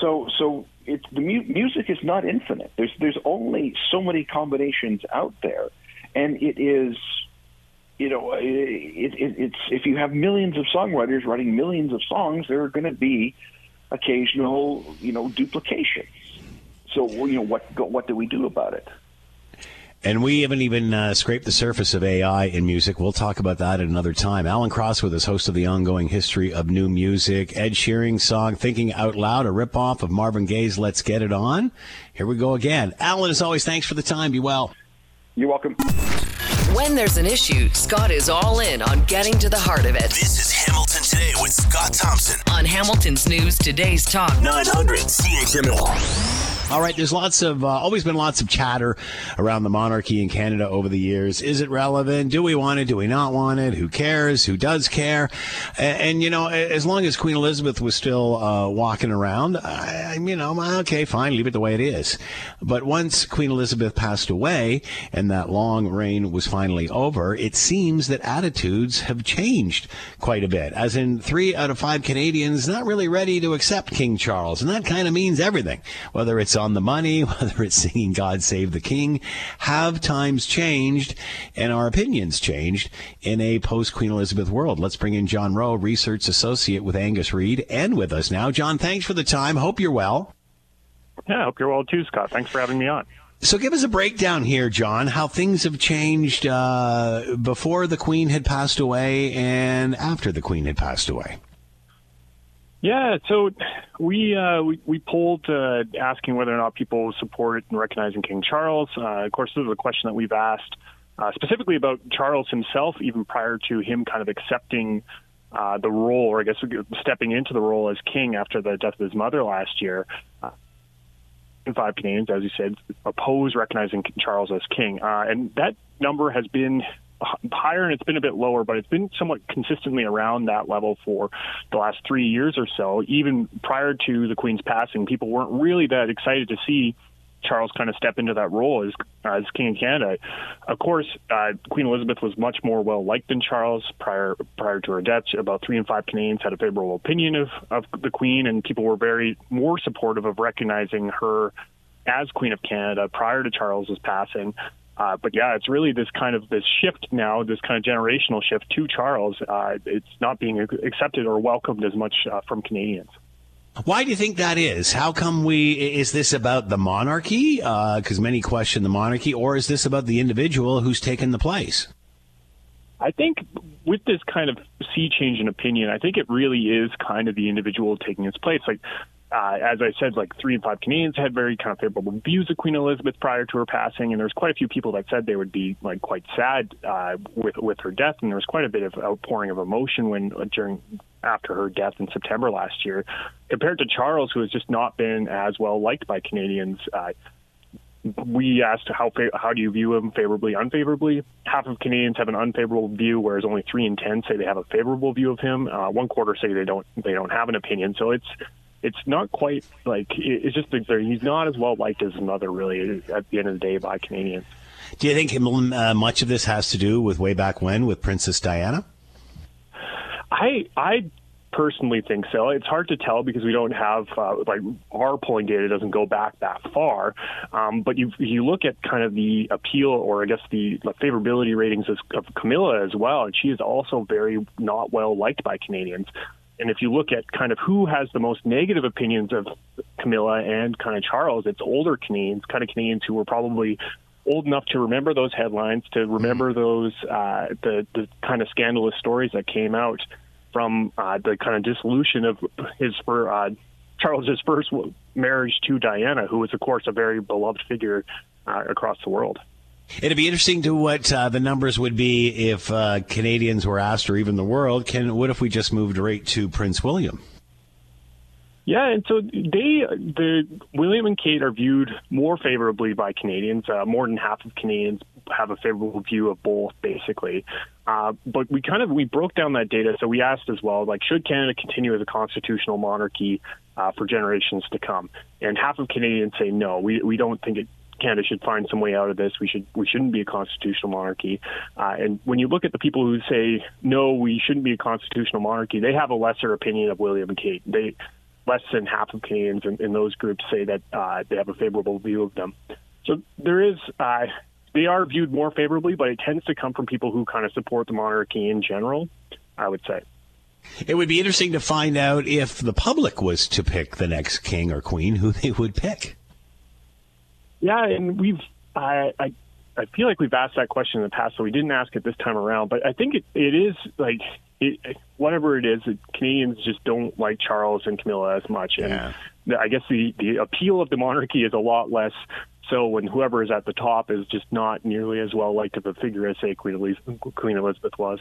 So 0.00 0.28
so 0.38 0.66
it's 0.86 1.04
the 1.12 1.20
mu- 1.20 1.44
music 1.44 1.86
is 1.88 1.98
not 2.02 2.24
infinite. 2.24 2.72
There's 2.76 2.92
there's 3.00 3.18
only 3.24 3.74
so 3.90 4.02
many 4.02 4.24
combinations 4.24 5.02
out 5.12 5.34
there, 5.42 5.68
and 6.14 6.42
it 6.42 6.60
is 6.60 6.96
you 7.98 8.08
know, 8.08 8.32
it, 8.32 8.42
it, 8.42 9.34
it's 9.38 9.56
if 9.70 9.86
you 9.86 9.96
have 9.96 10.12
millions 10.12 10.56
of 10.58 10.64
songwriters 10.74 11.24
writing 11.24 11.54
millions 11.54 11.92
of 11.92 12.00
songs, 12.08 12.46
there 12.48 12.62
are 12.62 12.68
going 12.68 12.84
to 12.84 12.92
be 12.92 13.34
occasional, 13.90 14.96
you 15.00 15.12
know, 15.12 15.28
duplication. 15.28 16.04
So, 16.94 17.08
you 17.26 17.34
know, 17.34 17.42
what 17.42 17.64
what 17.78 18.06
do 18.06 18.14
we 18.14 18.26
do 18.26 18.46
about 18.46 18.74
it? 18.74 18.88
And 20.06 20.22
we 20.22 20.42
haven't 20.42 20.60
even 20.60 20.92
uh, 20.92 21.14
scraped 21.14 21.46
the 21.46 21.50
surface 21.50 21.94
of 21.94 22.04
AI 22.04 22.44
in 22.44 22.66
music. 22.66 23.00
We'll 23.00 23.14
talk 23.14 23.38
about 23.38 23.56
that 23.58 23.80
at 23.80 23.86
another 23.86 24.12
time. 24.12 24.46
Alan 24.46 24.68
Cross 24.68 25.02
with 25.02 25.14
is 25.14 25.24
host 25.24 25.48
of 25.48 25.54
the 25.54 25.64
ongoing 25.64 26.08
history 26.08 26.52
of 26.52 26.68
new 26.68 26.90
music. 26.90 27.56
Ed 27.56 27.72
Sheeran's 27.72 28.22
song 28.22 28.54
"Thinking 28.54 28.92
Out 28.92 29.16
Loud," 29.16 29.46
a 29.46 29.48
ripoff 29.48 30.02
of 30.02 30.10
Marvin 30.10 30.44
Gaye's 30.44 30.78
"Let's 30.78 31.00
Get 31.00 31.22
It 31.22 31.32
On." 31.32 31.72
Here 32.12 32.26
we 32.26 32.36
go 32.36 32.54
again. 32.54 32.94
Alan, 33.00 33.30
as 33.30 33.40
always, 33.40 33.64
thanks 33.64 33.86
for 33.86 33.94
the 33.94 34.02
time. 34.02 34.30
Be 34.30 34.40
well. 34.40 34.74
You're 35.36 35.48
welcome. 35.48 35.74
When 36.74 36.94
there's 36.94 37.16
an 37.16 37.26
issue, 37.26 37.68
Scott 37.70 38.10
is 38.10 38.28
all 38.28 38.60
in 38.60 38.82
on 38.82 39.04
getting 39.04 39.38
to 39.38 39.48
the 39.48 39.58
heart 39.58 39.86
of 39.86 39.96
it. 39.96 40.10
This 40.10 40.38
is 40.38 40.52
Hamilton 40.52 41.02
Today 41.02 41.32
with 41.40 41.52
Scott 41.52 41.94
Thompson 41.94 42.40
on 42.52 42.64
Hamilton's 42.64 43.28
News 43.28 43.56
Today's 43.56 44.04
Talk 44.04 44.40
900 44.42 44.98
CHML. 44.98 46.33
All 46.70 46.80
right, 46.80 46.96
there's 46.96 47.12
lots 47.12 47.42
of 47.42 47.62
uh, 47.62 47.68
always 47.68 48.04
been 48.04 48.16
lots 48.16 48.40
of 48.40 48.48
chatter 48.48 48.96
around 49.38 49.64
the 49.64 49.70
monarchy 49.70 50.22
in 50.22 50.30
Canada 50.30 50.68
over 50.68 50.88
the 50.88 50.98
years. 50.98 51.42
Is 51.42 51.60
it 51.60 51.68
relevant? 51.68 52.32
Do 52.32 52.42
we 52.42 52.54
want 52.54 52.80
it? 52.80 52.86
Do 52.86 52.96
we 52.96 53.06
not 53.06 53.34
want 53.34 53.60
it? 53.60 53.74
Who 53.74 53.88
cares? 53.88 54.46
Who 54.46 54.56
does 54.56 54.88
care? 54.88 55.28
And, 55.78 56.00
and 56.00 56.22
you 56.22 56.30
know, 56.30 56.48
as 56.48 56.86
long 56.86 57.04
as 57.04 57.16
Queen 57.16 57.36
Elizabeth 57.36 57.82
was 57.82 57.94
still 57.94 58.36
uh, 58.42 58.68
walking 58.68 59.10
around, 59.10 59.58
I, 59.58 60.14
you 60.14 60.36
know, 60.36 60.58
okay, 60.80 61.04
fine, 61.04 61.36
leave 61.36 61.46
it 61.46 61.52
the 61.52 61.60
way 61.60 61.74
it 61.74 61.80
is. 61.80 62.18
But 62.62 62.82
once 62.82 63.26
Queen 63.26 63.50
Elizabeth 63.50 63.94
passed 63.94 64.30
away 64.30 64.80
and 65.12 65.30
that 65.30 65.50
long 65.50 65.86
reign 65.86 66.32
was 66.32 66.46
finally 66.46 66.88
over, 66.88 67.36
it 67.36 67.54
seems 67.54 68.08
that 68.08 68.22
attitudes 68.22 69.02
have 69.02 69.22
changed 69.22 69.86
quite 70.18 70.42
a 70.42 70.48
bit. 70.48 70.72
As 70.72 70.96
in, 70.96 71.20
three 71.20 71.54
out 71.54 71.70
of 71.70 71.78
five 71.78 72.02
Canadians 72.02 72.66
not 72.66 72.86
really 72.86 73.06
ready 73.06 73.38
to 73.40 73.52
accept 73.52 73.92
King 73.92 74.16
Charles, 74.16 74.62
and 74.62 74.70
that 74.70 74.86
kind 74.86 75.06
of 75.06 75.12
means 75.12 75.38
everything, 75.40 75.82
whether 76.12 76.40
it's 76.40 76.53
on 76.56 76.74
the 76.74 76.80
money, 76.80 77.20
whether 77.24 77.62
it's 77.62 77.76
singing 77.76 78.12
God 78.12 78.42
Save 78.42 78.72
the 78.72 78.80
King, 78.80 79.20
have 79.58 80.00
times 80.00 80.46
changed 80.46 81.14
and 81.56 81.72
our 81.72 81.86
opinions 81.86 82.40
changed 82.40 82.90
in 83.22 83.40
a 83.40 83.58
post 83.58 83.94
Queen 83.94 84.10
Elizabeth 84.10 84.48
world. 84.48 84.78
Let's 84.78 84.96
bring 84.96 85.14
in 85.14 85.26
Jon 85.26 85.54
Roe, 85.54 85.74
research 85.74 86.28
associate 86.28 86.84
with 86.84 86.96
Angus 86.96 87.32
Reid, 87.32 87.66
and 87.68 87.96
with 87.96 88.12
us 88.12 88.30
now. 88.30 88.50
Jon, 88.50 88.78
thanks 88.78 89.04
for 89.04 89.14
the 89.14 89.24
time. 89.24 89.56
Hope 89.56 89.80
you're 89.80 89.90
well. 89.90 90.34
Yeah, 91.28 91.40
I 91.40 91.44
hope 91.44 91.58
you're 91.58 91.68
well 91.68 91.84
too, 91.84 92.04
Scott. 92.04 92.30
Thanks 92.30 92.50
for 92.50 92.60
having 92.60 92.78
me 92.78 92.88
on. 92.88 93.06
So, 93.40 93.58
give 93.58 93.74
us 93.74 93.82
a 93.82 93.88
breakdown 93.88 94.44
here, 94.44 94.70
Jon, 94.70 95.06
how 95.06 95.28
things 95.28 95.64
have 95.64 95.78
changed 95.78 96.46
uh, 96.46 97.36
before 97.42 97.86
the 97.86 97.96
Queen 97.98 98.30
had 98.30 98.44
passed 98.44 98.80
away 98.80 99.34
and 99.34 99.94
after 99.96 100.32
the 100.32 100.40
Queen 100.40 100.64
had 100.64 100.78
passed 100.78 101.10
away. 101.10 101.38
Yeah, 102.84 103.16
so 103.28 103.48
we 103.98 104.36
uh, 104.36 104.62
we, 104.62 104.78
we 104.84 104.98
polled 104.98 105.48
uh, 105.48 105.84
asking 105.98 106.36
whether 106.36 106.52
or 106.52 106.58
not 106.58 106.74
people 106.74 107.14
support 107.18 107.64
and 107.70 107.78
recognizing 107.78 108.20
King 108.20 108.42
Charles. 108.42 108.90
Uh, 108.94 109.24
of 109.24 109.32
course, 109.32 109.50
this 109.56 109.62
is 109.64 109.72
a 109.72 109.74
question 109.74 110.08
that 110.08 110.12
we've 110.12 110.30
asked 110.30 110.76
uh, 111.18 111.32
specifically 111.34 111.76
about 111.76 112.00
Charles 112.10 112.46
himself, 112.50 112.96
even 113.00 113.24
prior 113.24 113.58
to 113.70 113.78
him 113.78 114.04
kind 114.04 114.20
of 114.20 114.28
accepting 114.28 115.02
uh, 115.50 115.78
the 115.78 115.90
role, 115.90 116.26
or 116.26 116.42
I 116.42 116.44
guess 116.44 116.56
stepping 117.00 117.32
into 117.32 117.54
the 117.54 117.60
role 117.60 117.88
as 117.88 117.96
king 118.12 118.34
after 118.34 118.60
the 118.60 118.76
death 118.76 119.00
of 119.00 119.04
his 119.10 119.14
mother 119.14 119.42
last 119.42 119.80
year. 119.80 120.04
Uh, 120.42 120.50
in 121.64 121.72
five 121.72 121.96
Canadians, 121.96 122.28
as 122.28 122.42
you 122.42 122.50
said, 122.54 122.74
oppose 123.06 123.54
recognizing 123.54 124.04
Charles 124.18 124.52
as 124.52 124.60
king, 124.76 124.98
and 125.00 125.54
that 125.54 125.74
number 126.00 126.28
has 126.28 126.46
been 126.48 126.82
higher 127.20 127.84
and 127.84 127.92
it's 127.92 128.02
been 128.02 128.16
a 128.16 128.20
bit 128.20 128.34
lower, 128.34 128.64
but 128.64 128.76
it's 128.76 128.88
been 128.88 129.10
somewhat 129.18 129.46
consistently 129.48 130.04
around 130.04 130.46
that 130.46 130.68
level 130.68 130.98
for 131.04 131.30
the 131.70 131.78
last 131.78 131.98
three 132.06 132.26
years 132.26 132.56
or 132.58 132.66
so. 132.76 133.02
Even 133.06 133.48
prior 133.62 133.94
to 134.06 134.28
the 134.28 134.34
Queen's 134.34 134.62
passing, 134.62 135.06
people 135.06 135.28
weren't 135.28 135.50
really 135.50 135.86
that 135.86 136.10
excited 136.10 136.48
to 136.48 136.56
see 136.66 136.94
Charles 137.44 137.70
kind 137.76 137.90
of 137.90 137.96
step 137.96 138.18
into 138.18 138.34
that 138.34 138.50
role 138.50 138.86
as 138.86 138.92
as 139.24 139.44
King 139.54 139.68
of 139.68 139.76
Canada. 139.78 140.18
Of 140.66 140.78
course, 140.78 141.06
uh, 141.30 141.52
Queen 141.70 141.86
Elizabeth 141.86 142.18
was 142.22 142.36
much 142.36 142.58
more 142.64 142.82
well 142.82 143.04
liked 143.04 143.28
than 143.28 143.40
Charles 143.40 143.84
prior 144.00 144.34
prior 144.56 144.80
to 144.80 144.92
her 144.92 145.02
death. 145.02 145.24
About 145.38 145.62
three 145.64 145.76
in 145.76 145.84
five 145.84 146.06
Canadians 146.06 146.40
had 146.42 146.52
a 146.52 146.56
favorable 146.56 146.94
opinion 146.94 147.36
of 147.36 147.48
of 147.70 147.84
the 148.00 148.10
Queen, 148.10 148.46
and 148.46 148.64
people 148.64 148.84
were 148.84 148.96
very 148.96 149.36
more 149.50 149.78
supportive 149.78 150.24
of 150.24 150.38
recognizing 150.38 151.10
her 151.20 151.52
as 152.06 152.30
Queen 152.30 152.52
of 152.52 152.62
Canada 152.62 153.08
prior 153.08 153.42
to 153.42 153.50
Charles's 153.50 153.98
passing. 153.98 154.54
Uh, 154.96 155.16
but 155.16 155.34
yeah, 155.34 155.56
it's 155.56 155.68
really 155.68 155.92
this 155.92 156.08
kind 156.10 156.36
of 156.36 156.48
this 156.48 156.62
shift 156.80 157.08
now, 157.10 157.42
this 157.42 157.60
kind 157.60 157.76
of 157.76 157.82
generational 157.82 158.42
shift 158.42 158.64
to 158.76 158.86
Charles. 158.86 159.36
Uh, 159.46 159.78
it's 159.84 160.06
not 160.20 160.38
being 160.38 160.60
accepted 160.60 161.26
or 161.26 161.40
welcomed 161.40 161.84
as 161.84 161.94
much 161.94 162.14
uh, 162.30 162.40
from 162.46 162.62
Canadians. 162.62 163.10
Why 163.84 164.04
do 164.04 164.10
you 164.10 164.16
think 164.16 164.36
that 164.36 164.56
is? 164.56 164.92
How 164.92 165.10
come 165.10 165.42
we? 165.42 165.72
Is 165.72 166.12
this 166.12 166.32
about 166.32 166.68
the 166.68 166.78
monarchy? 166.78 167.56
Because 167.56 168.18
uh, 168.20 168.22
many 168.22 168.40
question 168.40 168.84
the 168.84 168.88
monarchy, 168.88 169.34
or 169.34 169.56
is 169.56 169.66
this 169.66 169.84
about 169.84 170.06
the 170.06 170.20
individual 170.20 170.80
who's 170.80 171.00
taken 171.00 171.32
the 171.32 171.40
place? 171.40 171.88
I 173.00 173.10
think 173.10 173.38
with 173.84 174.04
this 174.04 174.20
kind 174.32 174.48
of 174.48 174.58
sea 174.94 175.10
change 175.18 175.40
in 175.40 175.48
opinion, 175.48 175.90
I 175.90 175.98
think 175.98 176.16
it 176.16 176.26
really 176.28 176.68
is 176.68 176.92
kind 177.04 177.26
of 177.28 177.34
the 177.34 177.48
individual 177.48 177.96
taking 177.96 178.26
its 178.26 178.38
place. 178.38 178.60
Like 178.68 178.80
uh, 179.34 179.58
as 179.60 179.82
I 179.82 179.92
said, 179.98 180.16
like 180.16 180.32
three 180.40 180.54
and 180.54 180.62
five 180.62 180.80
Canadians 180.80 181.16
had 181.16 181.34
very 181.34 181.56
kind 181.56 181.72
of 181.72 181.78
favorable 181.80 182.20
views 182.24 182.48
of 182.50 182.56
Queen 182.56 182.76
Elizabeth 182.76 183.16
prior 183.20 183.44
to 183.46 183.58
her 183.58 183.66
passing, 183.66 184.12
and 184.12 184.20
there 184.20 184.26
was 184.26 184.32
quite 184.32 184.52
a 184.52 184.54
few 184.54 184.68
people 184.68 184.92
that 184.92 185.06
said 185.10 185.26
they 185.26 185.34
would 185.34 185.50
be 185.50 185.76
like 185.82 186.00
quite 186.00 186.24
sad 186.36 186.72
uh, 186.84 187.16
with 187.34 187.56
with 187.56 187.78
her 187.80 187.90
death, 187.90 188.14
and 188.22 188.30
there 188.30 188.36
was 188.36 188.44
quite 188.44 188.64
a 188.64 188.68
bit 188.68 188.84
of 188.84 188.94
outpouring 188.96 189.50
of 189.50 189.58
emotion 189.58 190.08
when 190.08 190.32
uh, 190.32 190.44
during 190.52 190.80
after 191.24 191.52
her 191.54 191.68
death 191.68 191.94
in 191.98 192.06
September 192.12 192.50
last 192.50 192.84
year, 192.84 193.04
compared 193.48 193.78
to 193.78 193.86
Charles, 193.86 194.30
who 194.32 194.40
has 194.40 194.50
just 194.50 194.70
not 194.70 194.96
been 194.96 195.26
as 195.26 195.58
well 195.58 195.80
liked 195.80 196.06
by 196.06 196.20
Canadians. 196.20 196.78
Uh, 196.92 197.12
we 198.24 198.62
asked 198.62 198.88
how 198.88 199.10
how 199.32 199.52
do 199.52 199.60
you 199.60 199.72
view 199.72 199.94
him 199.94 200.12
favorably, 200.12 200.54
unfavorably. 200.54 201.24
Half 201.44 201.66
of 201.66 201.80
Canadians 201.80 202.18
have 202.18 202.28
an 202.28 202.36
unfavorable 202.36 202.88
view, 202.88 203.18
whereas 203.18 203.44
only 203.44 203.64
three 203.68 203.86
in 203.86 203.96
ten 203.96 204.22
say 204.28 204.36
they 204.36 204.44
have 204.44 204.58
a 204.58 204.64
favorable 204.64 205.12
view 205.12 205.32
of 205.32 205.40
him. 205.40 205.66
Uh, 205.66 205.90
one 205.90 206.06
quarter 206.06 206.36
say 206.40 206.52
they 206.52 206.64
don't 206.64 206.86
they 207.02 207.14
don't 207.14 207.32
have 207.32 207.48
an 207.48 207.56
opinion. 207.56 207.96
So 207.98 208.12
it's 208.12 208.26
it's 208.84 209.06
not 209.06 209.32
quite 209.32 209.64
like 209.84 210.06
it's 210.10 210.54
just 210.54 210.68
he's 210.70 211.22
not 211.22 211.48
as 211.48 211.56
well 211.56 211.74
liked 211.76 212.02
as 212.02 212.12
his 212.12 212.22
mother 212.22 212.52
really 212.52 213.02
at 213.12 213.28
the 213.30 213.38
end 213.38 213.48
of 213.48 213.54
the 213.54 213.60
day 213.60 213.78
by 213.78 213.98
Canadians. 213.98 214.44
Do 214.98 215.08
you 215.08 215.14
think 215.14 215.34
uh, 215.34 215.94
much 215.94 216.22
of 216.22 216.28
this 216.28 216.44
has 216.44 216.70
to 216.70 216.78
do 216.78 217.00
with 217.00 217.18
way 217.18 217.34
back 217.34 217.62
when 217.62 217.86
with 217.86 218.02
Princess 218.02 218.38
Diana? 218.38 218.84
I 220.30 220.66
I 220.76 221.10
personally 221.54 222.02
think 222.06 222.26
so. 222.32 222.50
It's 222.50 222.66
hard 222.66 222.88
to 222.88 222.96
tell 222.96 223.22
because 223.22 223.44
we 223.44 223.52
don't 223.52 223.70
have 223.70 224.06
uh, 224.16 224.36
like 224.46 224.60
our 224.92 225.16
polling 225.16 225.46
data 225.46 225.68
doesn't 225.68 225.90
go 225.90 226.04
back 226.04 226.38
that 226.40 226.60
far. 226.72 227.14
Um, 227.52 227.82
but 227.82 227.96
you 227.96 228.12
you 228.18 228.44
look 228.44 228.64
at 228.64 228.80
kind 228.82 229.02
of 229.02 229.14
the 229.14 229.48
appeal 229.50 229.90
or 229.90 230.22
I 230.22 230.26
guess 230.26 230.40
the, 230.50 230.78
the 230.82 230.92
favorability 230.94 231.56
ratings 231.56 231.88
of, 231.88 231.98
of 232.14 232.26
Camilla 232.34 232.84
as 232.84 232.94
well, 232.94 233.24
and 233.24 233.34
she 233.34 233.48
is 233.48 233.60
also 233.60 234.04
very 234.06 234.46
not 234.58 234.92
well 234.92 235.16
liked 235.16 235.42
by 235.42 235.56
Canadians. 235.56 236.06
And 236.58 236.70
if 236.70 236.80
you 236.80 236.92
look 236.92 237.10
at 237.12 237.30
kind 237.30 237.52
of 237.52 237.58
who 237.58 237.86
has 237.86 238.08
the 238.12 238.20
most 238.20 238.46
negative 238.46 238.84
opinions 238.84 239.32
of 239.32 239.46
Camilla 239.98 240.40
and 240.40 240.78
kind 240.78 240.96
of 240.96 241.02
Charles, 241.02 241.46
it's 241.46 241.60
older 241.60 241.96
Canadians, 241.96 242.44
kind 242.44 242.62
of 242.62 242.68
Canadians 242.68 243.02
who 243.06 243.14
were 243.14 243.24
probably 243.24 243.78
old 244.26 244.46
enough 244.46 244.64
to 244.66 244.78
remember 244.78 245.14
those 245.14 245.32
headlines, 245.34 245.84
to 245.92 246.06
remember 246.06 246.52
mm-hmm. 246.52 246.60
those 246.60 246.92
uh, 247.04 247.46
the 247.62 247.86
the 247.94 248.08
kind 248.22 248.40
of 248.40 248.48
scandalous 248.48 248.94
stories 248.98 249.32
that 249.32 249.46
came 249.46 249.74
out 249.74 250.00
from 250.52 250.92
uh, 250.96 251.18
the 251.18 251.36
kind 251.36 251.56
of 251.56 251.62
dissolution 251.74 252.24
of 252.24 252.38
his 252.78 252.94
for 253.04 253.30
uh, 253.30 253.50
Charles's 253.98 254.40
first 254.46 254.72
marriage 255.14 255.54
to 255.66 255.78
Diana, 255.78 256.26
who 256.26 256.38
was 256.38 256.54
of 256.54 256.60
course 256.60 256.84
a 256.86 256.92
very 256.92 257.20
beloved 257.20 257.62
figure 257.68 258.04
uh, 258.46 258.64
across 258.68 258.98
the 259.02 259.10
world. 259.10 259.38
It'd 260.02 260.16
be 260.16 260.26
interesting 260.26 260.62
to 260.62 260.74
what 260.74 261.12
uh, 261.12 261.28
the 261.28 261.40
numbers 261.40 261.78
would 261.78 261.96
be 261.96 262.50
if 262.50 262.70
uh, 262.70 263.00
Canadians 263.08 263.66
were 263.66 263.78
asked, 263.78 264.10
or 264.10 264.16
even 264.16 264.36
the 264.36 264.44
world. 264.44 264.86
Can 264.86 265.14
what 265.14 265.30
if 265.30 265.40
we 265.40 265.48
just 265.48 265.72
moved 265.72 265.98
right 265.98 266.24
to 266.26 266.48
Prince 266.48 266.82
William? 266.82 267.22
Yeah, 268.66 268.88
and 268.88 269.04
so 269.06 269.20
they, 269.20 269.84
the 269.90 270.46
William 270.72 271.04
and 271.04 271.18
Kate 271.18 271.42
are 271.42 271.50
viewed 271.50 271.90
more 272.08 272.38
favorably 272.38 272.94
by 272.94 273.12
Canadians. 273.12 273.68
Uh, 273.68 273.84
more 273.84 274.06
than 274.06 274.16
half 274.16 274.44
of 274.46 274.54
Canadians 274.54 275.02
have 275.30 275.50
a 275.50 275.56
favorable 275.56 276.00
view 276.00 276.30
of 276.30 276.42
both, 276.42 276.72
basically. 276.80 277.44
Uh, 277.86 278.14
but 278.24 278.50
we 278.50 278.62
kind 278.62 278.82
of 278.82 278.90
we 278.90 279.04
broke 279.04 279.34
down 279.34 279.52
that 279.52 279.68
data, 279.68 279.96
so 280.00 280.08
we 280.08 280.22
asked 280.22 280.48
as 280.48 280.62
well, 280.62 280.86
like, 280.86 281.02
should 281.04 281.26
Canada 281.26 281.54
continue 281.54 281.94
as 281.94 282.00
a 282.00 282.06
constitutional 282.06 282.78
monarchy 282.78 283.42
uh, 283.76 283.92
for 283.92 284.06
generations 284.06 284.64
to 284.72 284.78
come? 284.78 285.10
And 285.42 285.58
half 285.58 285.78
of 285.78 285.88
Canadians 285.88 286.32
say 286.38 286.50
no. 286.50 286.80
We 286.80 287.02
we 287.02 287.18
don't 287.18 287.40
think 287.42 287.58
it 287.58 287.68
Canada 288.00 288.22
should 288.26 288.42
find 288.42 288.66
some 288.70 288.80
way 288.80 288.94
out 288.94 289.10
of 289.10 289.16
this. 289.16 289.32
We 289.40 289.48
should 289.48 289.66
we 289.74 289.86
shouldn't 289.86 290.12
be 290.12 290.20
a 290.20 290.24
constitutional 290.24 290.90
monarchy. 290.90 291.40
Uh, 291.76 291.94
and 291.98 292.20
when 292.24 292.38
you 292.38 292.48
look 292.48 292.64
at 292.64 292.72
the 292.72 292.78
people 292.78 293.06
who 293.06 293.20
say 293.28 293.64
no, 293.82 294.14
we 294.14 294.40
shouldn't 294.44 294.64
be 294.64 294.72
a 294.72 294.76
constitutional 294.76 295.40
monarchy, 295.40 295.80
they 295.80 295.92
have 295.92 296.10
a 296.10 296.14
lesser 296.14 296.52
opinion 296.52 296.90
of 296.90 296.98
William 296.98 297.28
and 297.28 297.38
Kate. 297.38 297.62
They 297.66 297.96
less 298.46 298.62
than 298.72 298.86
half 298.86 299.14
of 299.14 299.22
Canadians 299.22 299.62
in, 299.64 299.76
in 299.82 299.92
those 299.92 300.14
groups 300.16 300.44
say 300.50 300.64
that 300.64 300.82
uh, 300.92 301.24
they 301.28 301.36
have 301.36 301.48
a 301.48 301.54
favorable 301.54 301.98
view 301.98 302.22
of 302.22 302.34
them. 302.34 302.54
So 303.06 303.22
there 303.38 303.62
is. 303.62 303.76
Uh, 303.98 304.26
they 304.72 304.86
are 304.86 305.06
viewed 305.06 305.32
more 305.32 305.52
favorably, 305.52 305.94
but 305.94 306.08
it 306.08 306.18
tends 306.18 306.44
to 306.46 306.54
come 306.54 306.72
from 306.72 306.86
people 306.86 307.12
who 307.12 307.24
kind 307.24 307.44
of 307.44 307.52
support 307.52 307.86
the 307.86 307.92
monarchy 307.92 308.50
in 308.50 308.60
general. 308.60 309.08
I 309.56 309.68
would 309.68 309.82
say. 309.86 310.00
It 310.86 310.94
would 310.94 311.08
be 311.08 311.18
interesting 311.18 311.52
to 311.52 311.60
find 311.60 311.96
out 311.96 312.26
if 312.26 312.58
the 312.58 312.72
public 312.72 313.22
was 313.22 313.46
to 313.48 313.62
pick 313.62 313.96
the 313.96 314.08
next 314.08 314.38
king 314.38 314.72
or 314.72 314.80
queen, 314.80 315.16
who 315.16 315.32
they 315.32 315.50
would 315.52 315.74
pick. 315.74 316.16
Yeah, 317.64 317.86
and 317.86 318.20
we've 318.20 318.40
I, 318.76 319.14
I 319.18 319.32
I 319.74 319.86
feel 319.86 320.06
like 320.06 320.20
we've 320.20 320.34
asked 320.34 320.56
that 320.56 320.68
question 320.68 321.00
in 321.00 321.04
the 321.04 321.10
past, 321.10 321.38
so 321.38 321.44
we 321.44 321.50
didn't 321.50 321.70
ask 321.70 321.96
it 321.96 322.04
this 322.04 322.14
time 322.18 322.36
around. 322.36 322.68
But 322.68 322.84
I 322.84 322.92
think 322.92 323.14
it, 323.14 323.24
it 323.34 323.54
is 323.54 323.74
like 323.96 324.20
it, 324.60 324.98
whatever 325.16 325.56
it 325.56 325.64
is, 325.64 325.80
Canadians 326.12 326.62
just 326.62 326.84
don't 326.84 327.18
like 327.18 327.38
Charles 327.40 327.86
and 327.86 327.98
Camilla 327.98 328.36
as 328.36 328.46
much, 328.50 328.74
and 328.76 328.90
yeah. 329.46 329.56
I 329.58 329.68
guess 329.68 329.80
the 329.88 330.14
the 330.18 330.42
appeal 330.42 330.82
of 330.82 330.90
the 330.90 330.98
monarchy 330.98 331.42
is 331.42 331.54
a 331.54 331.58
lot 331.58 331.90
less. 331.90 332.12
So 332.68 332.88
when 332.88 333.06
whoever 333.06 333.42
is 333.42 333.50
at 333.50 333.64
the 333.64 333.72
top 333.72 334.10
is 334.10 334.26
just 334.26 334.44
not 334.50 334.84
nearly 334.84 335.20
as 335.20 335.32
well 335.32 335.54
liked 335.54 335.78
of 335.78 335.86
a 335.86 335.94
figure 335.94 336.28
as 336.28 336.36
say 336.42 336.54
Queen 336.54 336.74
Elizabeth, 336.74 337.18
Queen 337.34 337.56
Elizabeth 337.56 337.92
was. 337.98 338.18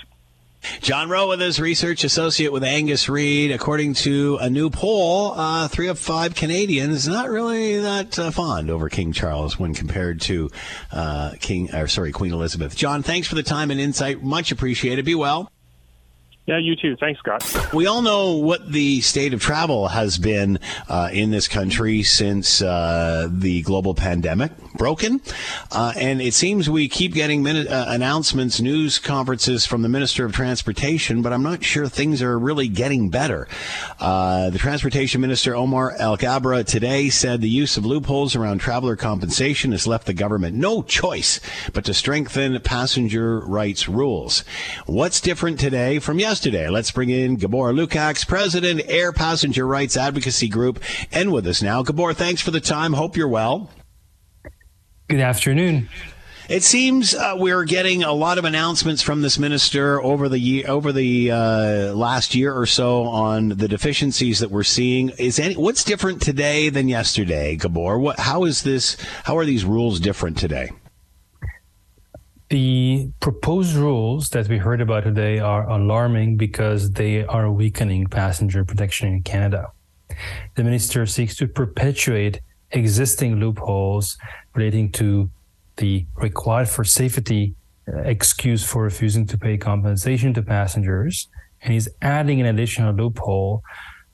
Jon 0.81 1.09
Roe 1.09 1.29
with 1.29 1.39
his 1.39 1.59
research 1.59 2.03
associate 2.03 2.51
with 2.51 2.63
Angus 2.63 3.07
Reid. 3.07 3.51
According 3.51 3.93
to 3.95 4.37
a 4.41 4.49
new 4.49 4.69
poll, 4.69 5.33
uh, 5.35 5.67
three 5.67 5.87
of 5.87 5.99
five 5.99 6.35
Canadians 6.35 7.07
not 7.07 7.29
really 7.29 7.79
that 7.79 8.17
uh, 8.17 8.31
fond 8.31 8.69
over 8.69 8.89
King 8.89 9.11
Charles 9.13 9.59
when 9.59 9.73
compared 9.73 10.21
to 10.21 10.49
uh, 10.91 11.33
King, 11.39 11.73
or 11.73 11.87
sorry, 11.87 12.11
Queen 12.11 12.33
Elizabeth. 12.33 12.75
Jon, 12.75 13.03
thanks 13.03 13.27
for 13.27 13.35
the 13.35 13.43
time 13.43 13.71
and 13.71 13.79
insight. 13.79 14.21
Much 14.23 14.51
appreciated. 14.51 15.05
Be 15.05 15.15
well. 15.15 15.52
Yeah, 16.45 16.57
you 16.57 16.75
too. 16.75 16.97
Thanks, 16.97 17.21
Scott. 17.21 17.73
We 17.73 17.87
all 17.87 18.01
know 18.01 18.33
what 18.33 18.69
the 18.69 18.99
state 18.99 19.33
of 19.33 19.41
travel 19.41 19.87
has 19.87 20.17
been 20.17 20.59
uh, 20.89 21.09
in 21.13 21.31
this 21.31 21.47
country 21.47 22.03
since 22.03 22.61
uh, 22.61 23.29
the 23.31 23.61
global 23.61 23.93
pandemic 23.93 24.51
broken. 24.73 25.21
Uh, 25.71 25.93
and 25.95 26.21
it 26.21 26.33
seems 26.33 26.69
we 26.69 26.89
keep 26.89 27.13
getting 27.13 27.43
minute, 27.43 27.67
uh, 27.67 27.85
announcements, 27.87 28.59
news 28.59 28.99
conferences 28.99 29.65
from 29.65 29.83
the 29.83 29.89
Minister 29.89 30.25
of 30.25 30.33
Transportation, 30.33 31.21
but 31.21 31.31
I'm 31.31 31.43
not 31.43 31.63
sure 31.63 31.87
things 31.87 32.21
are 32.21 32.37
really 32.37 32.67
getting 32.67 33.09
better. 33.09 33.47
Uh, 33.97 34.49
the 34.49 34.59
Transportation 34.59 35.21
Minister, 35.21 35.55
Omar 35.55 35.95
Alghabra, 35.97 36.65
today 36.65 37.09
said 37.09 37.39
the 37.39 37.47
use 37.47 37.77
of 37.77 37.85
loopholes 37.85 38.35
around 38.35 38.59
traveler 38.59 38.97
compensation 38.97 39.71
has 39.71 39.87
left 39.87 40.07
the 40.07 40.13
government 40.13 40.57
no 40.57 40.81
choice 40.81 41.39
but 41.71 41.85
to 41.85 41.93
strengthen 41.93 42.59
passenger 42.59 43.39
rights 43.39 43.87
rules. 43.87 44.43
What's 44.87 45.21
different 45.21 45.57
today 45.57 45.99
from 45.99 46.19
yesterday? 46.19 46.32
Yesterday. 46.33 46.67
Let's 46.67 46.89
bring 46.89 47.11
in 47.11 47.35
Gabor 47.35 47.73
Lukacs, 47.73 48.27
President, 48.27 48.81
Air 48.87 49.11
Passenger 49.11 49.67
Rights 49.67 49.95
Advocacy 49.95 50.47
Group, 50.47 50.79
and 51.11 51.31
with 51.31 51.45
us 51.45 51.61
now. 51.61 51.83
Gabor, 51.83 52.11
thanks 52.11 52.41
for 52.41 52.49
the 52.49 52.59
time. 52.59 52.93
Hope 52.93 53.15
you're 53.15 53.27
well. 53.27 53.69
Good 55.07 55.19
afternoon. 55.19 55.89
It 56.49 56.63
seems 56.63 57.13
uh, 57.13 57.35
we're 57.37 57.65
getting 57.65 58.01
a 58.01 58.13
lot 58.13 58.39
of 58.39 58.45
announcements 58.45 59.03
from 59.03 59.21
this 59.21 59.37
minister 59.37 60.01
over 60.01 60.27
the 60.27 60.39
year, 60.39 60.67
over 60.67 60.91
the 60.91 61.29
uh, 61.29 61.93
last 61.93 62.33
year 62.33 62.51
or 62.51 62.65
so 62.65 63.03
on 63.03 63.49
the 63.49 63.67
deficiencies 63.67 64.39
that 64.39 64.49
we're 64.49 64.63
seeing. 64.63 65.09
Is 65.19 65.37
any 65.37 65.53
what's 65.53 65.83
different 65.83 66.19
today 66.19 66.69
than 66.69 66.87
yesterday, 66.87 67.57
Gabor? 67.57 67.99
What 67.99 68.19
how 68.19 68.45
is 68.45 68.63
this? 68.63 68.97
How 69.25 69.37
are 69.37 69.45
these 69.45 69.65
rules 69.65 69.99
different 69.99 70.39
today? 70.39 70.71
The 72.53 73.09
proposed 73.19 73.75
rules 73.75 74.29
that 74.29 74.47
we 74.47 74.59
heard 74.59 74.79
about 74.79 75.05
today 75.05 75.39
are 75.39 75.67
alarming 75.67 76.37
because 76.37 76.91
they 76.91 77.25
are 77.25 77.51
weakening 77.51 78.05
passenger 78.05 78.63
protection 78.63 79.07
in 79.07 79.23
Canada. 79.23 79.71
The 80.53 80.63
minister 80.63 81.07
seeks 81.07 81.35
to 81.37 81.47
perpetuate 81.47 82.41
existing 82.69 83.37
loopholes 83.37 84.19
relating 84.53 84.91
to 84.91 85.31
the 85.77 86.05
required 86.15 86.69
for 86.69 86.83
safety 86.83 87.55
uh, 87.91 88.01
excuse 88.01 88.63
for 88.63 88.83
refusing 88.83 89.25
to 89.29 89.37
pay 89.39 89.57
compensation 89.57 90.31
to 90.35 90.43
passengers. 90.43 91.29
And 91.63 91.73
he's 91.73 91.89
adding 92.03 92.39
an 92.39 92.45
additional 92.45 92.93
loophole 92.93 93.63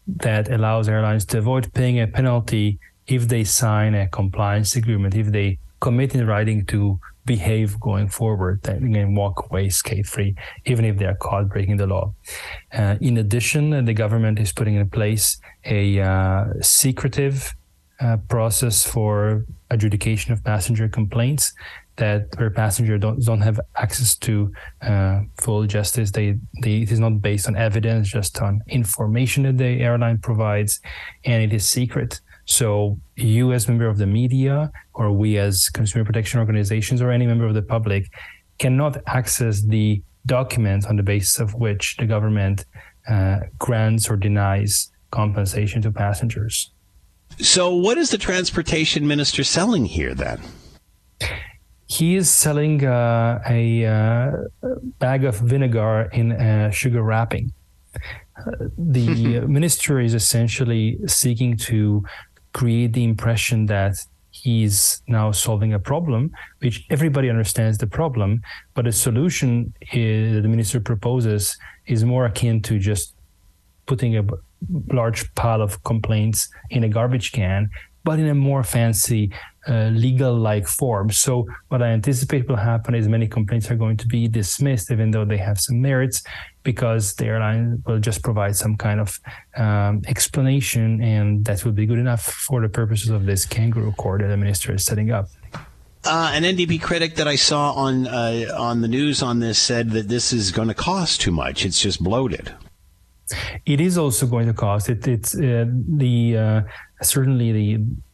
that 0.08 0.50
allows 0.50 0.88
airlines 0.88 1.26
to 1.26 1.40
avoid 1.40 1.74
paying 1.74 2.00
a 2.00 2.08
penalty 2.08 2.80
if 3.06 3.28
they 3.28 3.44
sign 3.44 3.96
a 3.96 4.08
compliance 4.08 4.78
agreement, 4.78 5.14
if 5.14 5.28
they 5.28 5.60
commit 5.82 6.16
in 6.16 6.26
writing 6.26 6.66
to 6.68 7.02
behave 7.30 7.80
going 7.80 8.10
forward, 8.10 8.56
can 8.64 9.14
walk 9.14 9.36
away 9.46 9.70
scot 9.70 10.04
free, 10.14 10.32
even 10.66 10.84
if 10.84 10.98
they 10.98 11.06
are 11.06 11.20
caught 11.28 11.48
breaking 11.48 11.78
the 11.78 11.86
law. 11.86 12.06
Uh, 12.74 12.96
in 13.02 13.18
addition, 13.18 13.86
the 13.86 13.94
government 13.94 14.40
is 14.40 14.52
putting 14.52 14.76
in 14.82 14.90
place 14.90 15.26
a 15.64 15.84
uh, 16.00 16.46
secretive 16.62 17.54
uh, 18.00 18.18
process 18.34 18.78
for 18.94 19.46
adjudication 19.70 20.34
of 20.34 20.44
passenger 20.44 20.88
complaints 20.90 21.54
that 21.98 22.22
where 22.38 22.50
passengers 22.50 23.00
don't, 23.00 23.24
don't 23.24 23.42
have 23.50 23.60
access 23.76 24.16
to 24.16 24.52
uh, 24.82 25.20
full 25.44 25.68
justice. 25.68 26.10
They, 26.10 26.40
they, 26.64 26.78
it 26.84 26.92
is 26.92 27.00
not 27.00 27.22
based 27.22 27.48
on 27.48 27.56
evidence, 27.56 28.10
just 28.10 28.42
on 28.42 28.62
information 28.68 29.44
that 29.44 29.58
the 29.58 29.84
airline 29.88 30.18
provides, 30.18 30.82
and 31.26 31.44
it 31.44 31.54
is 31.54 31.70
secret. 31.70 32.22
So 32.50 32.98
you 33.16 33.54
as 33.54 33.68
member 33.68 33.88
of 33.88 34.00
the 34.00 34.08
media, 34.08 34.72
or 34.96 35.12
we 35.12 35.38
as 35.38 35.70
consumer 35.70 36.04
protection 36.04 36.40
organizations, 36.40 37.00
or 37.00 37.12
any 37.12 37.28
member 37.28 37.46
of 37.46 37.54
the 37.54 37.62
public, 37.62 38.10
cannot 38.58 38.98
access 39.06 39.62
the 39.62 40.02
documents 40.26 40.88
on 40.88 40.96
the 40.96 41.04
basis 41.04 41.40
of 41.40 41.54
which 41.54 41.96
the 41.98 42.08
government 42.08 42.66
uh, 43.08 43.42
grants 43.60 44.10
or 44.10 44.18
denies 44.18 44.92
compensation 45.12 45.82
to 45.84 45.92
passengers. 45.92 46.72
So, 47.38 47.76
what 47.76 48.00
is 48.00 48.10
the 48.10 48.18
transportation 48.18 49.08
minister 49.08 49.44
selling 49.44 49.86
here 49.86 50.16
then? 50.16 50.42
He 51.86 52.16
is 52.16 52.34
selling 52.34 52.84
uh, 52.84 53.42
a 53.48 53.86
uh, 53.86 54.32
bag 54.98 55.24
of 55.24 55.36
vinegar 55.38 56.10
in 56.14 56.32
uh, 56.32 56.72
sugar 56.72 57.04
wrapping. 57.04 57.54
Uh, 58.38 58.52
the 58.78 59.40
minister 59.48 60.00
is 60.00 60.14
essentially 60.14 61.00
seeking 61.08 61.58
to 61.58 62.04
create 62.54 62.94
the 62.94 63.04
impression 63.04 63.66
that 63.68 63.96
he's 64.32 65.02
now 65.08 65.32
solving 65.32 65.74
a 65.74 65.80
problem, 65.80 66.32
which 66.60 66.86
everybody 66.90 67.30
understands 67.30 67.78
the 67.78 67.88
problem, 67.88 68.42
but 68.74 68.86
the 68.86 68.92
solution 68.92 69.74
is, 69.92 70.42
the 70.42 70.48
minister 70.48 70.80
proposes 70.80 71.58
is 71.88 72.04
more 72.04 72.26
akin 72.26 72.62
to 72.62 72.80
just 72.80 73.16
putting 73.86 74.18
a 74.18 74.24
large 74.94 75.34
pile 75.36 75.62
of 75.62 75.84
complaints 75.84 76.48
in 76.70 76.84
a 76.84 76.90
garbage 76.90 77.32
can, 77.32 77.70
but 78.04 78.20
in 78.20 78.28
a 78.28 78.36
more 78.36 78.64
fancy 78.64 79.32
uh, 79.68 79.90
legal 79.94 80.36
like 80.36 80.68
form. 80.68 81.10
So, 81.12 81.46
what 81.68 81.82
I 81.82 81.88
anticipate 81.88 82.48
will 82.48 82.56
happen 82.56 82.96
is 82.96 83.08
many 83.08 83.28
complaints 83.28 83.70
are 83.70 83.76
going 83.76 83.98
to 83.98 84.08
be 84.08 84.28
dismissed, 84.28 84.92
even 84.92 85.12
though 85.12 85.26
they 85.26 85.38
have 85.38 85.60
some 85.60 85.82
merits, 85.82 86.24
because 86.72 87.16
the 87.16 87.26
airline 87.26 87.82
will 87.88 88.02
just 88.10 88.20
provide 88.30 88.56
some 88.64 88.76
kind 88.86 89.00
of 89.06 89.20
um, 89.66 89.94
explanation, 90.14 91.02
and 91.02 91.44
that 91.48 91.66
will 91.66 91.78
be 91.82 91.88
good 91.92 92.02
enough 92.06 92.24
for 92.48 92.62
the 92.62 92.70
purposes 92.70 93.10
of 93.10 93.22
this 93.26 93.42
kangaroo 93.56 93.94
court 93.94 94.22
that 94.22 94.28
the 94.28 94.38
minister 94.46 94.70
is 94.78 94.86
setting 94.86 95.10
up. 95.18 95.26
Uh, 96.06 96.32
an 96.36 96.44
NDP 96.44 96.80
critic 96.90 97.16
that 97.16 97.28
I 97.28 97.38
saw 97.50 97.64
on 97.86 97.96
uh, 98.08 98.70
on 98.70 98.76
the 98.82 98.88
news 98.88 99.18
on 99.30 99.36
this 99.46 99.58
said 99.70 99.86
that 99.96 100.08
this 100.08 100.26
is 100.40 100.46
going 100.58 100.70
to 100.74 100.78
cost 100.92 101.14
too 101.22 101.34
much. 101.44 101.58
It's 101.66 101.82
just 101.88 102.00
bloated. 102.10 102.54
It 103.66 103.80
is 103.88 103.98
also 103.98 104.24
going 104.28 104.48
to 104.48 104.58
cost. 104.68 104.90
It, 104.94 105.08
it's 105.16 105.32
uh, 105.36 105.66
the 106.04 106.38
uh, 106.46 106.62
certainly 107.02 107.50
the 107.60 107.68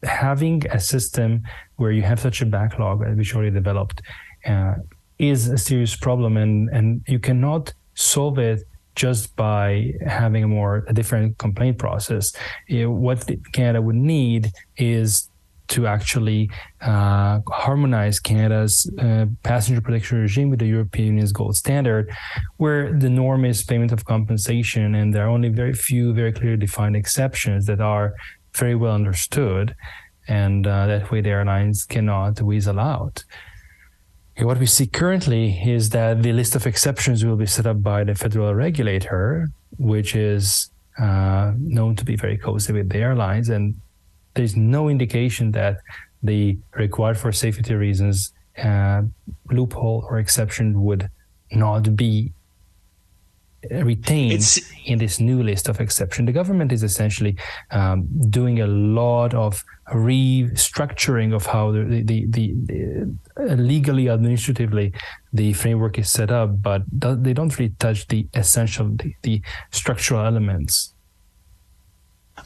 having 0.07 0.57
a 0.79 0.79
system 0.79 1.29
where 1.79 1.91
you 1.97 2.03
have 2.11 2.19
such 2.27 2.41
a 2.41 2.47
backlog 2.57 2.97
we 3.19 3.25
already 3.35 3.51
developed 3.61 3.97
uh, 4.53 4.75
is 5.19 5.39
a 5.57 5.57
serious 5.57 5.95
problem, 6.07 6.31
and 6.43 6.69
and 6.77 6.87
you 7.13 7.19
cannot 7.19 7.73
solve 7.95 8.37
it 8.37 8.63
just 8.95 9.35
by 9.35 9.91
having 10.07 10.43
a 10.43 10.47
more 10.47 10.85
a 10.87 10.93
different 10.93 11.37
complaint 11.37 11.77
process. 11.77 12.33
what 12.69 13.29
Canada 13.51 13.81
would 13.81 13.95
need 13.95 14.51
is 14.77 15.29
to 15.67 15.87
actually 15.87 16.49
uh, 16.81 17.39
harmonize 17.49 18.19
Canada's 18.19 18.89
uh, 18.99 19.25
passenger 19.43 19.81
protection 19.81 20.21
regime 20.21 20.49
with 20.49 20.59
the 20.59 20.67
European 20.67 21.07
Union's 21.07 21.31
gold 21.31 21.55
standard, 21.55 22.11
where 22.57 22.93
the 22.93 23.09
norm 23.09 23.45
is 23.45 23.63
payment 23.63 23.91
of 23.91 24.05
compensation, 24.05 24.95
and 24.95 25.13
there 25.13 25.25
are 25.25 25.29
only 25.29 25.49
very 25.49 25.73
few, 25.73 26.13
very 26.13 26.31
clearly 26.31 26.57
defined 26.57 26.95
exceptions 26.95 27.65
that 27.65 27.81
are 27.81 28.13
very 28.55 28.75
well 28.75 28.93
understood, 28.93 29.75
and 30.27 30.67
uh, 30.67 30.85
that 30.87 31.11
way 31.11 31.21
the 31.21 31.29
airlines 31.29 31.83
cannot 31.83 32.41
weasel 32.41 32.79
out. 32.79 33.23
What 34.39 34.59
we 34.59 34.65
see 34.65 34.85
currently 34.85 35.61
is 35.65 35.89
that 35.91 36.21
the 36.21 36.33
list 36.33 36.55
of 36.55 36.67
exceptions 36.67 37.23
will 37.23 37.37
be 37.37 37.45
set 37.45 37.65
up 37.65 37.81
by 37.81 38.03
the 38.03 38.15
federal 38.15 38.53
regulator, 38.53 39.49
which 39.77 40.13
is 40.13 40.69
uh, 40.99 41.53
known 41.57 41.95
to 41.95 42.03
be 42.03 42.17
very 42.17 42.37
cozy 42.37 42.73
with 42.73 42.89
the 42.89 42.97
airlines, 42.97 43.47
and 43.47 43.75
there's 44.33 44.57
no 44.57 44.89
indication 44.89 45.51
that 45.51 45.77
the 46.21 46.57
required 46.73 47.17
for 47.17 47.31
safety 47.31 47.73
reasons 47.75 48.33
uh, 48.61 49.03
loophole 49.51 50.05
or 50.09 50.19
exception 50.19 50.83
would 50.83 51.09
not 51.51 51.95
be 51.95 52.31
retained 53.71 54.33
it's, 54.33 54.59
in 54.85 54.99
this 54.99 55.19
new 55.19 55.41
list 55.43 55.69
of 55.69 55.79
exception. 55.79 56.25
The 56.25 56.31
government 56.31 56.71
is 56.71 56.83
essentially 56.83 57.37
um, 57.71 58.07
doing 58.29 58.61
a 58.61 58.67
lot 58.67 59.33
of 59.33 59.63
restructuring 59.93 61.33
of 61.33 61.45
how 61.45 61.71
the, 61.71 62.01
the, 62.03 62.25
the, 62.27 62.53
the 62.55 63.17
uh, 63.37 63.53
legally, 63.55 64.09
administratively, 64.09 64.93
the 65.33 65.53
framework 65.53 65.99
is 65.99 66.09
set 66.09 66.31
up, 66.31 66.61
but 66.61 66.83
they 66.91 67.33
don't 67.33 67.57
really 67.59 67.73
touch 67.79 68.07
the 68.07 68.27
essential, 68.33 68.89
the, 68.89 69.13
the 69.21 69.41
structural 69.71 70.25
elements 70.25 70.95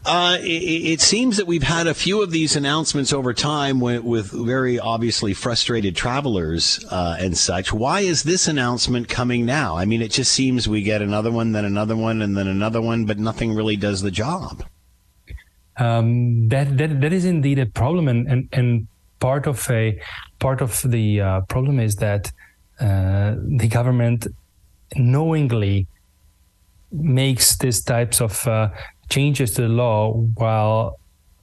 uh, 0.06 0.38
it, 0.40 0.46
it, 0.46 1.02
seems 1.02 1.38
that 1.38 1.48
we've 1.48 1.64
had 1.64 1.88
a 1.88 1.94
few 1.94 2.22
of 2.22 2.32
these 2.32 2.56
announcements 2.56 3.12
over 3.12 3.34
time 3.34 3.80
with, 3.80 4.04
with 4.04 4.32
very 4.32 4.80
obviously 4.80 5.34
frustrated 5.34 5.96
travelers 5.96 6.84
uh, 6.90 7.18
and 7.20 7.38
such. 7.38 7.74
Why 7.74 8.02
is 8.02 8.24
this 8.24 8.48
announcement 8.48 9.10
coming 9.10 9.46
now? 9.46 9.78
I 9.78 9.86
mean, 9.86 10.02
it 10.02 10.12
just 10.12 10.32
seems 10.32 10.70
we 10.70 10.84
get 10.84 11.02
another 11.02 11.32
one, 11.32 11.52
then 11.52 11.66
another 11.66 11.98
one, 11.98 12.22
and 12.22 12.38
then 12.38 12.48
another 12.48 12.82
one, 12.82 13.06
but 13.06 13.20
nothing 13.20 13.54
really 13.54 13.76
does 13.76 14.02
the 14.02 14.12
job. 14.12 14.64
Um, 15.80 16.50
that, 16.50 16.78
that 16.78 17.02
that 17.02 17.14
is 17.14 17.26
indeed 17.26 17.60
a 17.60 17.66
problem, 17.66 18.08
and, 18.08 18.28
and, 18.28 18.50
and 18.52 18.88
part 19.20 19.48
of 19.48 19.70
a 19.70 20.00
part 20.40 20.62
of 20.62 20.82
the 20.84 21.22
uh, 21.22 21.42
problem 21.42 21.80
is 21.80 21.96
that 21.98 22.32
uh, 22.80 23.36
the 23.58 23.68
government 23.68 24.28
knowingly 24.96 25.88
makes 26.92 27.58
these 27.58 27.84
types 27.84 28.22
of 28.22 28.48
uh, 28.48 28.70
changes 29.10 29.54
to 29.54 29.64
the 29.64 29.70
law 29.70 30.14
while 30.36 31.00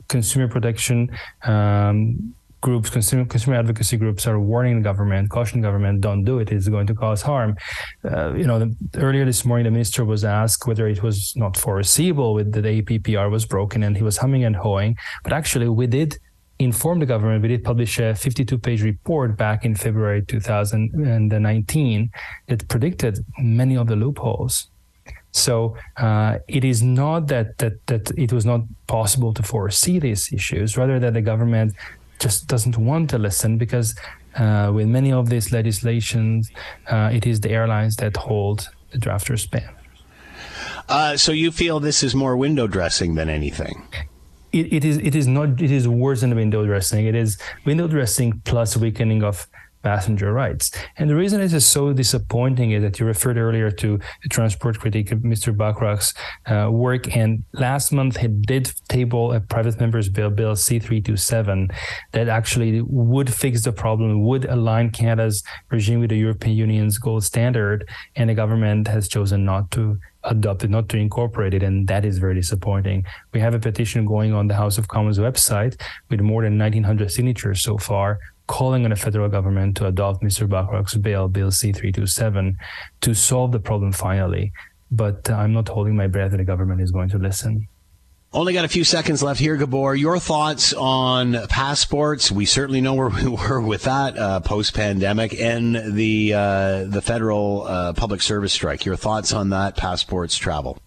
consumer 0.09 0.49
protection 0.49 1.11
um, 1.45 2.35
groups, 2.67 2.91
consumer 2.91 3.25
consumer 3.35 3.57
advocacy 3.63 3.97
groups 3.97 4.23
are 4.31 4.39
warning 4.53 4.75
the 4.81 4.87
government, 4.91 5.31
cautioning 5.37 5.63
the 5.63 5.69
government, 5.69 5.95
don't 6.09 6.25
do 6.31 6.35
it. 6.43 6.47
It's 6.55 6.69
going 6.77 6.89
to 6.93 6.97
cause 7.05 7.23
harm. 7.23 7.51
Uh, 8.05 8.35
you 8.41 8.47
know, 8.49 8.59
the, 8.63 8.69
earlier 9.07 9.25
this 9.25 9.43
morning, 9.49 9.65
the 9.69 9.75
minister 9.79 10.03
was 10.05 10.23
asked 10.25 10.67
whether 10.67 10.87
it 10.95 11.01
was 11.09 11.17
not 11.37 11.53
foreseeable 11.57 12.31
with 12.37 12.49
that 12.53 12.63
the 12.63 12.75
APPR 12.83 13.31
was 13.37 13.45
broken, 13.47 13.79
and 13.85 13.93
he 13.97 14.05
was 14.11 14.17
humming 14.23 14.45
and 14.49 14.57
hawing. 14.65 14.93
But 15.25 15.33
actually, 15.33 15.69
we 15.81 15.87
did 15.99 16.11
inform 16.59 16.97
the 16.99 17.07
government. 17.15 17.39
We 17.47 17.51
did 17.55 17.63
publish 17.73 17.93
a 17.99 18.09
52-page 18.25 18.83
report 18.83 19.37
back 19.37 19.65
in 19.65 19.73
February 19.77 20.23
2019 20.23 22.11
that 22.49 22.69
predicted 22.69 23.25
many 23.61 23.77
of 23.83 23.87
the 23.87 23.97
loopholes. 24.05 24.55
So 25.31 25.77
uh, 25.99 26.39
it 26.49 26.65
is 26.65 26.83
not 26.83 27.21
that, 27.33 27.59
that 27.59 27.75
that 27.91 28.05
it 28.25 28.33
was 28.33 28.45
not 28.53 28.61
possible 28.87 29.33
to 29.39 29.43
foresee 29.43 29.99
these 30.07 30.33
issues, 30.33 30.69
rather 30.81 30.99
that 30.99 31.13
the 31.13 31.25
government 31.33 31.75
just 32.19 32.47
doesn't 32.47 32.77
want 32.77 33.11
to 33.11 33.19
listen 33.19 33.59
because 33.59 33.95
uh, 34.37 34.71
with 34.75 34.89
many 34.89 35.13
of 35.13 35.29
these 35.29 35.53
legislations, 35.53 36.51
uh, 36.89 37.11
it 37.13 37.27
is 37.27 37.41
the 37.41 37.51
airlines 37.51 37.97
that 37.97 38.17
hold 38.17 38.69
the 38.91 38.99
drafter's 38.99 39.47
pen. 39.47 39.69
Uh, 40.89 41.17
so 41.17 41.33
you 41.33 41.51
feel 41.51 41.81
this 41.81 42.03
is 42.03 42.15
more 42.15 42.37
window 42.37 42.67
dressing 42.67 43.15
than 43.15 43.29
anything? 43.29 43.87
It, 44.53 44.73
it 44.73 44.85
is. 44.85 44.99
It 44.99 45.15
is 45.15 45.27
not. 45.27 45.61
It 45.61 45.71
is 45.71 45.89
worse 45.89 46.21
than 46.21 46.35
window 46.35 46.65
dressing. 46.65 47.07
It 47.07 47.15
is 47.15 47.39
window 47.65 47.89
dressing 47.89 48.41
plus 48.45 48.77
weakening 48.77 49.23
of 49.23 49.49
passenger 49.87 50.33
rights. 50.33 50.73
And 50.97 51.09
the 51.09 51.15
reason 51.15 51.41
it 51.41 51.53
is 51.53 51.65
so 51.65 51.93
disappointing 51.93 52.73
is 52.73 52.83
that 52.83 52.99
you 52.99 53.07
referred 53.07 53.39
earlier 53.39 53.71
to 53.83 53.99
the 54.23 54.29
transport 54.29 54.81
critic, 54.81 55.07
Mr. 55.35 55.57
Bachrach's 55.61 56.13
uh, 56.53 56.69
work. 56.73 57.17
And 57.17 57.45
last 57.53 57.93
month, 57.93 58.17
he 58.17 58.27
did 58.27 58.65
table 58.89 59.33
a 59.33 59.39
private 59.39 59.79
member's 59.79 60.09
bill, 60.09 60.31
Bill 60.31 60.55
C327, 60.55 61.73
that 62.15 62.29
actually 62.29 62.83
would 62.83 63.33
fix 63.33 63.63
the 63.63 63.73
problem, 63.73 64.25
would 64.25 64.45
align 64.47 64.91
Canada's 64.91 65.45
regime 65.71 66.01
with 66.01 66.11
the 66.11 66.19
European 66.27 66.57
Union's 66.57 66.99
gold 66.99 67.23
standard. 67.23 67.89
And 68.17 68.29
the 68.29 68.35
government 68.35 68.89
has 68.89 69.07
chosen 69.07 69.45
not 69.45 69.71
to 69.77 69.99
adopt 70.27 70.65
it, 70.65 70.71
not 70.71 70.89
to 70.89 70.97
incorporate 70.97 71.55
it, 71.55 71.63
and 71.63 71.87
that 71.87 72.05
is 72.05 72.19
very 72.19 72.35
disappointing. 72.35 73.05
We 73.33 73.39
have 73.39 73.55
a 73.55 73.61
petition 73.61 74.05
going 74.05 74.35
on 74.35 74.49
the 74.49 74.55
House 74.55 74.79
of 74.79 74.89
Commons 74.89 75.19
website 75.19 75.81
with 76.11 76.21
more 76.21 76.43
than 76.43 76.59
1,900 76.59 77.13
signatures 77.13 77.63
so 77.63 77.79
far, 77.79 78.19
calling 78.47 78.85
on 78.85 78.91
the 78.91 78.97
federal 78.97 79.29
government 79.29 79.77
to 79.79 79.87
adopt 79.87 80.23
Mr. 80.23 80.49
Bachrach's 80.49 80.97
bill, 80.97 81.29
Bill 81.29 81.51
C327, 81.51 82.55
to 83.01 83.15
solve 83.15 83.53
the 83.53 83.61
problem 83.61 83.93
finally. 83.93 84.53
But 84.91 85.29
I'm 85.31 85.53
not 85.53 85.69
holding 85.69 85.97
my 85.97 86.07
breath 86.07 86.31
that 86.31 86.37
the 86.37 86.45
government 86.45 86.81
is 86.81 86.91
going 86.91 87.09
to 87.11 87.19
listen. 87.19 87.69
Only 88.33 88.53
got 88.53 88.65
a 88.65 88.69
few 88.69 88.85
seconds 88.85 89.23
left 89.23 89.41
here, 89.41 89.57
Gabor. 89.57 89.95
Your 89.95 90.19
thoughts 90.19 90.75
on 90.75 91.47
passports? 91.49 92.31
We 92.31 92.45
certainly 92.45 92.81
know 92.81 92.95
where 92.95 93.09
we 93.09 93.29
were 93.29 93.61
with 93.61 93.85
that 93.85 94.19
uh, 94.19 94.41
post-pandemic, 94.41 95.41
and 95.41 95.97
the 95.97 96.35
uh, 96.35 96.85
the 96.85 97.01
federal 97.01 97.63
uh, 97.63 97.93
public 97.95 98.21
service 98.21 98.53
strike. 98.53 98.85
Your 98.85 98.97
thoughts 98.97 99.33
on 99.33 99.51
that? 99.51 99.77
Passports 99.77 100.37
travel. 100.37 100.79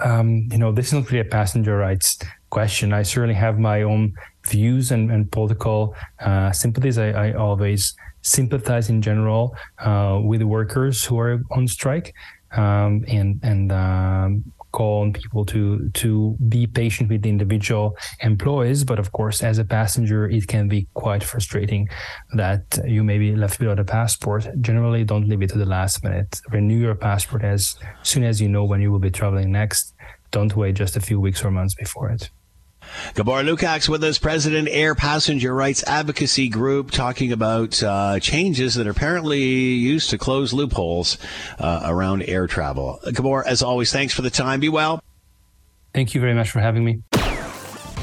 Um, 0.00 0.48
you 0.50 0.58
know, 0.58 0.72
this 0.72 0.88
is 0.88 0.92
not 0.92 1.10
really 1.10 1.26
a 1.26 1.30
passenger 1.30 1.76
rights 1.76 2.18
question. 2.50 2.92
I 2.92 3.04
certainly 3.04 3.36
have 3.36 3.58
my 3.58 3.82
own 3.82 4.14
views 4.46 4.90
and, 4.90 5.10
and 5.10 5.30
political 5.30 5.94
uh, 6.20 6.52
sympathies. 6.52 6.98
I, 6.98 7.10
I, 7.10 7.32
always 7.32 7.94
sympathize 8.22 8.88
in 8.88 9.02
general 9.02 9.54
uh, 9.78 10.20
with 10.22 10.42
workers 10.42 11.04
who 11.04 11.18
are 11.18 11.42
on 11.50 11.68
strike. 11.68 12.14
Um, 12.56 13.04
and 13.06 13.38
and 13.44 13.70
um, 13.70 14.44
call 14.72 15.02
on 15.02 15.12
people 15.12 15.44
to 15.44 15.88
to 15.90 16.36
be 16.48 16.66
patient 16.66 17.10
with 17.10 17.22
the 17.22 17.28
individual 17.28 17.96
employees 18.20 18.84
but 18.84 18.98
of 18.98 19.12
course 19.12 19.42
as 19.42 19.58
a 19.58 19.64
passenger 19.64 20.28
it 20.28 20.46
can 20.46 20.68
be 20.68 20.86
quite 20.94 21.24
frustrating 21.24 21.88
that 22.34 22.62
you 22.86 23.02
may 23.02 23.18
be 23.18 23.34
left 23.34 23.58
without 23.58 23.78
a 23.78 23.84
passport 23.84 24.48
generally 24.60 25.04
don't 25.04 25.28
leave 25.28 25.42
it 25.42 25.50
to 25.50 25.58
the 25.58 25.66
last 25.66 26.04
minute 26.04 26.40
renew 26.50 26.78
your 26.78 26.94
passport 26.94 27.42
as 27.42 27.76
soon 28.02 28.24
as 28.24 28.40
you 28.40 28.48
know 28.48 28.64
when 28.64 28.80
you 28.80 28.92
will 28.92 28.98
be 28.98 29.10
traveling 29.10 29.50
next 29.50 29.94
don't 30.30 30.54
wait 30.54 30.74
just 30.74 30.96
a 30.96 31.00
few 31.00 31.18
weeks 31.18 31.44
or 31.44 31.50
months 31.50 31.74
before 31.74 32.10
it 32.10 32.30
Gabor 33.14 33.42
Lukacs 33.42 33.88
with 33.88 34.02
us, 34.04 34.18
President 34.18 34.68
Air 34.70 34.94
Passenger 34.94 35.54
Rights 35.54 35.82
Advocacy 35.86 36.48
Group, 36.48 36.90
talking 36.90 37.32
about 37.32 37.82
uh, 37.82 38.20
changes 38.20 38.74
that 38.74 38.86
are 38.86 38.90
apparently 38.90 39.40
used 39.40 40.10
to 40.10 40.18
close 40.18 40.52
loopholes 40.52 41.18
uh, 41.58 41.82
around 41.84 42.22
air 42.22 42.46
travel. 42.46 43.00
Gabor, 43.12 43.46
as 43.46 43.62
always, 43.62 43.92
thanks 43.92 44.14
for 44.14 44.22
the 44.22 44.30
time. 44.30 44.60
Be 44.60 44.68
well. 44.68 45.02
Thank 45.92 46.14
you 46.14 46.20
very 46.20 46.34
much 46.34 46.50
for 46.50 46.60
having 46.60 46.84
me. 46.84 47.02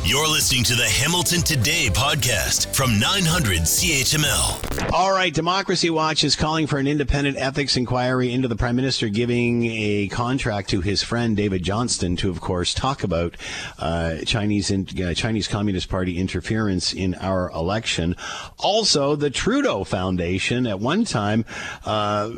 You're 0.08 0.30
listening 0.30 0.64
to 0.64 0.76
the 0.76 0.88
Hamilton 0.88 1.42
Today 1.42 1.90
podcast 1.92 2.74
from 2.74 2.98
900 2.98 3.64
CHML. 3.64 4.94
All 4.94 5.12
right, 5.12 5.34
Democracy 5.34 5.90
Watch 5.90 6.24
is 6.24 6.38
calling 6.38 6.66
for 6.66 6.80
an 6.80 6.88
independent 6.88 7.36
ethics 7.36 7.76
inquiry 7.76 8.32
into 8.32 8.48
the 8.48 8.56
Prime 8.56 8.78
Minister 8.78 9.10
giving 9.10 9.66
a 9.66 10.08
contract 10.08 10.70
to 10.70 10.80
his 10.80 11.04
friend 11.04 11.36
David 11.36 11.62
Johnston 11.62 12.16
to, 12.18 12.30
of 12.30 12.40
course, 12.40 12.74
talk 12.74 13.04
about 13.04 13.36
uh, 13.80 14.20
Chinese 14.26 14.72
in, 14.72 14.88
uh, 15.04 15.14
Chinese 15.14 15.50
Communist 15.50 15.90
Party 15.90 16.18
interference 16.18 16.94
in 16.94 17.14
our 17.16 17.52
election. 17.52 18.16
Also, 18.58 19.18
the 19.18 19.30
Trudeau 19.30 19.84
Foundation, 19.84 20.68
at 20.68 20.80
one 20.80 21.04
time, 21.04 21.44
uh, 21.84 22.32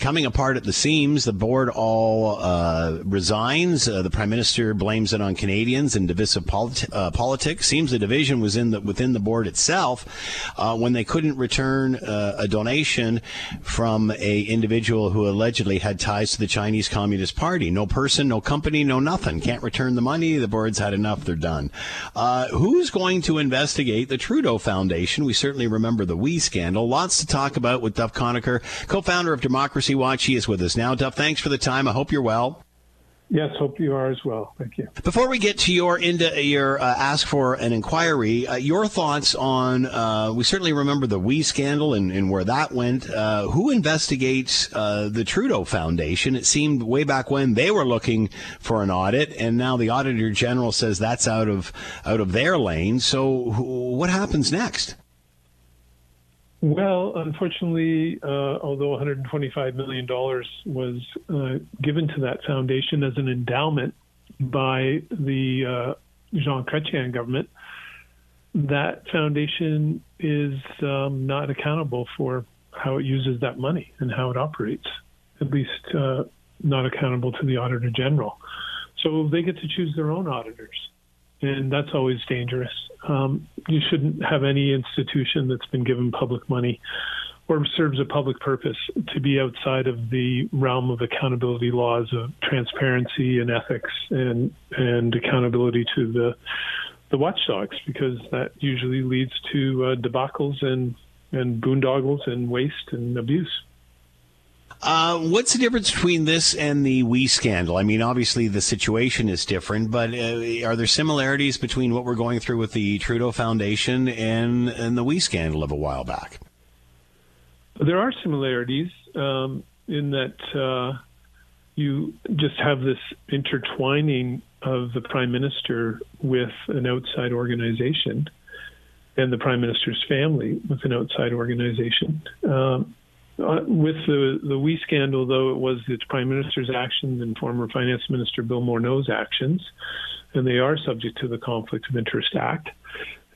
coming 0.00 0.24
apart 0.24 0.56
at 0.56 0.64
the 0.64 0.72
seams. 0.72 1.24
The 1.24 1.34
board 1.34 1.68
all 1.68 2.38
uh, 2.40 3.00
resigns. 3.04 3.86
Uh, 3.86 4.00
the 4.00 4.10
Prime 4.10 4.30
Minister 4.30 4.72
blames 4.72 5.12
it 5.12 5.20
on 5.20 5.34
Canadians 5.34 5.96
and 5.96 6.08
divisive 6.08 6.46
politics 6.46 6.90
uh, 7.10 7.16
politics. 7.16 7.66
Seems 7.66 7.90
the 7.90 7.98
division 7.98 8.40
was 8.40 8.56
in 8.56 8.70
the 8.70 8.80
within 8.80 9.12
the 9.12 9.20
board 9.20 9.46
itself 9.46 10.52
uh, 10.56 10.76
when 10.76 10.92
they 10.92 11.04
couldn't 11.04 11.36
return 11.36 11.96
uh, 11.96 12.36
a 12.38 12.48
donation 12.48 13.20
from 13.62 14.10
a 14.12 14.42
individual 14.42 15.10
who 15.10 15.28
allegedly 15.28 15.78
had 15.78 15.98
ties 15.98 16.32
to 16.32 16.38
the 16.38 16.46
Chinese 16.46 16.88
Communist 16.88 17.36
Party. 17.36 17.70
No 17.70 17.86
person, 17.86 18.28
no 18.28 18.40
company, 18.40 18.84
no 18.84 19.00
nothing. 19.00 19.40
Can't 19.40 19.62
return 19.62 19.94
the 19.94 20.02
money. 20.02 20.36
The 20.36 20.48
board's 20.48 20.78
had 20.78 20.94
enough. 20.94 21.24
They're 21.24 21.36
done. 21.36 21.70
Uh, 22.14 22.48
who's 22.48 22.90
going 22.90 23.22
to 23.22 23.38
investigate 23.38 24.08
the 24.08 24.18
Trudeau 24.18 24.58
Foundation? 24.58 25.24
We 25.24 25.32
certainly 25.32 25.66
remember 25.66 26.04
the 26.04 26.16
WE 26.16 26.38
scandal. 26.38 26.88
Lots 26.88 27.18
to 27.20 27.26
talk 27.26 27.56
about 27.56 27.82
with 27.82 27.94
Duff 27.94 28.12
Conacher, 28.12 28.62
co-founder 28.86 29.32
of 29.32 29.40
Democracy 29.40 29.94
Watch. 29.94 30.24
He 30.24 30.36
is 30.36 30.48
with 30.48 30.62
us 30.62 30.76
now. 30.76 30.94
Duff, 30.94 31.16
thanks 31.16 31.40
for 31.40 31.48
the 31.48 31.58
time. 31.58 31.88
I 31.88 31.92
hope 31.92 32.12
you're 32.12 32.22
well. 32.22 32.64
Yes, 33.32 33.54
hope 33.60 33.78
you 33.78 33.94
are 33.94 34.10
as 34.10 34.24
well. 34.24 34.54
Thank 34.58 34.76
you. 34.76 34.88
Before 35.04 35.28
we 35.28 35.38
get 35.38 35.56
to 35.60 35.72
your 35.72 35.96
into 35.96 36.42
your 36.44 36.80
uh, 36.80 36.94
ask 36.98 37.28
for 37.28 37.54
an 37.54 37.72
inquiry, 37.72 38.48
uh, 38.48 38.56
your 38.56 38.88
thoughts 38.88 39.36
on 39.36 39.86
uh, 39.86 40.32
we 40.32 40.42
certainly 40.42 40.72
remember 40.72 41.06
the 41.06 41.18
WE 41.20 41.42
scandal 41.42 41.94
and, 41.94 42.10
and 42.10 42.28
where 42.28 42.42
that 42.42 42.72
went. 42.72 43.08
Uh, 43.08 43.46
who 43.46 43.70
investigates 43.70 44.74
uh, 44.74 45.08
the 45.12 45.24
Trudeau 45.24 45.62
Foundation? 45.62 46.34
It 46.34 46.44
seemed 46.44 46.82
way 46.82 47.04
back 47.04 47.30
when 47.30 47.54
they 47.54 47.70
were 47.70 47.86
looking 47.86 48.30
for 48.58 48.82
an 48.82 48.90
audit, 48.90 49.32
and 49.38 49.56
now 49.56 49.76
the 49.76 49.90
Auditor 49.90 50.32
General 50.32 50.72
says 50.72 50.98
that's 50.98 51.28
out 51.28 51.46
of 51.46 51.72
out 52.04 52.18
of 52.18 52.32
their 52.32 52.58
lane. 52.58 52.98
So, 52.98 53.52
wh- 53.52 53.92
what 53.92 54.10
happens 54.10 54.50
next? 54.50 54.96
Well, 56.62 57.14
unfortunately, 57.16 58.18
uh, 58.22 58.58
although 58.62 58.96
$125 58.98 59.74
million 59.74 60.06
was 60.66 61.00
uh, 61.30 61.64
given 61.82 62.08
to 62.08 62.20
that 62.20 62.40
foundation 62.46 63.02
as 63.02 63.14
an 63.16 63.28
endowment 63.28 63.94
by 64.38 65.02
the 65.10 65.94
uh, 65.94 65.94
Jean 66.34 66.64
Chrétien 66.64 67.12
government, 67.14 67.48
that 68.54 69.04
foundation 69.10 70.02
is 70.18 70.54
um, 70.82 71.26
not 71.26 71.48
accountable 71.48 72.06
for 72.16 72.44
how 72.72 72.98
it 72.98 73.06
uses 73.06 73.40
that 73.40 73.58
money 73.58 73.92
and 73.98 74.12
how 74.12 74.30
it 74.30 74.36
operates, 74.36 74.86
at 75.40 75.50
least 75.50 75.70
uh, 75.96 76.24
not 76.62 76.84
accountable 76.84 77.32
to 77.32 77.46
the 77.46 77.56
Auditor 77.56 77.90
General. 77.90 78.38
So 79.02 79.28
they 79.32 79.42
get 79.42 79.56
to 79.56 79.68
choose 79.76 79.94
their 79.96 80.10
own 80.10 80.28
auditors 80.28 80.76
and 81.42 81.72
that's 81.72 81.90
always 81.94 82.18
dangerous. 82.28 82.72
Um, 83.06 83.48
you 83.68 83.80
shouldn't 83.90 84.22
have 84.24 84.44
any 84.44 84.72
institution 84.74 85.48
that's 85.48 85.66
been 85.70 85.84
given 85.84 86.10
public 86.10 86.48
money 86.48 86.80
or 87.48 87.66
serves 87.76 87.98
a 87.98 88.04
public 88.04 88.38
purpose 88.38 88.76
to 89.12 89.20
be 89.20 89.40
outside 89.40 89.88
of 89.88 90.10
the 90.10 90.48
realm 90.52 90.90
of 90.90 91.00
accountability 91.00 91.72
laws 91.72 92.08
of 92.12 92.30
transparency 92.42 93.40
and 93.40 93.50
ethics 93.50 93.90
and 94.10 94.54
and 94.76 95.14
accountability 95.14 95.84
to 95.96 96.12
the 96.12 96.36
the 97.10 97.18
watchdogs 97.18 97.76
because 97.86 98.18
that 98.30 98.52
usually 98.60 99.02
leads 99.02 99.32
to 99.52 99.84
uh, 99.84 99.94
debacles 99.96 100.62
and 100.62 100.94
and 101.32 101.62
boondoggles 101.62 102.20
and 102.28 102.48
waste 102.48 102.92
and 102.92 103.16
abuse. 103.16 103.50
Uh, 104.82 105.18
what's 105.18 105.52
the 105.52 105.58
difference 105.58 105.90
between 105.90 106.24
this 106.24 106.54
and 106.54 106.86
the 106.86 107.02
WE 107.02 107.26
scandal? 107.26 107.76
I 107.76 107.82
mean, 107.82 108.00
obviously 108.00 108.48
the 108.48 108.62
situation 108.62 109.28
is 109.28 109.44
different, 109.44 109.90
but 109.90 110.14
uh, 110.14 110.66
are 110.66 110.74
there 110.74 110.86
similarities 110.86 111.58
between 111.58 111.92
what 111.92 112.04
we're 112.04 112.14
going 112.14 112.40
through 112.40 112.56
with 112.56 112.72
the 112.72 112.98
Trudeau 112.98 113.30
Foundation 113.30 114.08
and, 114.08 114.70
and 114.70 114.96
the 114.96 115.04
WE 115.04 115.18
scandal 115.18 115.62
of 115.62 115.70
a 115.70 115.76
while 115.76 116.04
back? 116.04 116.40
There 117.78 117.98
are 117.98 118.12
similarities 118.22 118.90
um, 119.14 119.64
in 119.86 120.10
that 120.12 120.36
uh, 120.54 120.98
you 121.74 122.14
just 122.36 122.58
have 122.58 122.80
this 122.80 122.98
intertwining 123.28 124.40
of 124.62 124.92
the 124.92 125.00
prime 125.02 125.32
minister 125.32 126.00
with 126.22 126.52
an 126.68 126.86
outside 126.86 127.32
organization 127.32 128.28
and 129.16 129.32
the 129.32 129.38
prime 129.38 129.60
minister's 129.60 130.02
family 130.08 130.60
with 130.68 130.84
an 130.84 130.92
outside 130.92 131.32
organization. 131.32 132.22
Um, 132.48 132.94
uh, 133.40 133.64
with 133.66 133.96
the 134.06 134.38
the 134.42 134.58
WE 134.58 134.78
scandal, 134.82 135.26
though, 135.26 135.50
it 135.50 135.56
was 135.56 135.78
the 135.88 135.98
Prime 136.08 136.28
Minister's 136.28 136.70
actions 136.74 137.22
and 137.22 137.36
former 137.38 137.68
Finance 137.68 138.02
Minister 138.08 138.42
Bill 138.42 138.62
Morneau's 138.62 139.08
actions, 139.10 139.62
and 140.34 140.46
they 140.46 140.58
are 140.58 140.76
subject 140.76 141.18
to 141.20 141.28
the 141.28 141.38
Conflict 141.38 141.86
of 141.88 141.96
Interest 141.96 142.34
Act. 142.38 142.70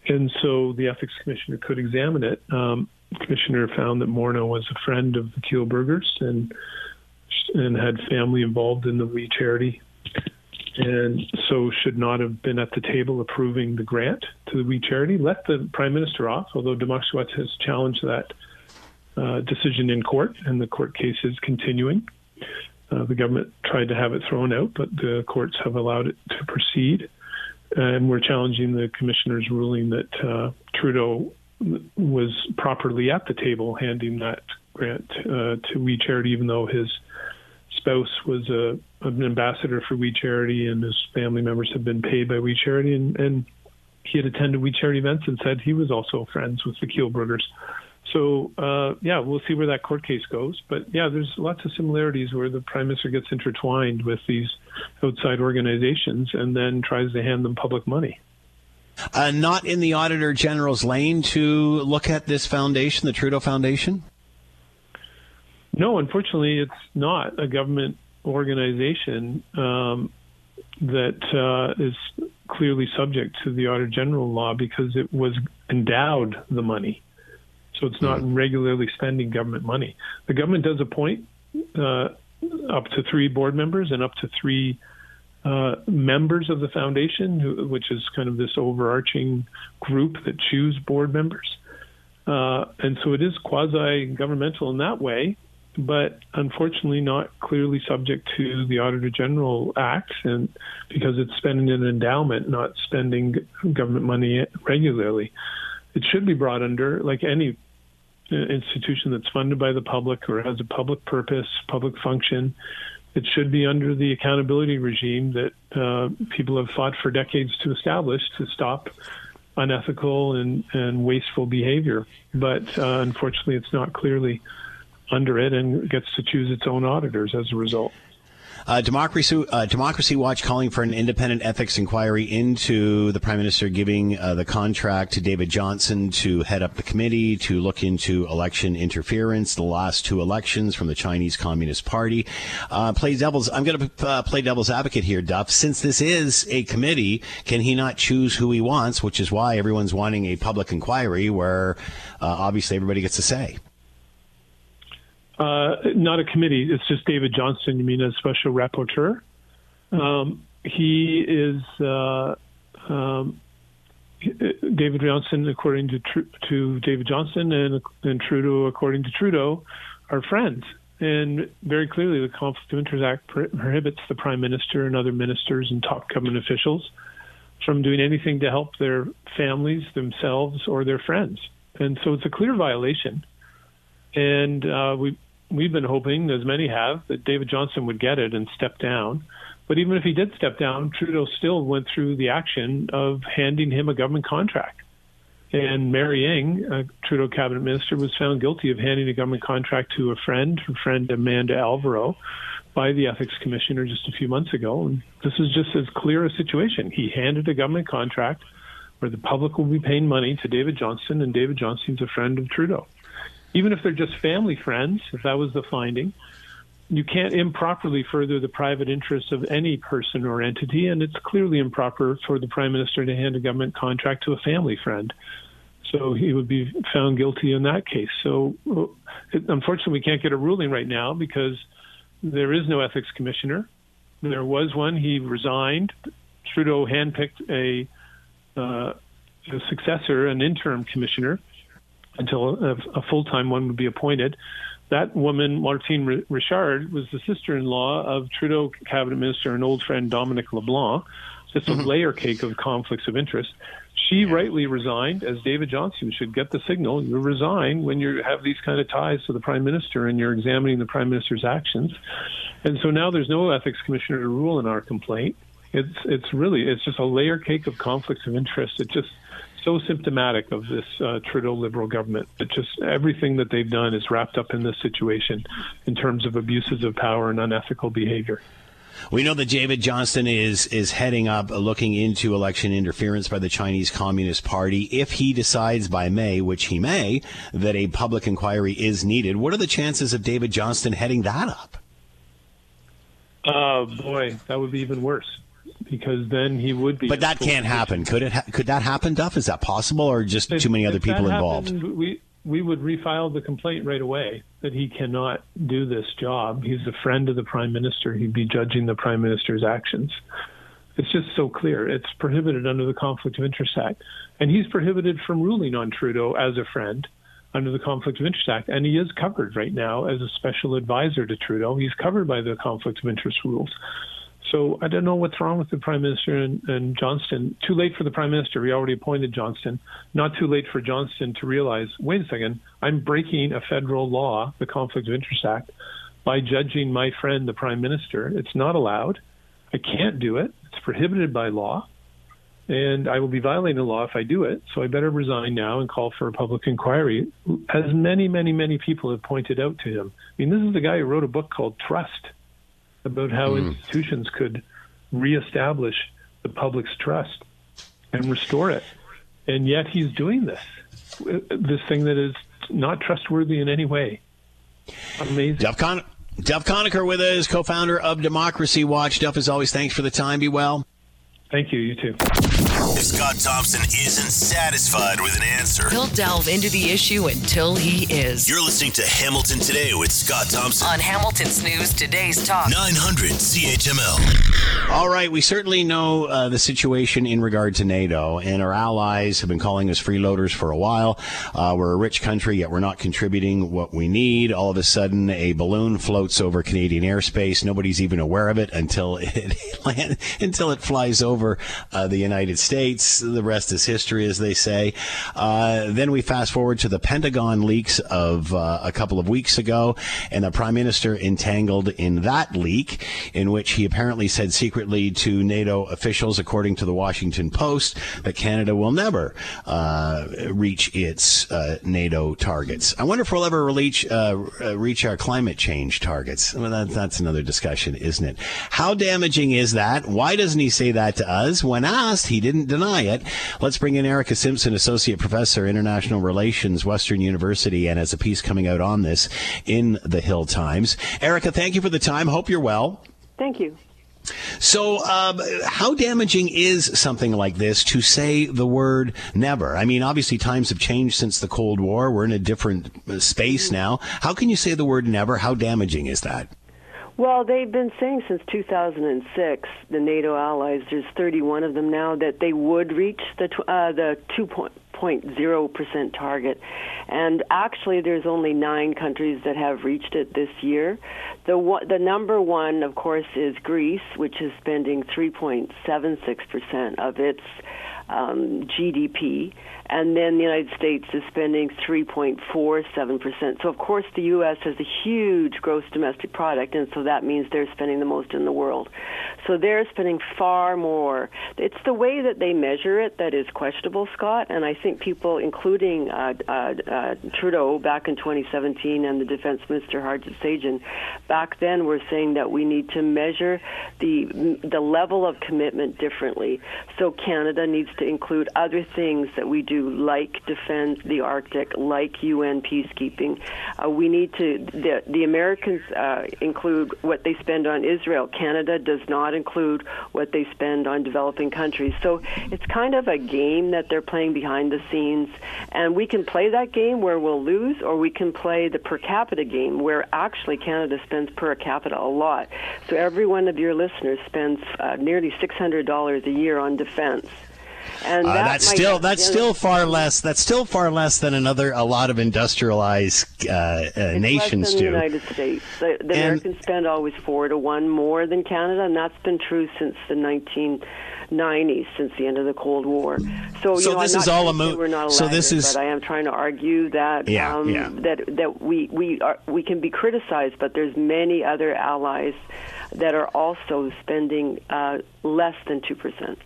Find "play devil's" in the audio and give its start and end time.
142.95-143.51, 144.23-144.71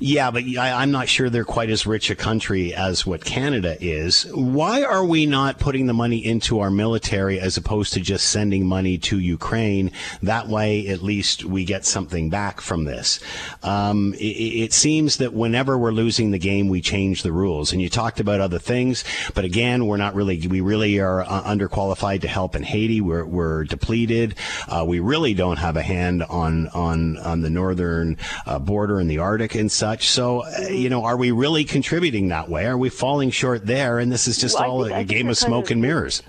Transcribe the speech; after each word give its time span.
Yeah, 0.00 0.30
but 0.30 0.44
I, 0.44 0.82
am 0.82 0.90
not 0.90 1.08
sure 1.08 1.28
they're 1.28 1.44
quite 1.44 1.68
as 1.68 1.86
rich 1.86 2.08
a 2.10 2.14
country 2.14 2.72
as 2.72 3.04
what 3.04 3.24
Canada 3.24 3.76
is. 3.80 4.24
Why 4.32 4.82
are 4.82 5.04
we 5.04 5.26
not 5.26 5.58
putting 5.58 5.86
the 5.86 5.92
money 5.92 6.24
into 6.24 6.60
our 6.60 6.70
military 6.70 7.38
as 7.38 7.56
opposed 7.56 7.92
to 7.92 8.00
just 8.00 8.30
sending 8.30 8.64
money 8.64 8.96
to 8.98 9.18
Ukraine? 9.18 9.92
That 10.22 10.48
way, 10.48 10.88
at 10.88 11.02
least 11.02 11.44
we 11.44 11.64
get 11.64 11.84
something 11.84 12.30
back 12.30 12.60
from 12.60 12.84
this. 12.84 13.20
Um, 13.62 14.14
it, 14.14 14.24
it, 14.24 14.72
seems 14.72 15.18
that 15.18 15.34
whenever 15.34 15.76
we're 15.76 15.92
losing 15.92 16.30
the 16.30 16.38
game, 16.38 16.68
we 16.68 16.80
change 16.80 17.22
the 17.22 17.32
rules. 17.32 17.72
And 17.72 17.82
you 17.82 17.90
talked 17.90 18.20
about 18.20 18.40
other 18.40 18.58
things, 18.58 19.04
but 19.34 19.44
again, 19.44 19.86
we're 19.86 19.96
not 19.98 20.14
really, 20.14 20.46
we 20.46 20.60
really 20.60 20.98
are 20.98 21.22
uh, 21.22 21.42
underqualified 21.42 22.22
to 22.22 22.28
help 22.28 22.56
in 22.56 22.62
Haiti. 22.62 23.00
We're, 23.00 23.24
we're 23.24 23.64
depleted. 23.64 24.36
Uh, 24.66 24.84
we 24.86 25.00
really 25.00 25.34
don't 25.34 25.58
have 25.58 25.76
a 25.76 25.82
hand 25.82 25.97
on, 26.22 26.68
on, 26.68 27.16
on 27.18 27.40
the 27.42 27.50
northern 27.50 28.16
uh, 28.46 28.58
border 28.58 29.00
in 29.00 29.08
the 29.08 29.18
Arctic 29.18 29.54
and 29.54 29.70
such. 29.70 30.08
So, 30.08 30.44
uh, 30.44 30.68
you 30.68 30.88
know, 30.88 31.04
are 31.04 31.16
we 31.16 31.30
really 31.30 31.64
contributing 31.64 32.28
that 32.28 32.48
way? 32.48 32.66
Are 32.66 32.78
we 32.78 32.88
falling 32.88 33.30
short 33.30 33.66
there? 33.66 33.98
And 33.98 34.10
this 34.10 34.28
is 34.28 34.38
just 34.38 34.58
well, 34.58 34.70
all 34.70 34.84
think, 34.84 34.96
a 34.96 35.04
game 35.04 35.28
of 35.28 35.36
smoke 35.36 35.66
of, 35.66 35.72
and 35.72 35.82
mirrors. 35.82 36.22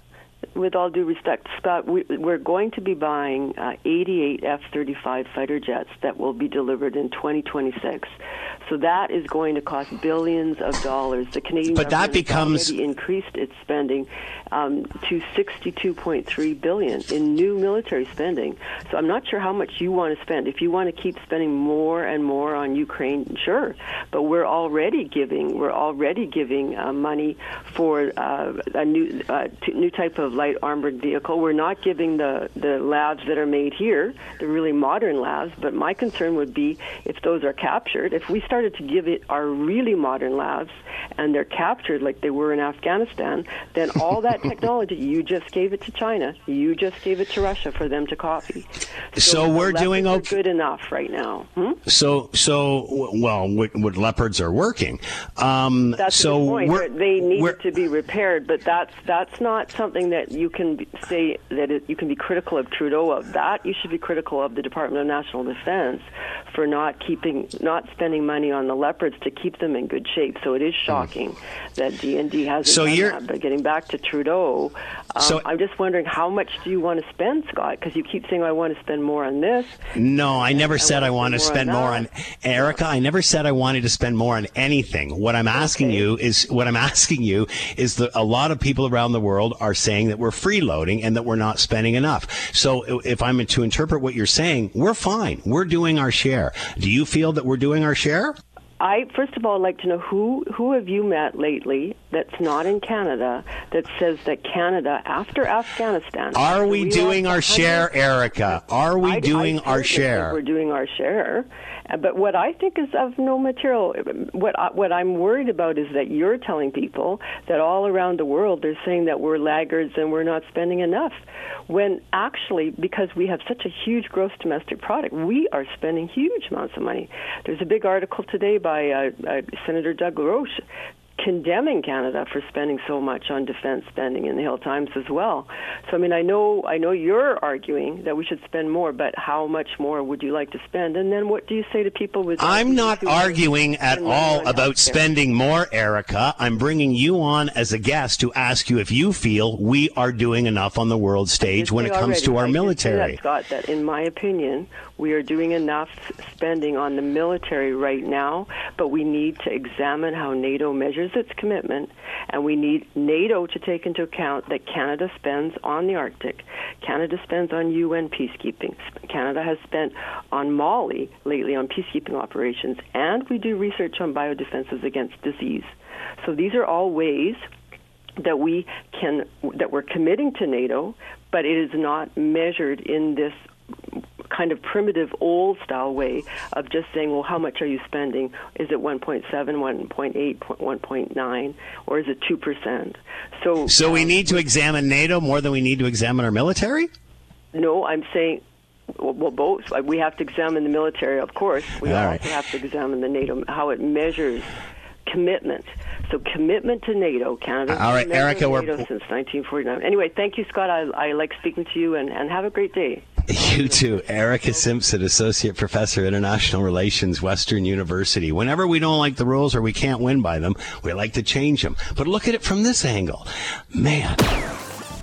with 0.55 0.75
all 0.75 0.89
due 0.89 1.05
respect, 1.05 1.47
Scott, 1.57 1.87
we, 1.87 2.05
are 2.23 2.37
going 2.37 2.71
to 2.71 2.81
be 2.81 2.93
buying 2.93 3.57
uh, 3.57 3.73
88 3.85 4.43
F-35 4.43 5.33
fighter 5.33 5.59
jets 5.59 5.89
that 6.01 6.17
will 6.17 6.33
be 6.33 6.47
delivered 6.47 6.95
in 6.95 7.09
2026. 7.09 8.07
So 8.69 8.77
that 8.77 9.09
is 9.09 9.25
going 9.25 9.55
to 9.55 9.61
cost 9.61 9.89
billions 10.01 10.61
of 10.61 10.79
dollars. 10.83 11.27
The 11.31 11.41
Canadian 11.41 11.73
but 11.73 11.89
that 11.89 12.13
becomes 12.13 12.67
has 12.67 12.69
already 12.69 12.83
increased 12.83 13.35
its 13.35 13.53
spending 13.61 14.07
um, 14.51 14.85
to 15.09 15.21
62.3 15.35 16.61
billion 16.61 17.01
in 17.11 17.33
new 17.33 17.57
military 17.57 18.05
spending. 18.05 18.57
So 18.91 18.97
I'm 18.97 19.07
not 19.07 19.27
sure 19.27 19.39
how 19.39 19.53
much 19.53 19.79
you 19.79 19.91
want 19.91 20.15
to 20.15 20.23
spend. 20.23 20.47
If 20.47 20.61
you 20.61 20.69
want 20.69 20.93
to 20.93 21.01
keep 21.01 21.17
spending 21.23 21.53
more 21.53 22.03
and 22.03 22.23
more 22.23 22.55
on 22.55 22.75
Ukraine, 22.75 23.37
sure. 23.43 23.75
But 24.11 24.23
we're 24.23 24.45
already 24.45 25.03
giving 25.03 25.57
we're 25.57 25.71
already 25.71 26.27
giving 26.27 26.77
uh, 26.77 26.93
money 26.93 27.37
for 27.73 28.11
uh, 28.17 28.53
a 28.73 28.85
new 28.85 29.23
uh, 29.29 29.47
t- 29.63 29.73
new 29.73 29.89
type 29.89 30.19
of 30.19 30.33
light 30.33 30.57
armored 30.61 31.01
vehicle. 31.01 31.39
We're 31.39 31.53
not 31.53 31.81
giving 31.81 32.17
the 32.17 32.49
the 32.55 32.79
LAVs 32.79 33.27
that 33.27 33.37
are 33.37 33.47
made 33.47 33.73
here, 33.73 34.13
the 34.39 34.47
really 34.47 34.71
modern 34.71 35.17
LAVs. 35.17 35.53
But 35.59 35.73
my 35.73 35.93
concern 35.93 36.35
would 36.35 36.53
be 36.53 36.77
if 37.05 37.21
those 37.21 37.43
are 37.43 37.53
captured. 37.53 38.13
If 38.13 38.29
we 38.29 38.41
started 38.59 38.75
to 38.75 38.93
give 38.93 39.07
it 39.07 39.23
our 39.29 39.47
really 39.47 39.95
modern 39.95 40.33
LAVs 40.33 40.69
and 41.17 41.33
they're 41.33 41.45
captured 41.45 42.01
like 42.01 42.19
they 42.19 42.29
were 42.29 42.51
in 42.51 42.59
Afghanistan, 42.59 43.45
then 43.73 43.89
all 44.01 44.19
that 44.21 44.41
technology 44.49 44.95
you 44.95 45.23
just 45.23 45.49
gave 45.51 45.71
it 45.71 45.81
to 45.81 45.91
China, 45.93 46.33
you 46.45 46.75
just 46.75 47.01
gave 47.01 47.21
it 47.21 47.29
to 47.29 47.41
Russia 47.41 47.71
for 47.71 47.87
them 47.87 48.05
to 48.07 48.17
copy. 48.17 48.67
So, 49.13 49.19
so 49.19 49.49
we're 49.49 49.71
doing 49.71 50.05
okay. 50.05 50.35
Good 50.35 50.47
enough 50.47 50.91
right 50.91 51.09
now. 51.09 51.47
Hmm? 51.55 51.71
So 51.85 52.29
so 52.33 53.09
well, 53.13 53.47
what, 53.47 53.75
what 53.75 53.95
leopards 53.95 54.41
are 54.41 54.51
working. 54.51 54.99
Um, 55.37 55.91
that's 55.91 56.15
so 56.15 56.43
the 56.43 56.67
point. 56.67 56.97
They 56.97 57.21
need 57.21 57.59
to 57.61 57.71
be 57.71 57.87
repaired, 57.87 58.45
but 58.45 58.61
that's 58.61 58.93
that's 59.05 59.39
not 59.39 59.71
something 59.71 60.09
that 60.09 60.31
you 60.31 60.49
can 60.49 60.85
say 61.07 61.37
that 61.49 61.71
it, 61.71 61.83
you 61.87 61.95
can 61.95 62.07
be 62.07 62.15
critical 62.15 62.57
of 62.57 62.69
Trudeau 62.69 63.11
of. 63.11 63.31
That 63.33 63.65
you 63.65 63.73
should 63.79 63.91
be 63.91 63.97
critical 63.97 64.43
of 64.43 64.55
the 64.55 64.61
Department 64.61 65.01
of 65.01 65.07
National 65.07 65.43
Defense 65.43 66.01
for 66.53 66.67
not 66.67 66.99
keeping 67.05 67.47
not 67.61 67.89
spending 67.91 68.25
money 68.25 68.48
on 68.51 68.67
the 68.67 68.75
leopards 68.75 69.15
to 69.21 69.31
keep 69.31 69.59
them 69.59 69.75
in 69.75 69.87
good 69.87 70.07
shape. 70.07 70.37
So 70.43 70.53
it 70.53 70.61
is 70.61 70.73
hmm. 70.73 70.85
shocking 70.85 71.31
mm. 71.31 71.73
that 71.75 71.93
DND 71.93 72.45
hasn't 72.45 72.67
so 72.67 72.85
done 72.85 72.95
you're, 72.95 73.11
that. 73.11 73.27
But 73.27 73.41
getting 73.41 73.61
back 73.61 73.87
to 73.89 73.97
Trudeau, 73.97 74.71
um, 75.15 75.21
so, 75.21 75.41
I'm 75.43 75.57
just 75.57 75.77
wondering 75.79 76.05
how 76.05 76.29
much 76.29 76.49
do 76.63 76.69
you 76.69 76.79
want 76.79 77.03
to 77.03 77.09
spend, 77.09 77.45
Scott? 77.49 77.79
Because 77.79 77.95
you 77.95 78.03
keep 78.03 78.27
saying 78.29 78.43
I 78.43 78.51
want 78.51 78.75
to 78.75 78.79
spend 78.81 79.03
more 79.03 79.25
on 79.25 79.41
this. 79.41 79.65
No, 79.95 80.39
I 80.39 80.53
never 80.53 80.77
said 80.77 81.03
I 81.03 81.09
want 81.09 81.33
to 81.33 81.39
spend 81.39 81.71
more 81.71 81.93
on, 81.93 82.03
more 82.03 82.11
on 82.13 82.23
Erika. 82.43 82.85
I 82.85 82.99
never 82.99 83.21
said 83.21 83.45
I 83.45 83.51
wanted 83.51 83.81
to 83.83 83.89
spend 83.89 84.17
more 84.17 84.37
on 84.37 84.47
anything. 84.55 85.19
What 85.19 85.35
I'm 85.35 85.47
asking 85.47 85.87
okay. 85.87 85.97
you 85.97 86.17
is 86.17 86.43
what 86.49 86.67
I'm 86.67 86.75
asking 86.75 87.23
you 87.23 87.47
is 87.77 87.95
that 87.95 88.11
a 88.13 88.23
lot 88.23 88.51
of 88.51 88.59
people 88.59 88.87
around 88.87 89.13
the 89.13 89.19
world 89.19 89.55
are 89.59 89.73
saying 89.73 90.09
that 90.09 90.19
we're 90.19 90.31
freeloading 90.31 91.03
and 91.03 91.15
that 91.15 91.23
we're 91.23 91.35
not 91.35 91.59
spending 91.59 91.95
enough. 91.95 92.53
So 92.53 92.99
if 93.03 93.23
I'm 93.23 93.39
to 93.45 93.63
interpret 93.63 94.01
what 94.01 94.13
you're 94.13 94.25
saying, 94.25 94.71
we're 94.73 94.93
fine. 94.93 95.41
We're 95.45 95.65
doing 95.65 95.97
our 95.97 96.11
share. 96.11 96.53
Do 96.77 96.89
you 96.89 97.05
feel 97.05 97.33
that 97.33 97.45
we're 97.45 97.57
doing 97.57 97.83
our 97.83 97.95
share? 97.95 98.35
I 98.79 99.07
first 99.13 99.35
of 99.35 99.45
all 99.45 99.59
like 99.59 99.79
to 99.79 99.87
know 99.87 99.97
who 99.97 100.45
who 100.53 100.73
have 100.73 100.87
you 100.87 101.03
met 101.03 101.37
lately 101.37 101.97
that's 102.11 102.39
not 102.39 102.65
in 102.65 102.79
Canada 102.79 103.43
that 103.71 103.85
says 103.99 104.17
that 104.25 104.43
Canada 104.43 105.01
after 105.05 105.45
Afghanistan 105.45 106.33
are 106.35 106.65
we, 106.65 106.85
we 106.85 106.89
doing 106.89 107.27
our 107.27 107.41
share, 107.41 107.93
Erika? 107.93 108.63
Are 108.69 108.97
we 108.97 109.11
I, 109.11 109.19
doing 109.19 109.59
I 109.59 109.63
our 109.63 109.83
share? 109.83 110.31
We're 110.31 110.41
doing 110.41 110.71
our 110.71 110.87
share, 110.87 111.45
but 111.97 112.15
what 112.15 112.35
I 112.35 112.53
think 112.53 112.77
is 112.77 112.89
of 112.97 113.17
no 113.17 113.37
material. 113.37 113.93
What 114.31 114.57
I, 114.57 114.69
what 114.71 114.91
I'm 114.91 115.15
worried 115.15 115.49
about 115.49 115.77
is 115.77 115.87
that 115.93 116.09
you're 116.11 116.37
telling 116.37 116.71
people 116.71 117.19
that 117.47 117.59
all 117.59 117.87
around 117.87 118.19
the 118.19 118.25
world 118.25 118.61
they're 118.61 118.77
saying 118.85 119.05
that 119.05 119.19
we're 119.19 119.37
laggards 119.37 119.93
and 119.97 120.11
we're 120.11 120.23
not 120.23 120.43
spending 120.49 120.79
enough, 120.79 121.13
when 121.67 122.01
actually 122.13 122.71
because 122.71 123.09
we 123.15 123.27
have 123.27 123.39
such 123.47 123.63
a 123.65 123.69
huge 123.85 124.05
gross 124.05 124.31
domestic 124.39 124.81
product, 124.81 125.13
we 125.13 125.47
are 125.51 125.65
spending 125.75 126.07
huge 126.07 126.43
amounts 126.51 126.75
of 126.77 126.83
money. 126.83 127.09
There's 127.45 127.61
a 127.61 127.65
big 127.65 127.85
article 127.85 128.23
today 128.23 128.57
by 128.57 128.89
uh, 128.89 129.11
uh, 129.27 129.41
Senator 129.65 129.93
Doug 129.93 130.17
LaRoche 130.19 130.59
condemning 131.23 131.81
Canada 131.81 132.25
for 132.31 132.41
spending 132.49 132.79
so 132.87 133.01
much 133.01 133.29
on 133.29 133.45
defense 133.45 133.85
spending 133.89 134.25
in 134.25 134.35
the 134.35 134.41
Hill 134.41 134.57
Times 134.57 134.89
as 134.95 135.09
well. 135.09 135.47
So 135.89 135.97
I 135.97 135.99
mean, 135.99 136.13
I 136.13 136.21
know 136.21 136.63
I 136.65 136.77
know 136.77 136.91
you're 136.91 137.37
arguing 137.43 138.03
that 138.03 138.15
we 138.15 138.25
should 138.25 138.41
spend 138.45 138.71
more, 138.71 138.91
but 138.91 139.13
how 139.17 139.47
much 139.47 139.69
more 139.79 140.03
would 140.03 140.23
you 140.23 140.31
like 140.31 140.51
to 140.51 140.59
spend? 140.65 140.97
And 140.97 141.11
then 141.11 141.29
what 141.29 141.47
do 141.47 141.55
you 141.55 141.63
say 141.71 141.83
to 141.83 141.91
people 141.91 142.23
with? 142.23 142.39
I'm 142.41 142.75
not 142.75 143.05
arguing 143.05 143.75
at 143.77 144.01
all 144.01 144.47
about 144.47 144.77
spending 144.77 145.33
more, 145.33 145.67
Erika. 145.71 146.35
I'm 146.39 146.57
bringing 146.57 146.91
you 146.91 147.21
on 147.21 147.49
as 147.49 147.73
a 147.73 147.77
guest 147.77 148.19
to 148.21 148.33
ask 148.33 148.69
you 148.69 148.79
if 148.79 148.91
you 148.91 149.13
feel 149.13 149.57
we 149.57 149.89
are 149.91 150.11
doing 150.11 150.45
enough 150.45 150.77
on 150.77 150.89
the 150.89 150.97
world 150.97 151.29
stage 151.29 151.71
when 151.71 151.85
it 151.85 151.93
comes 151.93 152.17
already. 152.17 152.25
to 152.25 152.37
our 152.37 152.47
military. 152.47 152.95
I 152.95 152.97
military. 152.97 153.15
That, 153.15 153.19
Scott, 153.19 153.45
that 153.49 153.69
in 153.69 153.83
my 153.83 154.01
opinion, 154.01 154.67
we 154.99 155.13
are 155.13 155.23
doing 155.23 155.53
enough 155.53 155.89
spending 156.33 156.75
on 156.75 156.97
the 156.97 157.01
military 157.01 157.73
right 157.73 158.03
now, 158.03 158.47
but 158.77 158.89
we 158.89 159.03
need 159.05 159.39
to 159.39 159.51
examine 159.51 160.13
how 160.13 160.33
NATO 160.33 160.73
measures 160.73 161.11
its 161.15 161.31
commitment, 161.37 161.89
and 162.29 162.43
we 162.43 162.57
need 162.57 162.85
NATO 162.95 163.47
to 163.47 163.59
take 163.59 163.85
into 163.85 164.03
account 164.03 164.49
that 164.49 164.65
Canada 164.65 165.09
spends 165.15 165.55
on 165.63 165.87
the 165.87 165.95
Arctic, 165.95 166.43
Canada 166.85 167.17
spends 167.23 167.53
on 167.53 167.71
UN 167.71 168.09
peacekeeping, 168.09 168.75
Canada 169.07 169.41
has 169.41 169.57
spent 169.63 169.93
on 170.31 170.51
Mali 170.51 171.09
lately 171.23 171.55
on 171.55 171.69
peacekeeping 171.69 172.15
operations, 172.15 172.77
and 172.93 173.27
we 173.29 173.37
do 173.37 173.55
research 173.55 174.01
on 174.01 174.13
biodefenses 174.13 174.83
against 174.83 175.19
disease. 175.21 175.63
So 176.25 176.35
these 176.35 176.53
are 176.53 176.65
all 176.65 176.91
ways 176.91 177.35
that 178.23 178.37
we 178.37 178.65
can 178.99 179.25
that 179.55 179.71
we're 179.71 179.81
committing 179.81 180.33
to 180.33 180.47
NATO, 180.47 180.93
but 181.31 181.45
it 181.45 181.57
is 181.57 181.71
not 181.73 182.15
measured 182.17 182.81
in 182.81 183.15
this 183.15 183.33
kind 184.29 184.51
of 184.51 184.61
primitive 184.61 185.13
old 185.19 185.57
style 185.63 185.93
way 185.93 186.23
of 186.53 186.69
just 186.69 186.87
saying, 186.93 187.11
well, 187.11 187.23
how 187.23 187.37
much 187.37 187.61
are 187.61 187.67
you 187.67 187.79
spending? 187.85 188.31
Is 188.55 188.69
it 188.71 188.79
1.7, 188.79 189.23
1.8, 189.29 190.37
1.9, 190.39 191.53
or 191.87 191.99
is 191.99 192.05
it 192.07 192.19
2%? 192.21 192.95
So, 193.43 193.67
so 193.67 193.91
we 193.91 194.05
need 194.05 194.27
to 194.27 194.37
examine 194.37 194.87
NATO 194.87 195.19
more 195.19 195.41
than 195.41 195.51
we 195.51 195.61
need 195.61 195.79
to 195.79 195.85
examine 195.85 196.25
our 196.25 196.31
military? 196.31 196.89
No, 197.53 197.85
I'm 197.85 198.03
saying 198.13 198.41
well, 198.97 199.31
both. 199.31 199.71
Uh, 199.71 199.81
we 199.83 199.97
have 199.99 200.17
to 200.17 200.23
examine 200.23 200.63
the 200.63 200.69
military, 200.69 201.19
of 201.19 201.33
course. 201.33 201.63
We 201.81 201.91
All 201.91 201.97
also 201.97 202.09
right. 202.09 202.21
have 202.21 202.49
to 202.51 202.57
examine 202.57 203.01
the 203.01 203.09
NATO, 203.09 203.43
how 203.47 203.69
it 203.69 203.79
measures 203.79 204.43
commitment. 205.05 205.65
So 206.11 206.19
commitment 206.19 206.83
to 206.83 206.95
NATO. 206.95 207.35
Canada. 207.35 207.81
All 207.81 207.93
right, 207.93 208.09
Erika, 208.09 208.41
NATO 208.41 208.51
we're 208.51 208.65
since 208.65 208.89
1949. 208.89 209.83
Anyway, 209.83 210.09
thank 210.09 210.37
you, 210.37 210.45
Scott. 210.49 210.69
I, 210.69 210.81
I 211.09 211.11
like 211.13 211.33
speaking 211.39 211.65
to 211.73 211.79
you, 211.79 211.95
and, 211.95 212.09
and 212.09 212.29
have 212.29 212.45
a 212.45 212.49
great 212.49 212.73
day. 212.73 213.03
You 213.29 213.67
too. 213.67 214.01
Erika 214.07 214.53
Simpson, 214.53 215.03
Associate 215.03 215.55
Professor, 215.55 216.03
International 216.03 216.63
Relations, 216.63 217.21
Western 217.21 217.63
University. 217.63 218.31
Whenever 218.31 218.65
we 218.65 218.79
don't 218.79 218.97
like 218.97 219.17
the 219.17 219.25
rules 219.25 219.53
or 219.53 219.61
we 219.61 219.71
can't 219.71 220.01
win 220.01 220.21
by 220.21 220.39
them, 220.39 220.55
we 220.83 220.93
like 220.93 221.13
to 221.13 221.21
change 221.21 221.61
them. 221.61 221.75
But 221.95 222.07
look 222.07 222.27
at 222.27 222.33
it 222.33 222.41
from 222.41 222.63
this 222.63 222.83
angle. 222.85 223.27
Man. 223.73 224.15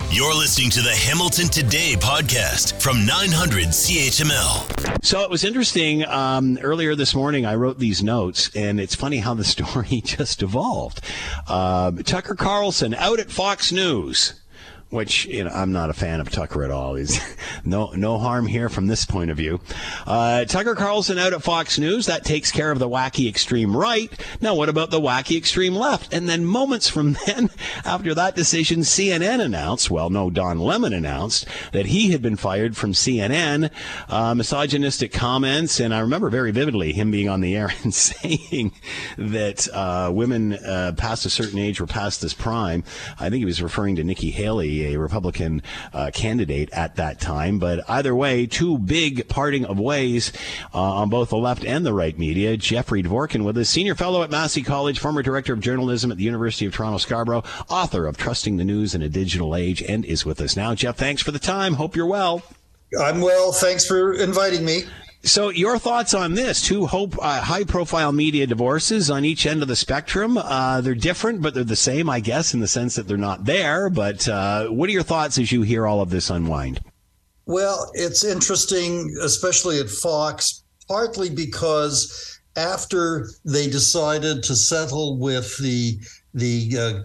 You're 0.09 0.33
listening 0.33 0.69
to 0.71 0.81
the 0.81 0.93
Hamilton 0.93 1.47
Today 1.47 1.95
podcast 1.97 2.81
from 2.81 3.05
900 3.05 3.67
CHML. 3.67 5.03
So 5.05 5.21
it 5.21 5.29
was 5.29 5.43
interesting. 5.43 6.05
Um, 6.05 6.57
earlier 6.61 6.95
this 6.95 7.13
morning, 7.13 7.45
I 7.45 7.55
wrote 7.55 7.77
these 7.77 8.01
notes, 8.01 8.49
and 8.55 8.79
it's 8.79 8.95
funny 8.95 9.17
how 9.17 9.35
the 9.35 9.43
story 9.45 10.01
just 10.03 10.41
evolved. 10.41 11.01
Uh, 11.47 11.91
Tucker 12.03 12.35
Carlson 12.35 12.93
out 12.93 13.19
at 13.19 13.29
Fox 13.29 13.71
News 13.71 14.33
which 14.89 15.25
you 15.25 15.43
know 15.43 15.51
I'm 15.53 15.71
not 15.71 15.89
a 15.89 15.93
fan 15.93 16.21
of 16.21 16.29
Tucker 16.29 16.63
at 16.63 16.71
all. 16.71 16.95
He's 16.95 17.19
no 17.65 17.91
no 17.91 18.17
harm 18.17 18.45
here 18.47 18.69
from 18.69 18.87
this 18.87 19.05
point 19.05 19.31
of 19.31 19.37
view. 19.37 19.59
Uh, 20.05 20.45
Tucker 20.45 20.75
Carlson 20.75 21.17
out 21.17 21.33
at 21.33 21.43
Fox 21.43 21.77
News 21.77 22.05
that 22.05 22.23
takes 22.23 22.51
care 22.51 22.71
of 22.71 22.79
the 22.79 22.87
wacky 22.87 23.27
extreme 23.27 23.75
right. 23.75 24.11
Now 24.39 24.55
what 24.55 24.69
about 24.69 24.91
the 24.91 25.01
wacky 25.01 25.37
extreme 25.37 25.75
left? 25.75 26.13
And 26.13 26.29
then 26.29 26.45
moments 26.45 26.87
from 26.87 27.17
then, 27.25 27.49
after 27.83 28.13
that 28.13 28.35
decision, 28.35 28.79
CNN 28.79 29.43
announced. 29.43 29.91
Well, 29.91 30.09
no, 30.09 30.29
Don 30.29 30.59
Lemon 30.59 30.93
announced 30.93 31.47
that 31.73 31.87
he 31.87 32.11
had 32.11 32.21
been 32.21 32.37
fired 32.37 32.77
from 32.77 32.93
CNN. 32.93 33.69
Uh, 34.07 34.35
misogynistic 34.35 35.11
comments, 35.11 35.79
and 35.79 35.93
I 35.93 35.99
remember 35.99 36.29
very 36.29 36.51
vividly 36.51 36.93
him 36.93 37.11
being 37.11 37.27
on 37.27 37.41
the 37.41 37.55
air 37.55 37.73
and 37.83 37.93
saying 37.93 38.71
that 39.17 39.67
uh, 39.73 40.11
women 40.13 40.53
uh, 40.53 40.93
past 40.95 41.25
a 41.25 41.29
certain 41.29 41.59
age 41.59 41.81
were 41.81 41.87
past 41.87 42.21
this 42.21 42.33
prime. 42.33 42.83
I 43.19 43.29
think 43.29 43.39
he 43.39 43.45
was 43.45 43.61
referring 43.61 43.97
to 43.97 44.03
Nikki 44.03 44.31
Haley 44.31 44.76
a 44.85 44.99
Republican 44.99 45.61
uh, 45.93 46.11
candidate 46.13 46.69
at 46.71 46.95
that 46.95 47.19
time. 47.19 47.59
But 47.59 47.87
either 47.89 48.15
way, 48.15 48.45
two 48.45 48.77
big 48.77 49.27
parting 49.27 49.65
of 49.65 49.79
ways 49.79 50.31
uh, 50.73 50.81
on 50.81 51.09
both 51.09 51.29
the 51.29 51.37
left 51.37 51.65
and 51.65 51.85
the 51.85 51.93
right 51.93 52.17
media. 52.17 52.57
Jeffrey 52.57 53.03
Dvorkin 53.03 53.43
with 53.43 53.57
us, 53.57 53.69
senior 53.69 53.95
fellow 53.95 54.23
at 54.23 54.31
Massey 54.31 54.61
College, 54.61 54.99
former 54.99 55.21
director 55.21 55.53
of 55.53 55.59
journalism 55.59 56.11
at 56.11 56.17
the 56.17 56.23
University 56.23 56.65
of 56.65 56.73
Toronto 56.73 56.97
Scarborough, 56.97 57.43
author 57.69 58.05
of 58.05 58.17
Trusting 58.17 58.57
the 58.57 58.65
News 58.65 58.95
in 58.95 59.01
a 59.01 59.09
Digital 59.09 59.55
Age, 59.55 59.81
and 59.81 60.05
is 60.05 60.25
with 60.25 60.41
us 60.41 60.55
now. 60.55 60.75
Jeff, 60.75 60.97
thanks 60.97 61.21
for 61.21 61.31
the 61.31 61.39
time. 61.39 61.73
Hope 61.73 61.95
you're 61.95 62.05
well. 62.05 62.43
I'm 62.99 63.21
well. 63.21 63.51
Thanks 63.51 63.85
for 63.85 64.13
inviting 64.13 64.63
me. 64.63 64.83
So, 65.23 65.49
your 65.49 65.77
thoughts 65.77 66.13
on 66.13 66.35
this? 66.35 66.61
Two 66.61 66.85
hope, 66.85 67.17
uh, 67.21 67.41
high-profile 67.41 68.11
media 68.11 68.47
divorces 68.47 69.09
on 69.09 69.25
each 69.25 69.45
end 69.45 69.61
of 69.61 69.67
the 69.67 69.75
spectrum. 69.75 70.37
Uh, 70.37 70.79
they're 70.81 70.95
different, 70.95 71.41
but 71.41 71.53
they're 71.53 71.63
the 71.63 71.75
same, 71.75 72.09
I 72.09 72.19
guess, 72.19 72.53
in 72.53 72.59
the 72.59 72.67
sense 72.67 72.95
that 72.95 73.07
they're 73.07 73.17
not 73.17 73.45
there. 73.45 73.89
But 73.89 74.27
uh, 74.27 74.67
what 74.67 74.89
are 74.89 74.93
your 74.93 75.03
thoughts 75.03 75.37
as 75.37 75.51
you 75.51 75.63
hear 75.63 75.85
all 75.85 76.01
of 76.01 76.11
this 76.11 76.29
unwind? 76.29 76.79
Well, 77.45 77.91
it's 77.93 78.23
interesting, 78.23 79.15
especially 79.21 79.79
at 79.79 79.89
Fox, 79.89 80.63
partly 80.87 81.29
because 81.29 82.39
after 82.55 83.29
they 83.45 83.69
decided 83.69 84.43
to 84.43 84.55
settle 84.55 85.17
with 85.17 85.57
the 85.57 85.99
the 86.33 86.69
uh, 86.77 87.03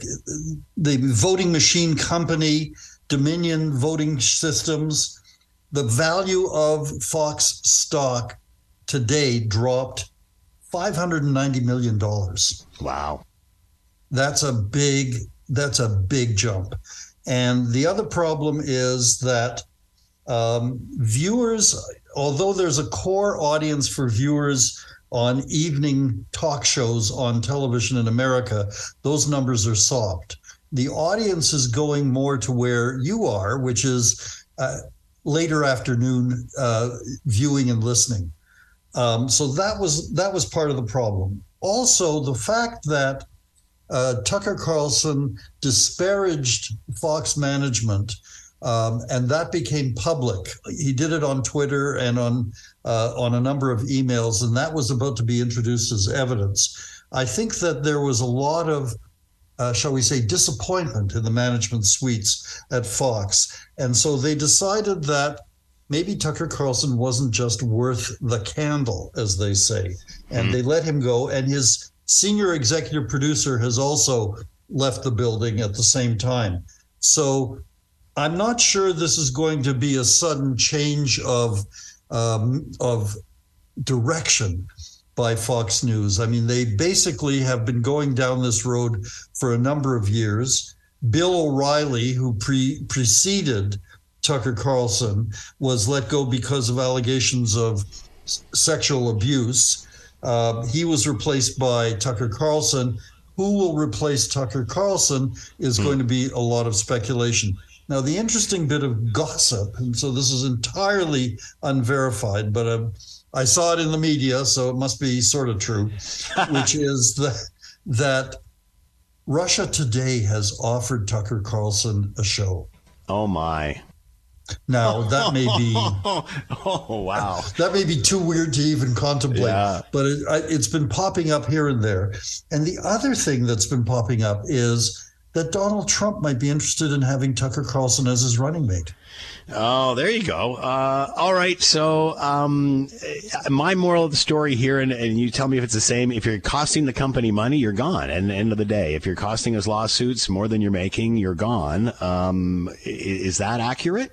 the 0.77 0.99
voting 1.01 1.53
machine 1.53 1.97
company, 1.97 2.75
Dominion 3.09 3.73
Voting 3.73 4.19
Systems 4.21 5.19
the 5.73 5.85
value 5.85 6.49
of 6.53 6.89
Fox 7.03 7.61
stock 7.65 8.39
today 8.87 9.41
dropped 9.41 10.11
$590 10.73 11.65
million. 11.65 11.99
Wow. 12.81 13.25
That's 14.11 14.43
a 14.43 14.53
big 14.53 15.15
that's 15.49 15.81
a 15.81 15.89
big 15.89 16.37
jump. 16.37 16.75
And 17.27 17.71
the 17.73 17.87
other 17.87 18.05
problem 18.05 18.61
is 18.63 19.19
that 19.19 19.63
um, 20.27 20.79
viewers, 20.99 21.77
although 22.17 22.53
there's 22.53 22.79
a 22.79 22.87
core 22.87 23.41
audience 23.41 23.89
for 23.89 24.09
viewers 24.09 24.83
on 25.11 25.45
evening 25.49 26.25
talk 26.33 26.65
shows 26.65 27.11
on 27.11 27.43
television 27.43 27.99
in 27.99 28.09
America, 28.09 28.71
those 29.03 29.29
numbers 29.29 29.67
are 29.67 29.75
soft. 29.75 30.39
The 30.73 30.89
audience 30.89 31.53
is 31.53 31.67
going 31.67 32.11
more 32.11 32.39
to 32.39 32.53
where 32.53 32.99
you 33.01 33.27
are, 33.27 33.59
which 33.59 33.85
is 33.85 34.47
uh, 34.59 34.79
later 35.25 35.65
afternoon 35.65 36.49
uh, 36.59 36.91
viewing 37.27 37.71
and 37.71 37.83
listening. 37.83 38.33
Um, 38.95 39.29
so 39.29 39.49
that 39.53 39.79
was 39.79 40.13
that 40.13 40.33
was 40.33 40.45
part 40.45 40.71
of 40.71 40.77
the 40.77 40.83
problem. 40.83 41.43
Also, 41.61 42.21
the 42.21 42.35
fact 42.35 42.85
that 42.87 43.25
uh, 43.91 44.23
Tucker 44.23 44.55
Carlson 44.55 45.39
disparaged 45.61 46.75
Fox 47.01 47.37
management, 47.37 48.15
um, 48.63 49.01
and 49.11 49.29
that 49.29 49.53
became 49.53 49.95
public. 49.95 50.49
He 50.67 50.93
did 50.93 51.13
it 51.13 51.25
on 51.25 51.43
Twitter 51.43 51.97
and 51.97 52.19
on 52.19 52.53
uh, 52.85 53.15
on 53.17 53.35
a 53.35 53.41
number 53.41 53.71
of 53.71 53.81
emails, 53.83 54.43
and 54.43 54.57
that 54.57 54.75
was 54.75 54.91
about 54.91 55.17
to 55.19 55.23
be 55.23 55.41
introduced 55.41 55.93
as 55.93 56.09
evidence. 56.09 57.05
I 57.13 57.25
think 57.25 57.57
that 57.57 57.83
there 57.83 58.01
was 58.01 58.21
a 58.21 58.27
lot 58.27 58.69
of 58.69 58.95
uh, 59.59 59.73
shall 59.73 59.93
we 59.93 60.03
say, 60.03 60.21
disappointment 60.21 61.15
in 61.15 61.23
the 61.23 61.31
management 61.31 61.87
suites 61.87 62.63
at 62.71 62.87
Fox. 62.87 63.67
And 63.79 63.97
so 63.97 64.17
they 64.17 64.35
decided 64.35 65.05
that 65.05 65.41
maybe 65.89 66.17
Tucker 66.17 66.47
Carlson 66.47 66.97
wasn't 66.97 67.33
just 67.33 67.63
worth 67.63 68.11
the 68.21 68.41
candle, 68.41 69.13
as 69.17 69.37
they 69.37 69.55
say. 69.55 69.95
And 70.31 70.49
mm 70.49 70.53
they 70.53 70.63
let 70.63 70.85
him 70.85 71.01
go. 71.01 71.29
And 71.29 71.47
his 71.47 71.93
senior 72.07 72.55
executive 72.55 73.09
producer 73.09 73.59
has 73.59 73.79
also 73.79 74.37
left 74.69 75.05
the 75.05 75.11
building 75.11 75.61
at 75.61 75.75
the 75.75 75.83
same 75.83 76.17
time. 76.17 76.65
So 77.01 77.59
I'm 78.17 78.37
not 78.37 78.61
sure 78.61 78.93
this 78.93 79.19
is 79.19 79.31
going 79.31 79.63
to 79.65 79.75
be 79.75 79.97
a 79.97 80.05
sudden 80.05 80.57
change 80.57 81.21
of 81.21 81.65
um, 82.11 82.71
of 82.81 83.17
direction 83.85 84.67
by 85.15 85.35
Fox 85.35 85.83
News. 85.85 86.21
I 86.21 86.27
mean, 86.27 86.47
they 86.47 86.65
basically 86.65 87.41
have 87.41 87.65
been 87.65 87.83
going 87.83 88.15
down 88.15 88.43
this 88.43 88.65
road 88.65 89.07
for 89.35 89.55
a 89.55 89.59
number 89.59 89.97
of 89.97 90.09
years. 90.09 90.75
Bill 91.11 91.49
O'Reilly, 91.49 92.13
who 92.13 92.35
pre- 92.35 92.85
preceded 92.89 93.79
Tucker 94.23 94.53
Carlson, 94.53 95.31
was 95.59 95.89
let 95.89 96.09
go 96.09 96.25
because 96.25 96.71
of 96.71 96.79
allegations 96.79 97.57
of 97.57 97.85
s- 98.25 98.45
sexual 98.55 99.11
abuse. 99.11 99.87
Uh, 100.23 100.65
he 100.67 100.85
was 100.85 101.09
replaced 101.09 101.59
by 101.59 101.93
Tucker 101.95 102.29
Carlson. 102.29 102.99
Who 103.37 103.57
will 103.59 103.75
replace 103.75 104.29
Tucker 104.29 104.65
Carlson 104.65 105.33
is 105.59 105.79
going 105.79 105.99
to 105.99 106.05
be 106.05 106.29
a 106.31 106.39
lot 106.39 106.67
of 106.67 106.77
speculation. 106.77 107.57
Now, 107.89 108.01
the 108.01 108.17
interesting 108.17 108.69
bit 108.69 108.85
of 108.85 109.13
gossip, 109.13 109.77
and 109.79 109.97
so 109.97 110.13
this 110.13 110.31
is 110.31 110.45
entirely 110.45 111.39
unverified, 111.63 112.53
but 112.53 112.67
a 112.67 112.91
I 113.35 113.45
saw 113.45 113.73
it 113.73 113.81
in 113.81 113.91
the 113.91 113.99
media, 113.99 114.45
so 114.45 114.69
it 114.69 114.77
must 114.77 115.01
be 115.01 115.21
sort 115.21 115.49
of 115.49 115.59
true, 115.59 115.91
which 116.51 116.75
is 116.77 117.15
that 117.17 117.39
that 117.87 118.37
Russia 119.27 119.67
Today 119.67 120.21
has 120.21 120.59
offered 120.61 121.09
Tucker 121.09 121.41
Carlson 121.41 122.13
a 122.19 122.25
show. 122.25 122.69
Oh 123.09 123.27
my. 123.27 123.81
Now 124.69 125.03
that 125.09 125.33
may 125.33 125.47
be 125.57 125.73
oh 125.77 127.03
wow 127.07 127.41
that 127.59 127.73
may 127.73 127.85
be 127.85 128.01
too 128.01 128.19
weird 128.19 128.53
to 128.55 128.61
even 128.61 128.95
contemplate, 128.95 129.45
Yeah. 129.45 129.81
but 129.93 130.05
it, 130.05 130.19
it's 130.51 130.69
been 130.69 130.89
popping 130.89 131.31
up 131.31 131.47
here 131.47 131.69
and 131.69 131.83
there. 131.83 132.13
And 132.51 132.67
the 132.67 132.79
other 132.85 133.15
thing 133.15 133.47
that's 133.47 133.67
been 133.67 133.85
popping 133.85 134.23
up 134.23 134.43
is 134.45 135.12
that 135.33 135.53
Donald 135.53 135.89
Trump 135.89 136.21
might 136.21 136.39
be 136.39 136.51
interested 136.51 136.93
in 136.93 137.03
having 137.03 137.35
Tucker 137.35 137.65
Carlson 137.65 138.07
as 138.07 138.23
his 138.23 138.39
running 138.39 138.67
mate. 138.67 138.93
Oh, 139.51 139.95
there 139.95 140.11
you 140.11 140.23
go. 140.23 140.55
Uh, 140.55 141.13
all 141.17 141.35
right. 141.35 141.61
So, 141.61 142.17
um, 142.19 142.89
my 143.51 143.75
moral 143.75 144.05
of 144.05 144.11
the 144.11 144.17
story 144.17 144.55
here, 144.55 144.79
and, 144.81 144.93
and 144.93 145.19
you 145.19 145.31
tell 145.31 145.49
me 145.49 145.59
if 145.59 145.65
it's 145.65 145.75
the 145.75 145.81
same. 145.81 146.13
If 146.13 146.25
you're 146.25 146.39
costing 146.39 146.87
the 146.87 146.93
company 146.93 147.31
money, 147.31 147.57
you're 147.57 147.73
gone. 147.73 148.11
And 148.11 148.31
the 148.31 148.35
end 148.35 148.53
of 148.53 148.59
the 148.59 148.65
day, 148.65 148.95
if 148.95 149.05
you're 149.05 149.17
costing 149.17 149.57
us 149.57 149.67
lawsuits 149.67 150.29
more 150.29 150.49
than 150.49 150.61
you're 150.61 150.71
making, 150.71 151.17
you're 151.17 151.35
gone. 151.35 151.93
Um, 152.01 152.71
is 152.85 153.39
that 153.39 153.61
accurate? 153.61 154.13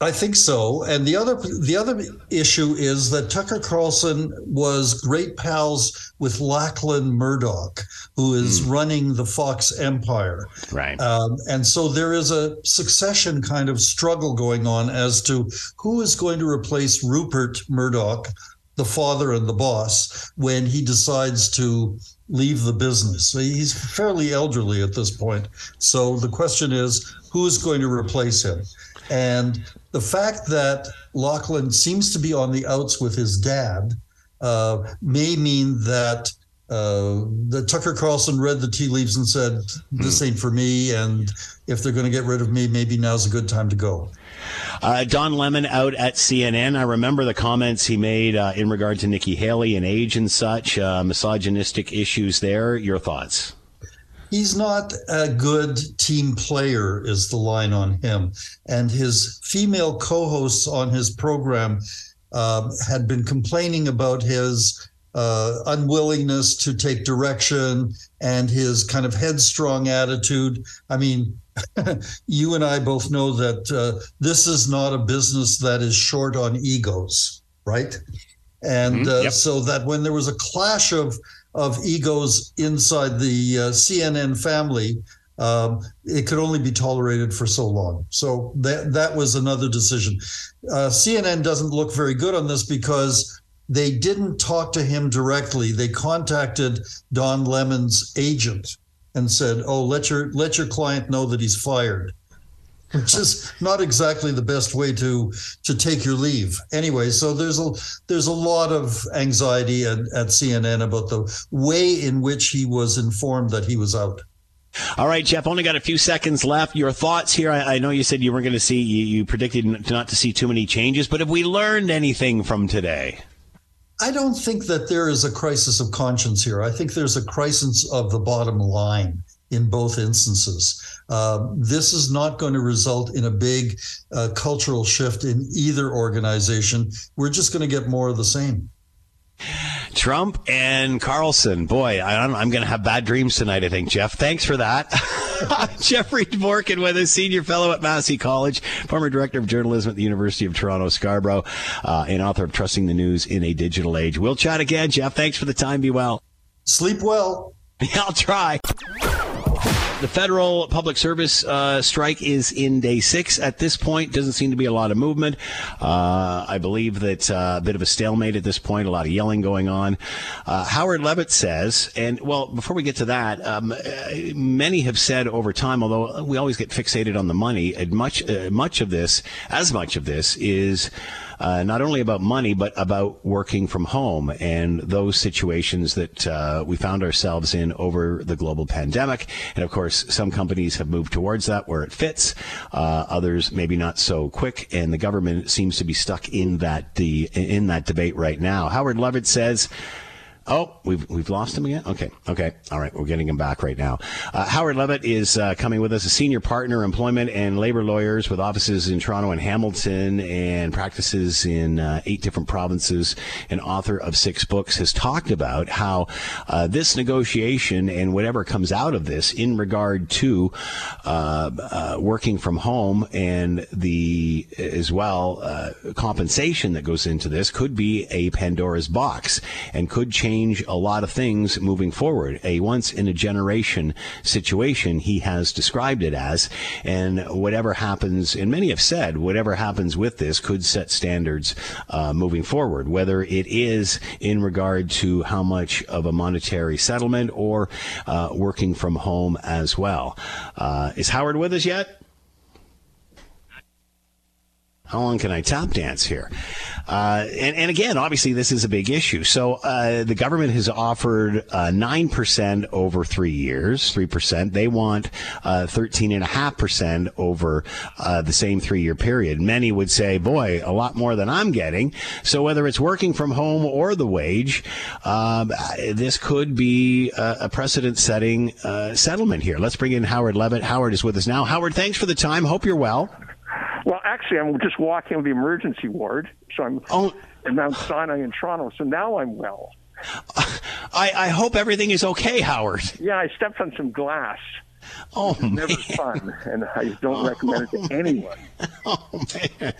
I 0.00 0.12
think 0.12 0.36
so. 0.36 0.84
And 0.84 1.04
the 1.04 1.16
other 1.16 1.34
the 1.34 1.76
other 1.76 2.00
issue 2.30 2.74
is 2.78 3.10
that 3.10 3.30
Tucker 3.30 3.58
Carlson 3.58 4.32
was 4.46 5.00
great 5.00 5.36
pals 5.36 6.12
with 6.20 6.40
Lachlan 6.40 7.10
Murdoch, 7.10 7.80
who 8.14 8.34
is 8.34 8.62
running 8.62 9.14
the 9.14 9.26
Fox 9.26 9.76
empire. 9.78 10.46
Right. 10.70 11.00
Um, 11.00 11.36
and 11.48 11.66
so 11.66 11.88
there 11.88 12.12
is 12.12 12.30
a 12.30 12.56
succession 12.64 13.42
kind 13.42 13.68
of 13.68 13.80
struggle 13.80 14.34
going 14.34 14.68
on 14.68 14.88
as 14.88 15.20
to 15.22 15.50
who 15.76 16.00
is 16.00 16.14
going 16.14 16.38
to 16.38 16.48
replace 16.48 17.02
Rupert 17.02 17.58
Murdoch, 17.68 18.28
the 18.76 18.84
father 18.84 19.32
and 19.32 19.48
the 19.48 19.52
boss, 19.52 20.30
when 20.36 20.64
he 20.64 20.80
decides 20.80 21.50
to 21.56 21.98
leave 22.28 22.62
the 22.62 22.72
business. 22.72 23.30
So 23.30 23.40
he's 23.40 23.72
fairly 23.96 24.32
elderly 24.32 24.80
at 24.80 24.94
this 24.94 25.10
point. 25.10 25.48
So 25.78 26.16
the 26.18 26.28
question 26.28 26.72
is, 26.72 27.16
who 27.32 27.46
is 27.46 27.58
going 27.58 27.80
to 27.80 27.90
replace 27.90 28.44
him? 28.44 28.62
And 29.10 29.64
the 29.92 30.00
fact 30.00 30.46
that 30.48 30.86
Lachlan 31.14 31.70
seems 31.70 32.12
to 32.12 32.18
be 32.18 32.32
on 32.32 32.52
the 32.52 32.66
outs 32.66 33.00
with 33.00 33.14
his 33.14 33.38
dad 33.38 33.94
uh, 34.40 34.94
may 35.00 35.36
mean 35.36 35.78
that 35.84 36.30
uh, 36.70 37.24
that 37.48 37.66
Tucker 37.66 37.94
Carlson 37.94 38.38
read 38.38 38.60
the 38.60 38.70
tea 38.70 38.88
leaves 38.88 39.16
and 39.16 39.26
said, 39.26 39.62
"This 39.90 40.20
ain't 40.20 40.38
for 40.38 40.50
me." 40.50 40.94
And 40.94 41.32
if 41.66 41.82
they're 41.82 41.92
going 41.92 42.04
to 42.04 42.10
get 42.10 42.24
rid 42.24 42.42
of 42.42 42.52
me, 42.52 42.68
maybe 42.68 42.98
now's 42.98 43.26
a 43.26 43.30
good 43.30 43.48
time 43.48 43.70
to 43.70 43.76
go. 43.76 44.10
Uh, 44.82 45.04
Don 45.04 45.32
Lemon 45.32 45.64
out 45.64 45.94
at 45.94 46.14
CNN. 46.14 46.76
I 46.76 46.82
remember 46.82 47.24
the 47.24 47.34
comments 47.34 47.86
he 47.86 47.96
made 47.96 48.36
uh, 48.36 48.52
in 48.54 48.68
regard 48.68 48.98
to 49.00 49.06
Nikki 49.06 49.34
Haley 49.34 49.76
and 49.76 49.84
age 49.84 50.16
and 50.16 50.30
such, 50.30 50.78
uh, 50.78 51.02
misogynistic 51.02 51.92
issues 51.92 52.40
there. 52.40 52.76
Your 52.76 52.98
thoughts? 52.98 53.54
He's 54.30 54.56
not 54.56 54.92
a 55.08 55.28
good 55.28 55.78
team 55.98 56.34
player, 56.36 57.02
is 57.04 57.28
the 57.28 57.36
line 57.36 57.72
on 57.72 58.00
him. 58.02 58.32
And 58.66 58.90
his 58.90 59.40
female 59.42 59.96
co 59.98 60.28
hosts 60.28 60.66
on 60.66 60.90
his 60.90 61.10
program 61.10 61.80
um, 62.32 62.70
had 62.86 63.08
been 63.08 63.24
complaining 63.24 63.88
about 63.88 64.22
his 64.22 64.88
uh, 65.14 65.60
unwillingness 65.66 66.56
to 66.56 66.74
take 66.74 67.04
direction 67.04 67.92
and 68.20 68.50
his 68.50 68.84
kind 68.84 69.06
of 69.06 69.14
headstrong 69.14 69.88
attitude. 69.88 70.62
I 70.90 70.96
mean, 70.98 71.38
you 72.26 72.54
and 72.54 72.64
I 72.64 72.78
both 72.78 73.10
know 73.10 73.32
that 73.32 73.70
uh, 73.72 73.98
this 74.20 74.46
is 74.46 74.70
not 74.70 74.92
a 74.92 74.98
business 74.98 75.58
that 75.58 75.80
is 75.80 75.94
short 75.96 76.36
on 76.36 76.56
egos, 76.56 77.42
right? 77.64 77.98
And 78.62 79.06
Mhm, 79.06 79.08
uh, 79.08 79.20
yep. 79.22 79.32
so 79.32 79.60
that 79.60 79.86
when 79.86 80.02
there 80.02 80.12
was 80.12 80.28
a 80.28 80.34
clash 80.34 80.92
of 80.92 81.16
of 81.58 81.84
egos 81.84 82.52
inside 82.56 83.18
the 83.18 83.58
uh, 83.58 83.62
CNN 83.72 84.40
family, 84.40 85.02
um, 85.38 85.80
it 86.04 86.26
could 86.26 86.38
only 86.38 86.60
be 86.60 86.70
tolerated 86.70 87.34
for 87.34 87.46
so 87.46 87.66
long. 87.66 88.06
So 88.10 88.52
that 88.56 88.92
that 88.92 89.14
was 89.14 89.34
another 89.34 89.68
decision. 89.68 90.18
Uh, 90.70 90.88
CNN 90.88 91.42
doesn't 91.42 91.70
look 91.70 91.92
very 91.94 92.14
good 92.14 92.34
on 92.34 92.46
this 92.46 92.64
because 92.64 93.40
they 93.68 93.90
didn't 93.90 94.38
talk 94.38 94.72
to 94.72 94.82
him 94.82 95.10
directly. 95.10 95.72
They 95.72 95.88
contacted 95.88 96.80
Don 97.12 97.44
Lemon's 97.44 98.12
agent 98.16 98.76
and 99.14 99.30
said, 99.30 99.62
"Oh, 99.66 99.84
let 99.84 100.10
your 100.10 100.32
let 100.32 100.58
your 100.58 100.68
client 100.68 101.10
know 101.10 101.26
that 101.26 101.40
he's 101.40 101.56
fired." 101.56 102.12
Which 102.94 103.14
is 103.14 103.52
not 103.60 103.82
exactly 103.82 104.32
the 104.32 104.42
best 104.42 104.74
way 104.74 104.92
to 104.94 105.32
to 105.64 105.74
take 105.74 106.04
your 106.04 106.14
leave. 106.14 106.58
Anyway, 106.72 107.10
so 107.10 107.34
there's 107.34 107.58
a 107.58 107.72
there's 108.06 108.26
a 108.26 108.32
lot 108.32 108.72
of 108.72 109.06
anxiety 109.14 109.84
at, 109.84 109.98
at 110.14 110.28
CNN 110.28 110.82
about 110.82 111.10
the 111.10 111.46
way 111.50 111.94
in 111.94 112.22
which 112.22 112.48
he 112.48 112.64
was 112.64 112.96
informed 112.96 113.50
that 113.50 113.66
he 113.66 113.76
was 113.76 113.94
out. 113.94 114.22
All 114.96 115.08
right, 115.08 115.24
Jeff. 115.24 115.46
Only 115.46 115.62
got 115.62 115.76
a 115.76 115.80
few 115.80 115.98
seconds 115.98 116.44
left. 116.44 116.76
Your 116.76 116.92
thoughts 116.92 117.34
here? 117.34 117.50
I, 117.50 117.74
I 117.74 117.78
know 117.78 117.90
you 117.90 118.04
said 118.04 118.22
you 118.22 118.32
weren't 118.32 118.44
going 118.44 118.52
to 118.52 118.60
see. 118.60 118.80
You, 118.80 119.04
you 119.04 119.24
predicted 119.24 119.90
not 119.90 120.08
to 120.08 120.16
see 120.16 120.32
too 120.32 120.48
many 120.48 120.66
changes, 120.66 121.08
but 121.08 121.20
have 121.20 121.30
we 121.30 121.44
learned 121.44 121.90
anything 121.90 122.42
from 122.42 122.68
today? 122.68 123.18
I 124.00 124.12
don't 124.12 124.34
think 124.34 124.66
that 124.66 124.88
there 124.88 125.08
is 125.08 125.24
a 125.24 125.30
crisis 125.30 125.80
of 125.80 125.90
conscience 125.90 126.44
here. 126.44 126.62
I 126.62 126.70
think 126.70 126.94
there's 126.94 127.16
a 127.16 127.24
crisis 127.24 127.90
of 127.92 128.12
the 128.12 128.20
bottom 128.20 128.58
line 128.60 129.24
in 129.50 129.70
both 129.70 129.98
instances. 129.98 130.82
Uh, 131.08 131.48
this 131.56 131.92
is 131.92 132.12
not 132.12 132.38
going 132.38 132.52
to 132.52 132.60
result 132.60 133.14
in 133.14 133.24
a 133.24 133.30
big 133.30 133.78
uh, 134.12 134.28
cultural 134.34 134.84
shift 134.84 135.24
in 135.24 135.48
either 135.54 135.90
organization. 135.90 136.90
We're 137.16 137.30
just 137.30 137.52
going 137.52 137.68
to 137.68 137.74
get 137.74 137.88
more 137.88 138.08
of 138.08 138.16
the 138.16 138.24
same. 138.24 138.70
Trump 139.94 140.42
and 140.48 141.00
Carlson. 141.00 141.66
Boy, 141.66 142.00
I 142.00 142.24
am 142.24 142.50
going 142.50 142.62
to 142.62 142.68
have 142.68 142.82
bad 142.82 143.04
dreams 143.04 143.36
tonight, 143.36 143.64
I 143.64 143.68
think, 143.68 143.88
Jeff. 143.88 144.12
Thanks 144.12 144.44
for 144.44 144.56
that. 144.56 144.90
Jeffrey 145.80 146.24
Dvorkin 146.24 146.82
with 146.82 146.96
us, 146.96 147.12
senior 147.12 147.42
fellow 147.42 147.72
at 147.72 147.80
Massey 147.80 148.18
College, 148.18 148.60
former 148.88 149.10
director 149.10 149.38
of 149.38 149.46
journalism 149.46 149.90
at 149.90 149.96
the 149.96 150.02
University 150.02 150.44
of 150.44 150.54
Toronto, 150.54 150.88
Scarborough, 150.88 151.44
uh, 151.84 152.06
and 152.08 152.20
author 152.20 152.44
of 152.44 152.52
Trusting 152.52 152.86
the 152.86 152.94
News 152.94 153.26
in 153.26 153.44
a 153.44 153.54
Digital 153.54 153.96
Age. 153.96 154.18
We'll 154.18 154.36
chat 154.36 154.60
again, 154.60 154.90
Jeff. 154.90 155.14
Thanks 155.14 155.36
for 155.36 155.44
the 155.44 155.54
time. 155.54 155.80
Be 155.80 155.90
well. 155.90 156.22
Sleep 156.64 157.00
well. 157.00 157.54
I'll 157.94 158.12
try. 158.12 158.60
The 160.00 160.06
federal 160.06 160.68
public 160.68 160.96
service 160.96 161.44
uh, 161.44 161.82
strike 161.82 162.22
is 162.22 162.52
in 162.52 162.78
day 162.78 163.00
six 163.00 163.40
at 163.40 163.58
this 163.58 163.76
point. 163.76 164.12
Doesn't 164.12 164.34
seem 164.34 164.52
to 164.52 164.56
be 164.56 164.66
a 164.66 164.72
lot 164.72 164.92
of 164.92 164.96
movement. 164.96 165.34
Uh, 165.80 166.46
I 166.48 166.58
believe 166.58 167.00
that 167.00 167.28
uh, 167.28 167.56
a 167.58 167.60
bit 167.60 167.74
of 167.74 167.82
a 167.82 167.86
stalemate 167.86 168.36
at 168.36 168.44
this 168.44 168.60
point. 168.60 168.86
A 168.86 168.92
lot 168.92 169.06
of 169.06 169.12
yelling 169.12 169.40
going 169.40 169.68
on. 169.68 169.98
Uh, 170.46 170.64
Howard 170.64 171.02
Levitt 171.02 171.32
says, 171.32 171.92
and 171.96 172.20
well, 172.20 172.46
before 172.46 172.76
we 172.76 172.84
get 172.84 172.94
to 172.96 173.06
that, 173.06 173.44
um, 173.44 173.74
many 174.36 174.82
have 174.82 175.00
said 175.00 175.26
over 175.26 175.52
time, 175.52 175.82
although 175.82 176.22
we 176.22 176.36
always 176.36 176.56
get 176.56 176.68
fixated 176.70 177.18
on 177.18 177.26
the 177.26 177.34
money, 177.34 177.74
much 177.86 178.22
uh, 178.30 178.50
much 178.52 178.80
of 178.80 178.90
this, 178.90 179.24
as 179.50 179.72
much 179.72 179.96
of 179.96 180.04
this, 180.04 180.36
is 180.36 180.92
uh, 181.40 181.62
not 181.62 181.80
only 181.80 182.00
about 182.00 182.20
money, 182.20 182.54
but 182.54 182.72
about 182.76 183.24
working 183.24 183.66
from 183.66 183.84
home 183.84 184.32
and 184.40 184.80
those 184.80 185.16
situations 185.16 185.94
that 185.94 186.26
uh, 186.26 186.64
we 186.66 186.76
found 186.76 187.02
ourselves 187.02 187.54
in 187.54 187.72
over 187.74 188.22
the 188.24 188.36
global 188.36 188.66
pandemic. 188.66 189.26
And 189.54 189.64
of 189.64 189.70
course, 189.70 190.04
some 190.08 190.30
companies 190.30 190.76
have 190.76 190.88
moved 190.88 191.12
towards 191.12 191.46
that 191.46 191.68
where 191.68 191.82
it 191.82 191.92
fits. 191.92 192.34
Uh, 192.72 193.06
others 193.08 193.52
maybe 193.52 193.76
not 193.76 193.98
so 193.98 194.28
quick, 194.30 194.68
and 194.72 194.92
the 194.92 194.98
government 194.98 195.50
seems 195.50 195.76
to 195.78 195.84
be 195.84 195.94
stuck 195.94 196.28
in 196.28 196.58
that 196.58 196.94
the 196.96 197.28
in 197.32 197.66
that 197.68 197.86
debate 197.86 198.16
right 198.16 198.40
now. 198.40 198.68
Howard 198.68 198.98
Levitt 198.98 199.26
says. 199.26 199.68
Oh, 200.50 200.80
we've 200.82 201.08
we've 201.10 201.28
lost 201.28 201.58
him 201.58 201.66
again. 201.66 201.82
Okay, 201.86 202.10
okay, 202.26 202.54
all 202.70 202.80
right. 202.80 202.92
We're 202.94 203.04
getting 203.04 203.28
him 203.28 203.36
back 203.36 203.62
right 203.62 203.76
now. 203.76 203.98
Uh, 204.32 204.46
Howard 204.46 204.76
Levitt 204.76 205.04
is 205.04 205.36
uh, 205.36 205.54
coming 205.54 205.82
with 205.82 205.92
us, 205.92 206.06
a 206.06 206.10
senior 206.10 206.40
partner, 206.40 206.84
employment 206.84 207.28
and 207.28 207.58
labor 207.58 207.84
lawyers 207.84 208.30
with 208.30 208.40
offices 208.40 208.88
in 208.88 208.98
Toronto 208.98 209.30
and 209.30 209.42
Hamilton, 209.42 210.20
and 210.20 210.72
practices 210.72 211.44
in 211.44 211.78
uh, 211.78 212.00
eight 212.06 212.22
different 212.22 212.48
provinces. 212.48 213.14
And 213.50 213.60
author 213.60 213.98
of 213.98 214.16
six 214.16 214.46
books 214.46 214.76
has 214.78 214.90
talked 214.90 215.30
about 215.30 215.68
how 215.68 216.06
uh, 216.48 216.66
this 216.66 216.96
negotiation 216.96 217.90
and 217.90 218.14
whatever 218.14 218.42
comes 218.42 218.72
out 218.72 218.94
of 218.94 219.04
this, 219.04 219.34
in 219.34 219.58
regard 219.58 220.08
to 220.10 220.50
uh, 221.04 221.50
uh, 221.58 221.96
working 222.00 222.38
from 222.38 222.56
home 222.56 223.06
and 223.12 223.66
the 223.70 224.46
as 224.56 224.90
well 224.90 225.74
compensation 225.94 226.72
that 226.72 226.84
goes 226.84 227.06
into 227.06 227.28
this, 227.28 227.50
could 227.50 227.76
be 227.76 228.06
a 228.10 228.30
Pandora's 228.30 228.88
box 228.88 229.42
and 229.74 229.90
could 229.90 230.10
change 230.10 230.37
change 230.38 230.64
a 230.68 230.76
lot 230.76 231.02
of 231.02 231.10
things 231.10 231.60
moving 231.60 231.90
forward. 231.90 232.38
A 232.44 232.60
once 232.60 232.92
in 232.92 233.08
a 233.08 233.12
generation 233.12 233.92
situation, 234.22 235.00
he 235.00 235.18
has 235.18 235.52
described 235.52 236.02
it 236.02 236.14
as. 236.14 236.48
And 236.84 237.24
whatever 237.28 237.74
happens, 237.74 238.36
and 238.36 238.48
many 238.50 238.68
have 238.68 238.80
said, 238.80 239.16
whatever 239.16 239.56
happens 239.56 239.96
with 239.96 240.18
this 240.18 240.38
could 240.38 240.64
set 240.64 240.90
standards 240.90 241.56
uh, 241.90 242.12
moving 242.12 242.44
forward, 242.44 242.88
whether 242.88 243.22
it 243.22 243.46
is 243.48 243.98
in 244.20 244.40
regard 244.40 244.90
to 245.02 245.24
how 245.24 245.42
much 245.42 245.82
of 245.84 246.06
a 246.06 246.12
monetary 246.12 246.76
settlement 246.76 247.30
or 247.34 247.68
uh, 248.06 248.28
working 248.32 248.74
from 248.74 248.94
home 248.94 249.36
as 249.42 249.76
well. 249.76 250.16
Uh, 250.56 250.92
is 250.94 251.08
Howard 251.08 251.36
with 251.36 251.52
us 251.52 251.64
yet? 251.64 251.97
How 254.88 255.00
long 255.00 255.18
can 255.18 255.30
I 255.30 255.42
tap 255.42 255.70
dance 255.70 256.06
here? 256.06 256.30
Uh, 256.88 257.26
and, 257.30 257.54
and 257.56 257.70
again, 257.70 257.98
obviously, 257.98 258.32
this 258.32 258.50
is 258.50 258.64
a 258.64 258.68
big 258.70 258.88
issue. 258.88 259.22
So 259.22 259.54
uh, 259.56 260.04
the 260.04 260.14
government 260.14 260.54
has 260.54 260.70
offered 260.70 261.44
uh, 261.50 261.70
nine 261.70 262.08
percent 262.08 262.64
over 262.72 263.04
three 263.04 263.30
years, 263.30 263.92
three 263.92 264.06
percent. 264.06 264.54
They 264.54 264.66
want 264.66 265.10
uh, 265.44 265.66
thirteen 265.66 266.10
and 266.12 266.24
a 266.24 266.26
half 266.26 266.56
percent 266.56 267.08
over 267.18 267.64
uh, 267.98 268.22
the 268.22 268.32
same 268.32 268.60
three-year 268.60 268.94
period. 268.94 269.42
Many 269.42 269.70
would 269.70 269.90
say, 269.90 270.16
"Boy, 270.16 270.62
a 270.64 270.72
lot 270.72 270.94
more 270.94 271.14
than 271.16 271.28
I'm 271.28 271.52
getting." 271.52 271.92
So 272.22 272.42
whether 272.42 272.66
it's 272.66 272.80
working 272.80 273.12
from 273.12 273.32
home 273.32 273.66
or 273.66 273.94
the 273.94 274.06
wage, 274.06 274.64
um, 275.04 275.52
this 275.92 276.16
could 276.16 276.54
be 276.54 277.12
a, 277.16 277.50
precedent-setting 277.50 278.54
uh, 278.64 278.94
settlement 278.94 279.42
here. 279.42 279.58
Let's 279.58 279.76
bring 279.76 279.92
in 279.92 280.04
Howard 280.04 280.36
Levitt. 280.36 280.62
Howard 280.62 280.94
is 280.94 281.04
with 281.04 281.16
us 281.16 281.26
now. 281.26 281.44
Howard, 281.44 281.74
thanks 281.74 281.98
for 281.98 282.06
the 282.06 282.14
time. 282.14 282.44
Hope 282.44 282.64
you're 282.64 282.76
well. 282.76 283.10
Well, 283.88 284.02
actually, 284.04 284.38
I'm 284.38 284.60
just 284.60 284.78
walking 284.78 285.16
to 285.16 285.22
the 285.22 285.30
emergency 285.30 285.88
ward, 285.88 286.28
so 286.54 286.62
I'm 286.62 286.82
oh. 286.90 287.14
in 287.46 287.54
Mount 287.54 287.74
Sinai 287.74 288.18
in 288.18 288.32
Toronto. 288.32 288.70
So 288.76 288.84
now 288.84 289.16
I'm 289.16 289.38
well. 289.38 289.70
I, 290.92 291.10
I 291.16 291.28
hope 291.28 291.56
everything 291.56 291.90
is 291.90 292.04
okay, 292.04 292.40
Howard. 292.40 292.82
Yeah, 293.00 293.16
I 293.16 293.28
stepped 293.34 293.58
on 293.62 293.72
some 293.78 293.90
glass. 293.90 294.40
Oh, 295.14 295.30
it's 295.32 295.42
never 295.42 295.74
fun, 295.74 296.34
and 296.44 296.64
I 296.64 296.96
don't 297.00 297.26
recommend 297.26 297.68
it 297.72 297.88
to 297.88 297.94
anyone. 297.94 298.38
Oh 298.86 299.20
man! 299.60 299.74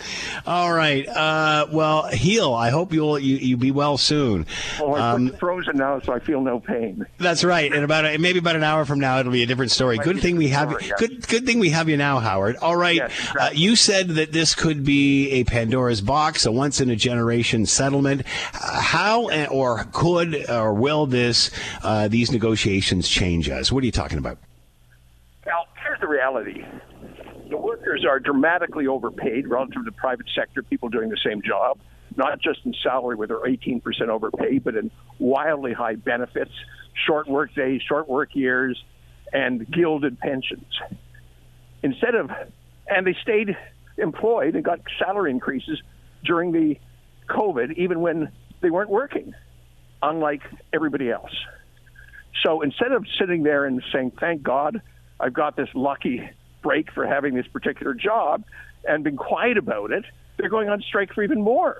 All 0.47 0.73
right. 0.73 1.09
Uh, 1.09 1.67
well, 1.73 2.09
heal. 2.09 2.53
I 2.53 2.69
hope 2.69 2.93
you'll 2.93 3.19
you, 3.19 3.37
you 3.37 3.57
be 3.57 3.71
well 3.71 3.97
soon. 3.97 4.47
Oh, 4.79 4.95
I'm 4.95 5.29
um, 5.29 5.37
frozen 5.39 5.79
now, 5.79 5.99
so 6.01 6.13
I 6.13 6.19
feel 6.19 6.43
no 6.43 6.61
pain. 6.61 7.07
That's 7.17 7.43
right. 7.43 7.73
And 7.73 7.85
about 7.85 8.05
a, 8.05 8.19
maybe 8.19 8.39
about 8.39 8.57
an 8.57 8.63
hour 8.63 8.85
from 8.85 9.01
now, 9.01 9.19
it'll 9.19 9.33
be 9.33 9.43
a 9.43 9.47
different 9.47 9.71
story. 9.71 9.97
good 9.97 10.21
thing 10.21 10.37
we 10.37 10.49
have 10.49 10.69
story, 10.69 10.87
yeah. 10.87 10.95
good 10.99 11.27
good 11.27 11.47
thing 11.47 11.59
we 11.59 11.71
have 11.71 11.89
you 11.89 11.97
now, 11.97 12.19
Howard. 12.19 12.57
All 12.57 12.77
right. 12.77 12.97
Yes, 12.97 13.11
exactly. 13.11 13.41
uh, 13.41 13.51
you 13.53 13.77
said 13.77 14.09
that 14.11 14.33
this 14.33 14.55
could 14.55 14.85
be 14.85 15.31
a 15.31 15.45
Pandora's 15.45 16.03
box, 16.03 16.45
a 16.45 16.53
once 16.53 16.81
in 16.81 16.91
a 16.91 16.97
generation 16.97 17.65
settlement. 17.65 18.23
Uh, 18.55 18.81
how 18.81 19.31
or 19.49 19.85
could 19.93 20.51
or 20.51 20.75
will 20.75 21.07
this 21.07 21.51
uh, 21.83 22.09
these 22.09 22.31
negotiations 22.31 23.09
change 23.09 23.49
us? 23.49 23.73
What 23.73 23.83
are 23.83 23.87
you 23.87 23.93
talking 23.93 24.19
about? 24.19 24.39
Here's 25.99 26.01
the 26.01 26.09
reality 26.09 26.65
the 27.51 27.57
workers 27.57 28.05
are 28.07 28.21
dramatically 28.21 28.87
overpaid 28.87 29.47
relative 29.49 29.77
to 29.77 29.83
the 29.83 29.93
private 29.93 30.27
sector, 30.35 30.63
people 30.63 30.91
doing 30.91 31.09
the 31.09 31.19
same 31.25 31.41
job, 31.41 31.79
not 32.15 32.39
just 32.43 32.61
in 32.67 32.75
salary 32.83 33.17
where 33.17 33.27
they're 33.27 33.39
18% 33.39 33.81
overpaid, 34.09 34.63
but 34.63 34.77
in 34.77 34.91
wildly 35.19 35.73
high 35.73 35.95
benefits, 35.95 36.51
short 37.07 37.27
work 37.27 37.55
days, 37.55 37.81
short 37.89 38.07
work 38.07 38.37
years, 38.37 38.83
and 39.33 39.67
gilded 39.71 40.19
pensions. 40.19 40.67
Instead 41.83 42.15
of, 42.15 42.31
and 42.87 43.07
they 43.07 43.17
stayed 43.23 43.57
employed 43.97 44.55
and 44.55 44.63
got 44.63 44.81
salary 44.99 45.31
increases 45.31 45.81
during 46.25 46.53
the 46.53 46.79
COVID, 47.31 47.79
even 47.79 48.01
when 48.01 48.31
they 48.61 48.69
weren't 48.69 48.91
working, 48.91 49.33
unlike 50.03 50.43
everybody 50.75 51.11
else. 51.11 51.33
So 52.45 52.61
instead 52.61 52.93
of 52.93 53.07
sitting 53.19 53.43
there 53.43 53.65
and 53.65 53.83
saying, 53.91 54.13
thank 54.21 54.43
God, 54.43 54.83
I've 55.21 55.35
got 55.35 55.57
this 55.57 55.69
lucky 55.75 56.29
break 56.63 56.93
for 56.93 57.07
having 57.07 57.35
this 57.35 57.47
particular 57.47 57.95
job 57.95 58.45
and 58.85 59.05
been 59.05 59.17
quiet 59.17 59.59
about 59.59 59.91
it, 59.91 60.05
they're 60.37 60.49
going 60.49 60.69
on 60.69 60.81
strike 60.81 61.13
for 61.13 61.23
even 61.23 61.43
more. 61.43 61.77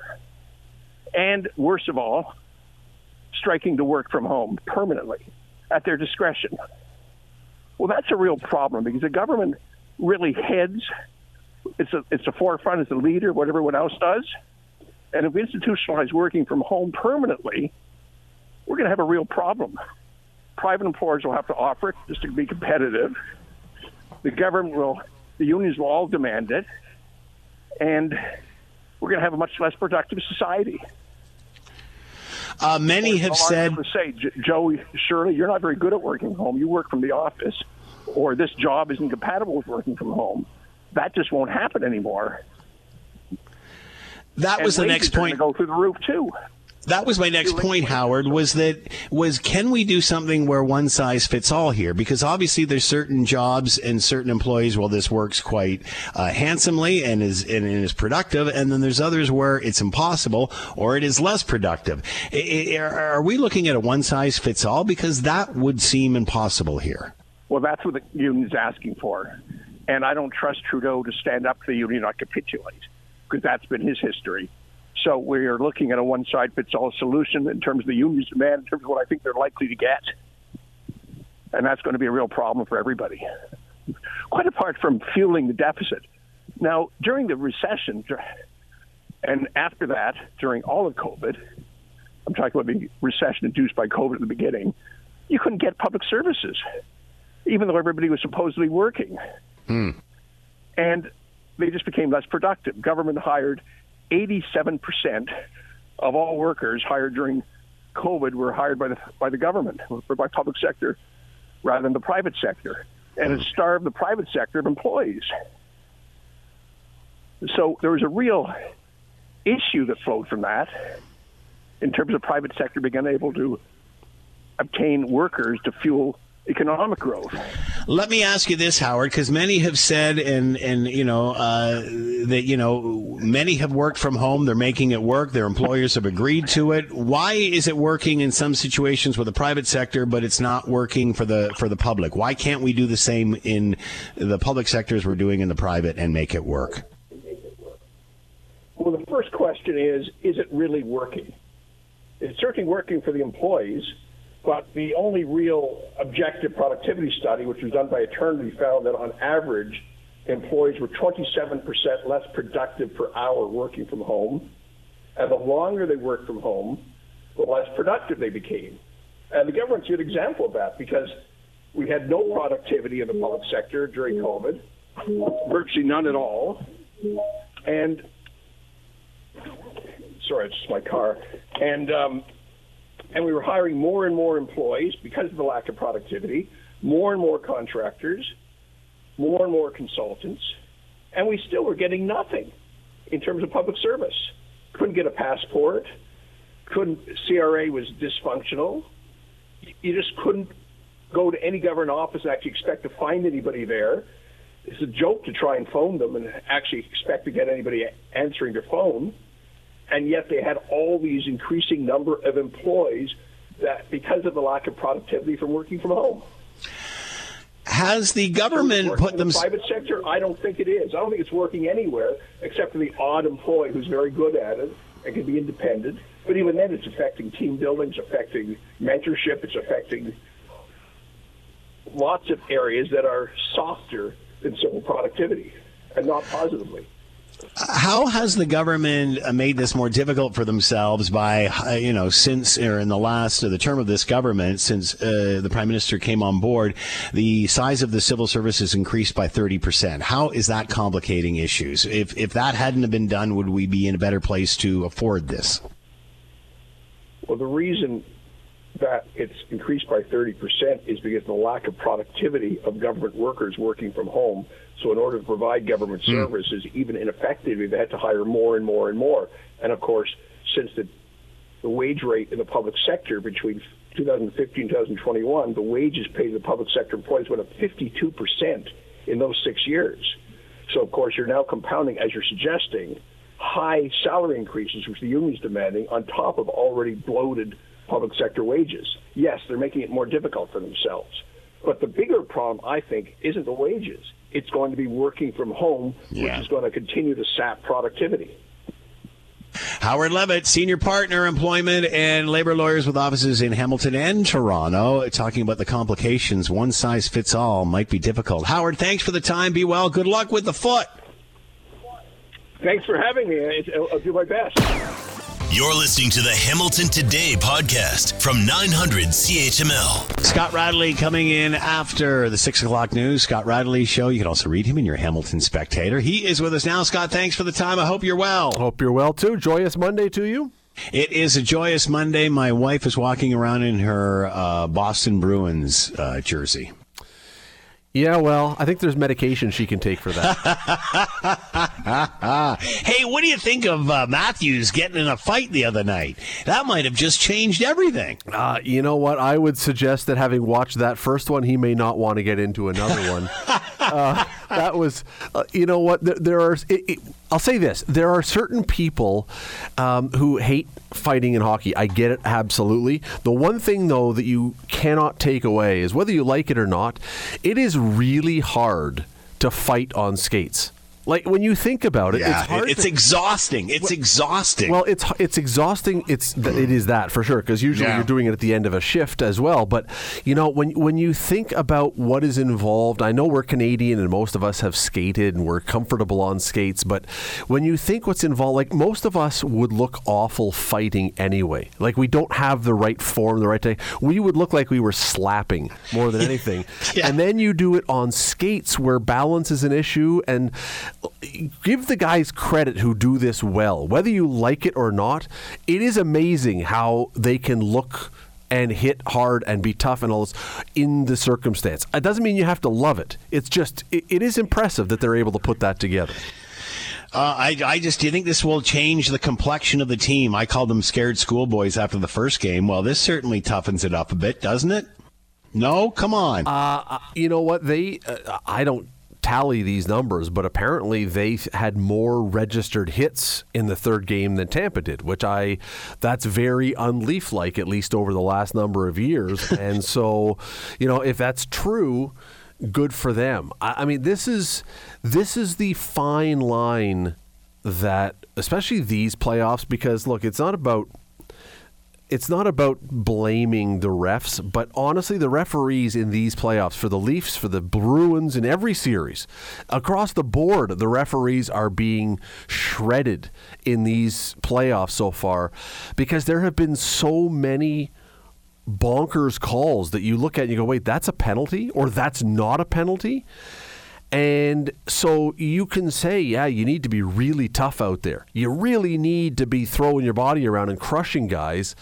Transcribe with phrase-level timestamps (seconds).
[1.15, 2.35] And worst of all,
[3.39, 5.27] striking to work from home permanently
[5.71, 6.57] at their discretion.
[7.79, 9.55] Well, that's a real problem because the government
[9.99, 10.83] really heads.
[11.79, 14.27] It's a it's a forefront as a leader, what everyone else does.
[15.13, 17.73] And if we institutionalize working from home permanently,
[18.67, 19.79] we're going to have a real problem
[20.59, 23.17] private employers will have to offer it just to be competitive.
[24.23, 25.01] The government will,
[25.39, 26.67] the unions will all demand it,
[27.81, 28.13] and
[29.01, 30.83] we're going to have a much less productive society.
[32.61, 33.77] Uh, many have said.
[33.95, 34.13] Say,
[34.45, 36.59] Joe, Shirley, you're not very good at working home.
[36.59, 37.55] You work from the office,
[38.07, 40.45] or this job isn't compatible with working from home.
[40.95, 42.43] That just won't happen anymore.
[44.39, 45.39] That and was the next point.
[45.39, 46.31] Go through the roof too.
[46.89, 48.27] That was my next point, Howard.
[48.27, 48.81] Was that
[49.11, 51.95] was can we do something where one size fits all here?
[51.95, 54.77] Because obviously there's certain jobs and certain employees.
[54.77, 55.83] where this works quite
[56.15, 60.97] uh, handsomely and is and is productive, and then there's others where it's impossible or
[60.97, 62.03] it is less productive.
[62.79, 64.85] Are we looking at a one size fits all?
[64.85, 67.15] Because that would seem impossible here.
[67.49, 69.41] Well, that's what the union's asking for,
[69.87, 72.83] and I don't trust Trudeau to stand up to the union or capitulate
[73.29, 74.49] because that's been his history.
[75.05, 77.95] So we are looking at a one size fits all solution in terms of the
[77.95, 80.03] union's demand, in terms of what I think they're likely to get.
[81.53, 83.25] And that's going to be a real problem for everybody.
[84.31, 86.05] Quite apart from fueling the deficit.
[86.61, 88.05] Now, during the recession,
[89.23, 91.37] and after that, during all of COVID,
[92.27, 94.75] I'm talking about the recession induced by COVID at the beginning,
[95.29, 96.57] you couldn't get public services,
[97.47, 99.17] even though everybody was supposedly working.
[99.67, 99.91] Hmm.
[100.77, 101.11] And
[101.59, 102.81] they just became less productive.
[102.81, 103.61] Government hired
[104.11, 105.29] 87%
[105.99, 107.43] of all workers hired during
[107.95, 110.97] COVID were hired by the by the government or by public sector
[111.63, 112.87] rather than the private sector,
[113.17, 115.23] and it starved the private sector of employees.
[117.57, 118.53] So there was a real
[119.45, 120.69] issue that flowed from that
[121.81, 123.61] in terms of private sector being unable to
[124.59, 126.19] obtain workers to fuel
[126.49, 127.35] economic growth.
[127.87, 131.81] Let me ask you this, Howard, because many have said, and and you know uh,
[132.27, 134.45] that you know many have worked from home.
[134.45, 135.33] They're making it work.
[135.33, 136.93] Their employers have agreed to it.
[136.93, 141.15] Why is it working in some situations with the private sector, but it's not working
[141.15, 142.17] for the for the public?
[142.17, 143.77] Why can't we do the same in
[144.17, 146.83] the public sectors we're doing in the private and make it work?
[148.77, 151.33] Well, the first question is: Is it really working?
[152.21, 153.85] It's certainly working for the employees
[154.45, 159.13] but the only real objective productivity study, which was done by Eternity, found that on
[159.21, 159.75] average,
[160.27, 161.65] employees were 27%
[162.07, 164.51] less productive per hour working from home.
[165.17, 166.79] And the longer they worked from home,
[167.37, 168.79] the less productive they became.
[169.33, 171.09] And the government's a good example of that because
[171.75, 174.61] we had no productivity in the public sector during COVID,
[175.51, 176.65] virtually none at all.
[177.67, 178.03] And
[180.29, 181.19] sorry, it's just my car.
[181.61, 182.25] And um,
[183.15, 186.51] and we were hiring more and more employees because of the lack of productivity,
[186.83, 188.25] more and more contractors,
[189.17, 190.43] more and more consultants,
[191.15, 192.53] and we still were getting nothing
[193.11, 194.15] in terms of public service.
[194.75, 195.85] Couldn't get a passport,
[196.67, 198.83] couldn't CRA was dysfunctional.
[199.83, 200.49] You just couldn't
[201.13, 204.05] go to any government office and actually expect to find anybody there.
[204.67, 207.85] It's a joke to try and phone them and actually expect to get anybody
[208.15, 209.15] answering their phone
[209.91, 213.15] and yet they had all these increasing number of employees
[213.61, 216.23] that because of the lack of productivity from working from home.
[217.65, 219.29] Has the government put them?
[219.29, 220.95] The private sector, I don't think it is.
[220.95, 224.59] I don't think it's working anywhere except for the odd employee who's very good at
[224.59, 224.73] it
[225.05, 225.99] and can be independent.
[226.27, 230.15] But even then, it's affecting team building, it's affecting mentorship, it's affecting
[231.95, 235.53] lots of areas that are softer than civil productivity
[235.97, 236.87] and not positively.
[237.57, 242.59] How has the government made this more difficult for themselves by, uh, you know, since
[242.59, 245.99] or in the last of the term of this government, since uh, the prime minister
[245.99, 246.75] came on board,
[247.13, 250.03] the size of the civil service has increased by 30%.
[250.03, 251.85] How is that complicating issues?
[251.87, 254.85] If, if that hadn't have been done, would we be in a better place to
[254.85, 255.61] afford this?
[257.27, 258.05] Well, the reason
[258.81, 260.35] that it's increased by 30%
[260.87, 264.47] is because of the lack of productivity of government workers working from home.
[264.83, 266.07] So, in order to provide government mm.
[266.07, 269.29] services, even ineffectively, they had to hire more and more and more.
[269.63, 270.09] And of course,
[270.55, 270.89] since the,
[271.63, 273.61] the wage rate in the public sector between
[273.97, 278.69] 2015 and 2021, the wages paid to the public sector employees went up 52%
[279.09, 279.99] in those six years.
[280.75, 283.01] So, of course, you're now compounding, as you're suggesting,
[283.39, 287.57] high salary increases, which the union's demanding, on top of already bloated
[287.89, 288.87] public sector wages.
[289.15, 291.11] Yes, they're making it more difficult for themselves.
[291.65, 294.05] But the bigger problem, I think, isn't the wages.
[294.31, 296.37] It's going to be working from home, yeah.
[296.37, 298.37] which is going to continue to sap productivity.
[299.81, 305.43] Howard Levitt, senior partner, employment and labor lawyers with offices in Hamilton and Toronto, talking
[305.43, 306.51] about the complications.
[306.51, 308.45] One size fits all might be difficult.
[308.45, 309.53] Howard, thanks for the time.
[309.53, 309.89] Be well.
[309.89, 310.87] Good luck with the foot.
[312.63, 313.65] Thanks for having me.
[313.91, 314.59] I'll do my best.
[315.51, 320.21] You're listening to the Hamilton Today podcast from 900 CHML.
[320.21, 323.23] Scott Radley coming in after the 6 o'clock news.
[323.23, 324.11] Scott Radley show.
[324.11, 326.01] You can also read him in your Hamilton Spectator.
[326.01, 326.83] He is with us now.
[326.83, 327.79] Scott, thanks for the time.
[327.79, 328.53] I hope you're well.
[328.53, 329.39] Hope you're well too.
[329.39, 330.53] Joyous Monday to you.
[330.93, 332.29] It is a joyous Monday.
[332.29, 336.73] My wife is walking around in her uh, Boston Bruins uh, jersey.
[337.95, 340.37] Yeah, well, I think there's medication she can take for that.
[342.85, 346.19] hey, what do you think of uh, Matthews getting in a fight the other night?
[346.45, 348.19] That might have just changed everything.
[348.31, 349.19] Uh, you know what?
[349.19, 352.39] I would suggest that having watched that first one, he may not want to get
[352.39, 353.31] into another one.
[353.81, 355.03] uh, that was,
[355.35, 356.05] uh, you know what?
[356.05, 356.59] There, there are.
[356.69, 356.99] It, it,
[357.31, 359.29] I'll say this: there are certain people
[359.77, 361.77] um, who hate fighting in hockey.
[361.77, 363.03] I get it absolutely.
[363.23, 366.67] The one thing though that you cannot take away is whether you like it or
[366.67, 366.99] not.
[367.43, 369.05] It is really hard
[369.41, 370.73] to fight on skates.
[371.09, 372.69] Like when you think about it, Yeah, it's hard.
[372.71, 373.71] it's to- exhausting.
[373.71, 374.71] It's exhausting.
[374.71, 376.05] Well, it's it's exhausting.
[376.07, 377.97] It's it is that for sure because usually Yeah.
[377.97, 379.65] you're doing it at the end of a shift as well.
[379.65, 379.87] But
[380.25, 384.11] you know when when you think about what is involved, I know we're Canadian and
[384.11, 386.85] most of us have skated and we're comfortable on skates.
[386.85, 387.07] But
[387.47, 391.71] when you think what's involved, like most of us would look awful fighting anyway.
[391.79, 393.79] Like we don't have the right form, the right thing.
[394.03, 396.67] We would look like we were slapping more than anything.
[397.03, 400.51] And then you do it on skates where balance is an issue and
[401.63, 403.87] give the guys credit who do this well.
[403.87, 405.29] Whether you like it or not,
[405.67, 408.11] it is amazing how they can look
[408.51, 410.35] and hit hard and be tough and all this
[410.75, 411.87] in the circumstance.
[411.93, 413.17] It doesn't mean you have to love it.
[413.31, 416.15] It's just it, it is impressive that they're able to put that together.
[417.13, 420.35] Uh, I, I just do you think this will change the complexion of the team?
[420.35, 422.69] I called them scared schoolboys after the first game.
[422.69, 424.87] Well, this certainly toughens it up a bit, doesn't it?
[425.55, 426.47] No, come on.
[426.47, 427.65] Uh, you know what?
[427.65, 428.89] They, uh, I don't
[429.29, 434.49] tally these numbers, but apparently they had more registered hits in the third game than
[434.49, 435.59] Tampa did, which I,
[436.01, 439.53] that's very unleaf like, at least over the last number of years.
[439.61, 440.39] and so,
[440.81, 442.15] you know, if that's true,
[442.73, 443.53] good for them.
[443.61, 444.65] I, I mean, this is
[445.03, 447.15] this is the fine line
[447.63, 450.89] that, especially these playoffs, because look, it's not about
[452.09, 456.99] it's not about blaming the refs, but honestly, the referees in these playoffs for the
[456.99, 459.27] Leafs, for the Bruins, in every series,
[459.69, 463.31] across the board, the referees are being shredded
[463.65, 465.53] in these playoffs so far
[465.97, 467.91] because there have been so many
[468.67, 472.23] bonkers calls that you look at and you go, wait, that's a penalty or that's
[472.23, 473.25] not a penalty.
[474.11, 478.27] And so you can say, yeah, you need to be really tough out there.
[478.33, 481.77] You really need to be throwing your body around and crushing guys.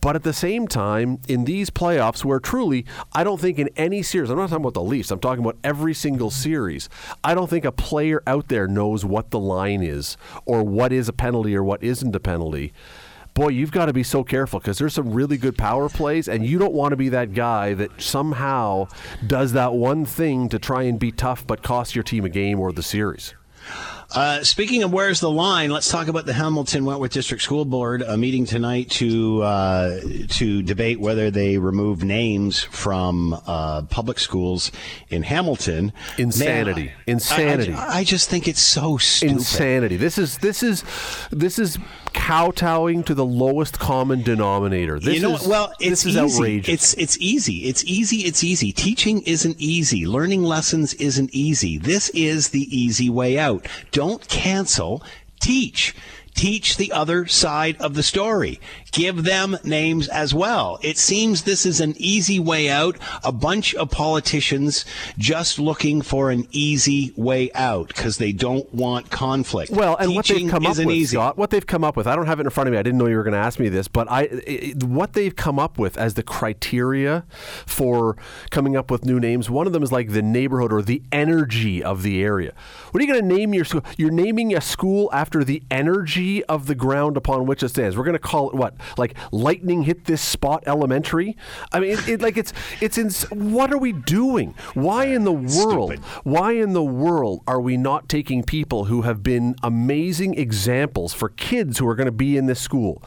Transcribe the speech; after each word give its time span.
But 0.00 0.14
at 0.14 0.22
the 0.22 0.32
same 0.32 0.68
time, 0.68 1.18
in 1.26 1.44
these 1.44 1.68
playoffs, 1.68 2.24
where 2.24 2.38
truly, 2.38 2.86
I 3.12 3.24
don't 3.24 3.40
think 3.40 3.58
in 3.58 3.70
any 3.76 4.02
series, 4.02 4.30
I'm 4.30 4.36
not 4.36 4.50
talking 4.50 4.64
about 4.64 4.74
the 4.74 4.82
Leafs, 4.82 5.10
I'm 5.10 5.18
talking 5.18 5.42
about 5.42 5.56
every 5.64 5.94
single 5.94 6.30
series, 6.30 6.88
I 7.24 7.34
don't 7.34 7.50
think 7.50 7.64
a 7.64 7.72
player 7.72 8.22
out 8.24 8.48
there 8.48 8.68
knows 8.68 9.04
what 9.04 9.30
the 9.30 9.40
line 9.40 9.82
is 9.82 10.16
or 10.44 10.62
what 10.62 10.92
is 10.92 11.08
a 11.08 11.12
penalty 11.12 11.56
or 11.56 11.64
what 11.64 11.82
isn't 11.82 12.14
a 12.14 12.20
penalty 12.20 12.72
boy, 13.40 13.48
you've 13.48 13.72
got 13.72 13.86
to 13.86 13.92
be 13.94 14.02
so 14.02 14.22
careful 14.22 14.60
because 14.60 14.78
there's 14.78 14.92
some 14.92 15.14
really 15.14 15.38
good 15.38 15.56
power 15.56 15.88
plays, 15.88 16.28
and 16.28 16.44
you 16.44 16.58
don't 16.58 16.74
want 16.74 16.92
to 16.92 16.96
be 16.96 17.08
that 17.08 17.32
guy 17.32 17.72
that 17.72 17.90
somehow 17.98 18.86
does 19.26 19.52
that 19.52 19.72
one 19.72 20.04
thing 20.04 20.46
to 20.46 20.58
try 20.58 20.82
and 20.82 20.98
be 20.98 21.10
tough 21.10 21.46
but 21.46 21.62
cost 21.62 21.94
your 21.94 22.04
team 22.04 22.26
a 22.26 22.28
game 22.28 22.60
or 22.60 22.70
the 22.70 22.82
series. 22.82 23.32
Uh, 24.12 24.42
speaking 24.42 24.82
of 24.82 24.92
where's 24.92 25.20
the 25.20 25.30
line, 25.30 25.70
let's 25.70 25.88
talk 25.88 26.08
about 26.08 26.26
the 26.26 26.32
Hamilton 26.32 26.84
Wentworth 26.84 27.12
District 27.12 27.40
School 27.40 27.64
Board 27.64 28.02
a 28.02 28.16
meeting 28.16 28.44
tonight 28.44 28.90
to 28.90 29.40
uh, 29.42 30.00
to 30.30 30.62
debate 30.62 30.98
whether 30.98 31.30
they 31.30 31.58
remove 31.58 32.02
names 32.02 32.60
from 32.60 33.40
uh, 33.46 33.82
public 33.82 34.18
schools 34.18 34.72
in 35.10 35.22
Hamilton. 35.22 35.92
Insanity, 36.18 36.86
Man, 36.86 36.94
I- 37.06 37.10
insanity. 37.10 37.72
I, 37.72 37.98
I 37.98 38.04
just 38.04 38.28
think 38.28 38.48
it's 38.48 38.60
so 38.60 38.96
stupid. 38.96 39.36
Insanity. 39.36 39.96
This 39.96 40.18
is 40.18 40.38
this 40.38 40.64
is 40.64 40.82
this 41.30 41.60
is 41.60 41.78
kowtowing 42.12 43.04
to 43.04 43.14
the 43.14 43.24
lowest 43.24 43.78
common 43.78 44.22
denominator. 44.22 44.98
This 44.98 45.14
you 45.14 45.20
know, 45.22 45.36
is 45.36 45.46
well, 45.46 45.72
it's 45.78 46.02
this 46.02 46.06
is 46.06 46.16
easy. 46.16 46.36
outrageous. 46.40 46.74
It's 46.74 46.94
it's 46.94 47.18
easy. 47.18 47.58
It's 47.68 47.84
easy. 47.84 48.16
It's 48.22 48.42
easy. 48.42 48.72
Teaching 48.72 49.22
isn't 49.22 49.54
easy. 49.60 50.04
Learning 50.04 50.42
lessons 50.42 50.94
isn't 50.94 51.30
easy. 51.32 51.78
This 51.78 52.08
is 52.10 52.48
the 52.48 52.66
easy 52.76 53.08
way 53.08 53.38
out. 53.38 53.68
Don't 53.92 53.99
cancel. 54.28 55.02
Teach. 55.40 55.94
Teach 56.34 56.76
the 56.76 56.92
other 56.92 57.26
side 57.26 57.76
of 57.80 57.94
the 57.94 58.02
story. 58.02 58.60
Give 58.92 59.24
them 59.24 59.56
names 59.64 60.08
as 60.08 60.34
well. 60.34 60.78
It 60.82 60.98
seems 60.98 61.42
this 61.42 61.64
is 61.64 61.80
an 61.80 61.94
easy 61.96 62.38
way 62.38 62.68
out. 62.68 62.96
A 63.22 63.32
bunch 63.32 63.74
of 63.74 63.90
politicians 63.90 64.84
just 65.18 65.58
looking 65.58 66.02
for 66.02 66.30
an 66.30 66.46
easy 66.50 67.12
way 67.16 67.50
out 67.54 67.88
because 67.88 68.18
they 68.18 68.32
don't 68.32 68.72
want 68.74 69.10
conflict. 69.10 69.70
Well, 69.70 69.96
and 69.96 70.14
what 70.14 70.26
they've 70.26 70.50
come 70.50 70.66
up 70.66 70.76
with, 70.76 70.90
easy. 70.90 71.16
Scott, 71.16 71.36
what 71.36 71.50
they've 71.50 71.66
come 71.66 71.84
up 71.84 71.96
with, 71.96 72.06
I 72.06 72.16
don't 72.16 72.26
have 72.26 72.40
it 72.40 72.46
in 72.46 72.50
front 72.50 72.68
of 72.68 72.72
me. 72.72 72.78
I 72.78 72.82
didn't 72.82 72.98
know 72.98 73.06
you 73.06 73.16
were 73.16 73.22
going 73.22 73.32
to 73.32 73.38
ask 73.38 73.58
me 73.58 73.68
this, 73.68 73.88
but 73.88 74.10
I, 74.10 74.22
i 74.46 74.74
what 74.84 75.12
they've 75.12 75.34
come 75.34 75.58
up 75.58 75.78
with 75.78 75.96
as 75.96 76.14
the 76.14 76.22
criteria 76.22 77.24
for 77.66 78.16
coming 78.50 78.76
up 78.76 78.90
with 78.90 79.04
new 79.04 79.20
names, 79.20 79.48
one 79.48 79.66
of 79.66 79.72
them 79.72 79.82
is 79.82 79.92
like 79.92 80.10
the 80.10 80.22
neighborhood 80.22 80.72
or 80.72 80.82
the 80.82 81.02
energy 81.12 81.82
of 81.82 82.02
the 82.02 82.22
area. 82.22 82.52
What 82.90 83.00
are 83.00 83.06
you 83.06 83.12
going 83.12 83.28
to 83.28 83.36
name 83.36 83.54
your 83.54 83.64
school? 83.64 83.84
You're 83.96 84.10
naming 84.10 84.54
a 84.56 84.60
school 84.60 85.10
after 85.12 85.44
the 85.44 85.62
energy 85.70 86.44
of 86.44 86.66
the 86.66 86.74
ground 86.74 87.16
upon 87.16 87.46
which 87.46 87.62
it 87.62 87.68
stands. 87.68 87.96
We're 87.96 88.04
going 88.04 88.14
to 88.14 88.18
call 88.18 88.50
it 88.50 88.56
what? 88.56 88.74
Like 88.96 89.16
lightning 89.32 89.82
hit 89.82 90.04
this 90.04 90.22
spot 90.22 90.64
elementary? 90.66 91.36
I 91.72 91.80
mean, 91.80 91.90
it, 91.92 92.08
it, 92.08 92.20
like 92.20 92.36
it's 92.36 92.52
it's 92.80 92.98
in. 92.98 93.10
What 93.52 93.72
are 93.72 93.78
we 93.78 93.92
doing? 93.92 94.54
Why 94.74 95.06
in 95.06 95.24
the 95.24 95.32
world? 95.32 95.98
Why 96.24 96.52
in 96.52 96.72
the 96.72 96.82
world 96.82 97.42
are 97.46 97.60
we 97.60 97.76
not 97.76 98.08
taking 98.08 98.42
people 98.42 98.84
who 98.84 99.02
have 99.02 99.22
been 99.22 99.54
amazing 99.62 100.38
examples 100.38 101.12
for 101.12 101.30
kids 101.30 101.78
who 101.78 101.88
are 101.88 101.94
going 101.94 102.06
to 102.06 102.12
be 102.12 102.36
in 102.36 102.46
this 102.46 102.60
school 102.60 103.02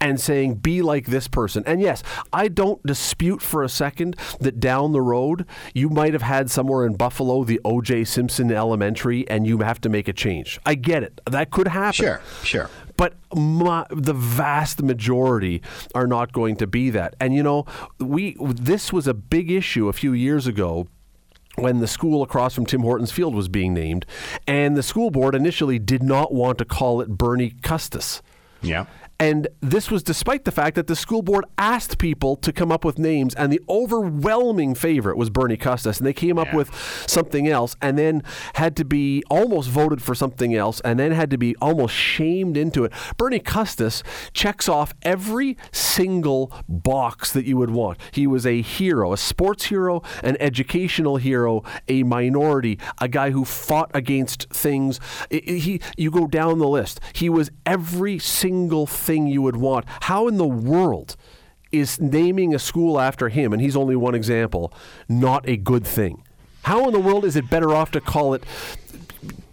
and 0.00 0.20
saying, 0.20 0.56
be 0.56 0.82
like 0.82 1.06
this 1.06 1.28
person? 1.28 1.62
And 1.66 1.80
yes, 1.80 2.02
I 2.32 2.48
don't 2.48 2.84
dispute 2.86 3.42
for 3.42 3.62
a 3.62 3.68
second 3.68 4.16
that 4.40 4.60
down 4.60 4.92
the 4.92 5.02
road 5.02 5.46
you 5.74 5.88
might 5.88 6.12
have 6.12 6.22
had 6.22 6.50
somewhere 6.50 6.86
in 6.86 6.94
Buffalo 6.94 7.44
the 7.44 7.60
O.J. 7.64 8.04
Simpson 8.04 8.50
Elementary 8.50 9.28
and 9.28 9.46
you 9.46 9.58
have 9.58 9.80
to 9.82 9.88
make 9.88 10.08
a 10.08 10.12
change. 10.12 10.58
I 10.66 10.74
get 10.74 11.02
it. 11.02 11.20
That 11.26 11.50
could 11.50 11.68
happen. 11.68 11.92
Sure, 11.92 12.20
sure. 12.42 12.70
But 13.00 13.14
my, 13.34 13.86
the 13.88 14.12
vast 14.12 14.82
majority 14.82 15.62
are 15.94 16.06
not 16.06 16.32
going 16.32 16.56
to 16.56 16.66
be 16.66 16.90
that. 16.90 17.16
And 17.18 17.34
you 17.34 17.42
know, 17.42 17.64
we 17.98 18.36
this 18.38 18.92
was 18.92 19.06
a 19.06 19.14
big 19.14 19.50
issue 19.50 19.88
a 19.88 19.94
few 19.94 20.12
years 20.12 20.46
ago 20.46 20.86
when 21.54 21.80
the 21.80 21.86
school 21.86 22.22
across 22.22 22.54
from 22.54 22.66
Tim 22.66 22.82
Hortons 22.82 23.10
Field 23.10 23.34
was 23.34 23.48
being 23.48 23.72
named, 23.72 24.04
and 24.46 24.76
the 24.76 24.82
school 24.82 25.10
board 25.10 25.34
initially 25.34 25.78
did 25.78 26.02
not 26.02 26.34
want 26.34 26.58
to 26.58 26.66
call 26.66 27.00
it 27.00 27.08
Bernie 27.08 27.54
Custis. 27.62 28.20
Yeah. 28.60 28.84
And 29.20 29.48
this 29.60 29.90
was 29.90 30.02
despite 30.02 30.46
the 30.46 30.50
fact 30.50 30.76
that 30.76 30.86
the 30.86 30.96
school 30.96 31.20
board 31.20 31.44
asked 31.58 31.98
people 31.98 32.36
to 32.36 32.54
come 32.54 32.72
up 32.72 32.86
with 32.86 32.98
names, 32.98 33.34
and 33.34 33.52
the 33.52 33.60
overwhelming 33.68 34.74
favorite 34.74 35.18
was 35.18 35.28
Bernie 35.28 35.58
Custis. 35.58 35.98
And 35.98 36.06
they 36.06 36.14
came 36.14 36.38
up 36.38 36.54
with 36.54 36.74
something 37.06 37.46
else 37.46 37.76
and 37.82 37.98
then 37.98 38.22
had 38.54 38.74
to 38.76 38.84
be 38.84 39.22
almost 39.28 39.68
voted 39.68 40.00
for 40.00 40.14
something 40.14 40.54
else 40.54 40.80
and 40.80 40.98
then 40.98 41.12
had 41.12 41.30
to 41.30 41.36
be 41.36 41.54
almost 41.56 41.94
shamed 41.94 42.56
into 42.56 42.84
it. 42.84 42.92
Bernie 43.18 43.40
Custis 43.40 44.02
checks 44.32 44.70
off 44.70 44.94
every 45.02 45.58
single 45.70 46.50
box 46.66 47.30
that 47.34 47.44
you 47.44 47.58
would 47.58 47.70
want. 47.70 47.98
He 48.12 48.26
was 48.26 48.46
a 48.46 48.62
hero, 48.62 49.12
a 49.12 49.18
sports 49.18 49.66
hero, 49.66 50.02
an 50.24 50.38
educational 50.40 51.18
hero, 51.18 51.62
a 51.88 52.04
minority, 52.04 52.78
a 52.98 53.08
guy 53.08 53.32
who 53.32 53.44
fought 53.44 53.90
against 53.92 54.48
things. 54.48 54.98
He, 55.30 55.82
you 55.98 56.10
go 56.10 56.26
down 56.26 56.58
the 56.58 56.68
list. 56.68 57.00
He 57.12 57.28
was 57.28 57.50
every 57.66 58.18
single 58.18 58.86
thing 58.86 59.09
you 59.16 59.42
would 59.42 59.56
want. 59.56 59.86
How 60.00 60.28
in 60.28 60.36
the 60.36 60.46
world 60.46 61.16
is 61.72 62.00
naming 62.00 62.54
a 62.54 62.58
school 62.58 63.00
after 63.00 63.28
him, 63.28 63.52
and 63.52 63.62
he's 63.62 63.76
only 63.76 63.96
one 63.96 64.14
example, 64.14 64.72
not 65.08 65.48
a 65.48 65.56
good 65.56 65.86
thing? 65.86 66.22
How 66.62 66.86
in 66.86 66.92
the 66.92 67.00
world 67.00 67.24
is 67.24 67.36
it 67.36 67.48
better 67.48 67.74
off 67.74 67.90
to 67.92 68.00
call 68.00 68.34
it 68.34 68.44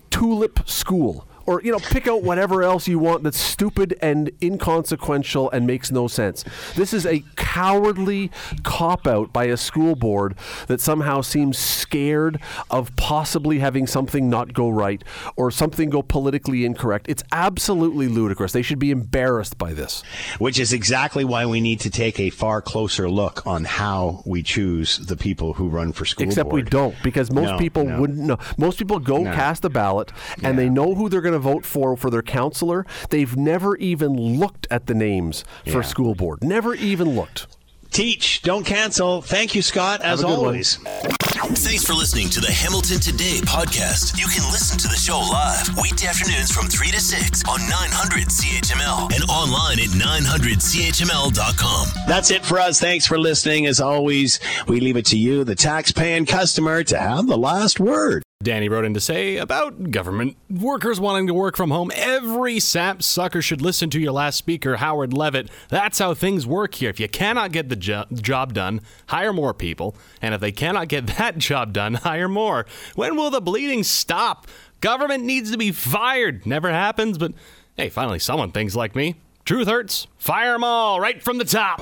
Tulip 0.09 0.67
School? 0.67 1.26
Or, 1.48 1.61
you 1.64 1.72
know, 1.72 1.80
pick 1.80 2.07
out 2.10 2.24
whatever 2.24 2.61
else 2.61 2.90
you 2.90 2.99
want 2.99 3.24
that's 3.24 3.40
stupid 3.40 3.98
and 4.02 4.30
inconsequential 4.44 5.49
and 5.52 5.65
makes 5.65 5.91
no 5.91 6.07
sense. 6.10 6.44
This 6.76 6.94
is 6.94 7.06
a 7.06 7.24
cowardly 7.38 8.30
cop 8.64 9.07
out 9.07 9.32
by 9.32 9.45
a 9.45 9.56
school 9.56 9.95
board 9.95 10.36
that 10.68 10.82
somehow 10.82 11.22
seems 11.22 11.57
scared 11.57 12.40
of 12.69 12.94
possibly 12.98 13.60
having 13.60 13.88
something 13.88 14.30
not 14.30 14.53
go 14.53 14.69
right 14.69 15.02
or 15.38 15.49
something 15.49 15.90
go 15.90 16.02
politically 16.02 16.65
incorrect. 16.65 17.06
It's 17.07 17.24
absolutely 17.32 18.10
ludicrous. 18.10 18.52
They 18.52 18.61
should 18.61 18.80
be 18.80 18.91
embarrassed 18.91 19.57
by 19.57 19.74
this. 19.74 20.03
Which 20.40 20.60
is 20.60 20.74
exactly 20.74 21.24
why 21.24 21.45
we 21.45 21.61
need 21.61 21.80
to 21.80 21.90
take 21.90 22.19
a 22.19 22.30
far 22.30 22.61
closer 22.61 23.10
look 23.10 23.48
on 23.48 23.64
how 23.64 24.22
we 24.26 24.44
choose 24.44 24.98
the 24.98 25.15
people 25.15 25.53
who 25.53 25.69
run 25.69 25.94
for 25.94 26.03
school 26.06 26.26
Except 26.26 26.52
we 26.52 26.61
don't, 26.61 26.95
because 27.03 27.32
most 27.32 27.52
No, 27.52 27.57
people 27.57 27.86
no. 27.86 28.02
wouldn't 28.02 28.19
know. 28.19 28.38
Most 28.57 28.78
people 28.78 28.99
go 28.99 29.19
No. 29.24 29.34
cast 29.34 29.64
a 29.64 29.69
ballot 29.69 30.11
and 30.44 30.60
they 30.60 30.68
know 30.69 30.94
who 30.94 31.07
they're 31.07 31.22
going 31.22 31.34
to 31.34 31.36
vote 31.38 31.65
for 31.65 31.95
for 31.97 32.09
their 32.09 32.22
counselor. 32.22 32.85
They've 33.09 33.35
never 33.35 33.76
even 33.77 34.14
looked 34.39 34.68
at 34.69 34.88
the 34.88 34.93
names 34.93 35.43
for 35.72 35.84
school 35.84 36.15
board. 36.15 36.43
Never 36.43 36.73
even 36.76 37.15
looked. 37.15 37.47
Teach, 37.89 38.41
don't 38.41 38.65
cancel. 38.65 39.22
Thank 39.22 39.55
you, 39.55 39.61
Scott, 39.61 40.01
as 40.01 40.19
Have 40.19 40.30
a 40.30 40.34
good 40.34 40.38
one. 40.39 40.47
always. 40.49 40.76
Thanks 40.76 41.85
for 41.85 41.93
listening 41.93 42.27
to 42.31 42.41
the 42.41 42.51
Hamilton 42.51 42.99
Today 42.99 43.39
podcast. 43.43 44.19
You 44.19 44.26
can 44.27 44.43
listen 44.51 44.77
to 44.80 44.88
the 44.89 44.95
show 44.97 45.19
live 45.19 45.69
weekday 45.81 46.07
afternoons 46.07 46.51
from 46.51 46.68
3 46.68 46.91
to 46.91 46.99
6 46.99 47.43
on 47.47 47.59
900 47.61 48.27
CHML 48.27 49.14
and 49.15 49.23
online 49.30 49.80
at 49.80 49.88
900CHML.com. 49.95 51.88
That's 52.07 52.30
it 52.30 52.45
for 52.45 52.59
us. 52.59 52.80
Thanks 52.81 53.07
for 53.07 53.18
listening. 53.18 53.65
As 53.68 53.80
always, 53.80 54.41
we 54.68 54.81
leave 54.81 54.97
it 54.97 55.05
to 55.07 55.18
you, 55.18 55.45
the 55.45 55.55
tax-paying 55.55 56.26
customer, 56.26 56.84
to 56.84 56.97
have 56.99 57.27
the 57.27 57.38
last 57.38 57.80
word. 57.80 58.23
Danny 58.43 58.69
wrote 58.69 58.85
in 58.85 58.93
to 58.93 59.01
say 59.01 59.38
about 59.38 59.89
government 59.89 60.38
workers 60.47 60.99
wanting 60.99 61.26
to 61.26 61.34
work 61.34 61.57
from 61.57 61.72
home. 61.72 61.91
Every 61.95 62.59
sap 62.59 63.01
sucker 63.01 63.41
should 63.41 63.61
listen 63.61 63.89
to 63.89 63.99
your 63.99 64.11
last 64.11 64.38
speaker, 64.38 64.76
Howard 64.76 65.11
Levitt. 65.11 65.49
That's 65.69 65.97
how 65.97 66.14
things 66.14 66.45
work 66.45 66.76
here. 66.76 66.91
If 66.91 66.99
you 66.99 67.09
cannot 67.09 67.51
get 67.51 67.69
the 67.69 67.76
jo- 67.76 68.05
job 68.14 68.53
done, 68.53 68.81
hire 69.07 69.34
more 69.34 69.55
people. 69.55 69.95
And 70.22 70.35
if 70.35 70.39
they 70.39 70.51
cannot 70.51 70.88
get 70.88 71.07
that 71.18 71.39
job 71.39 71.73
done, 71.73 71.95
hire 71.95 72.30
more. 72.30 72.68
When 72.95 73.15
will 73.15 73.31
the 73.31 73.41
bleeding 73.41 73.84
stop? 73.84 74.47
Government 74.81 75.23
needs 75.23 75.49
to 75.51 75.57
be 75.57 75.72
fired. 75.72 76.45
Never 76.45 76.72
happens, 76.72 77.18
but 77.18 77.34
hey, 77.76 77.89
finally 77.89 78.19
someone 78.19 78.51
thinks 78.51 78.76
like 78.76 78.95
me. 78.95 79.15
Truth 79.45 79.68
hurts. 79.68 80.05
Fire 80.19 80.53
them 80.53 80.64
all 80.64 81.01
right 81.01 81.23
from 81.23 81.39
the 81.39 81.45
top. 81.45 81.81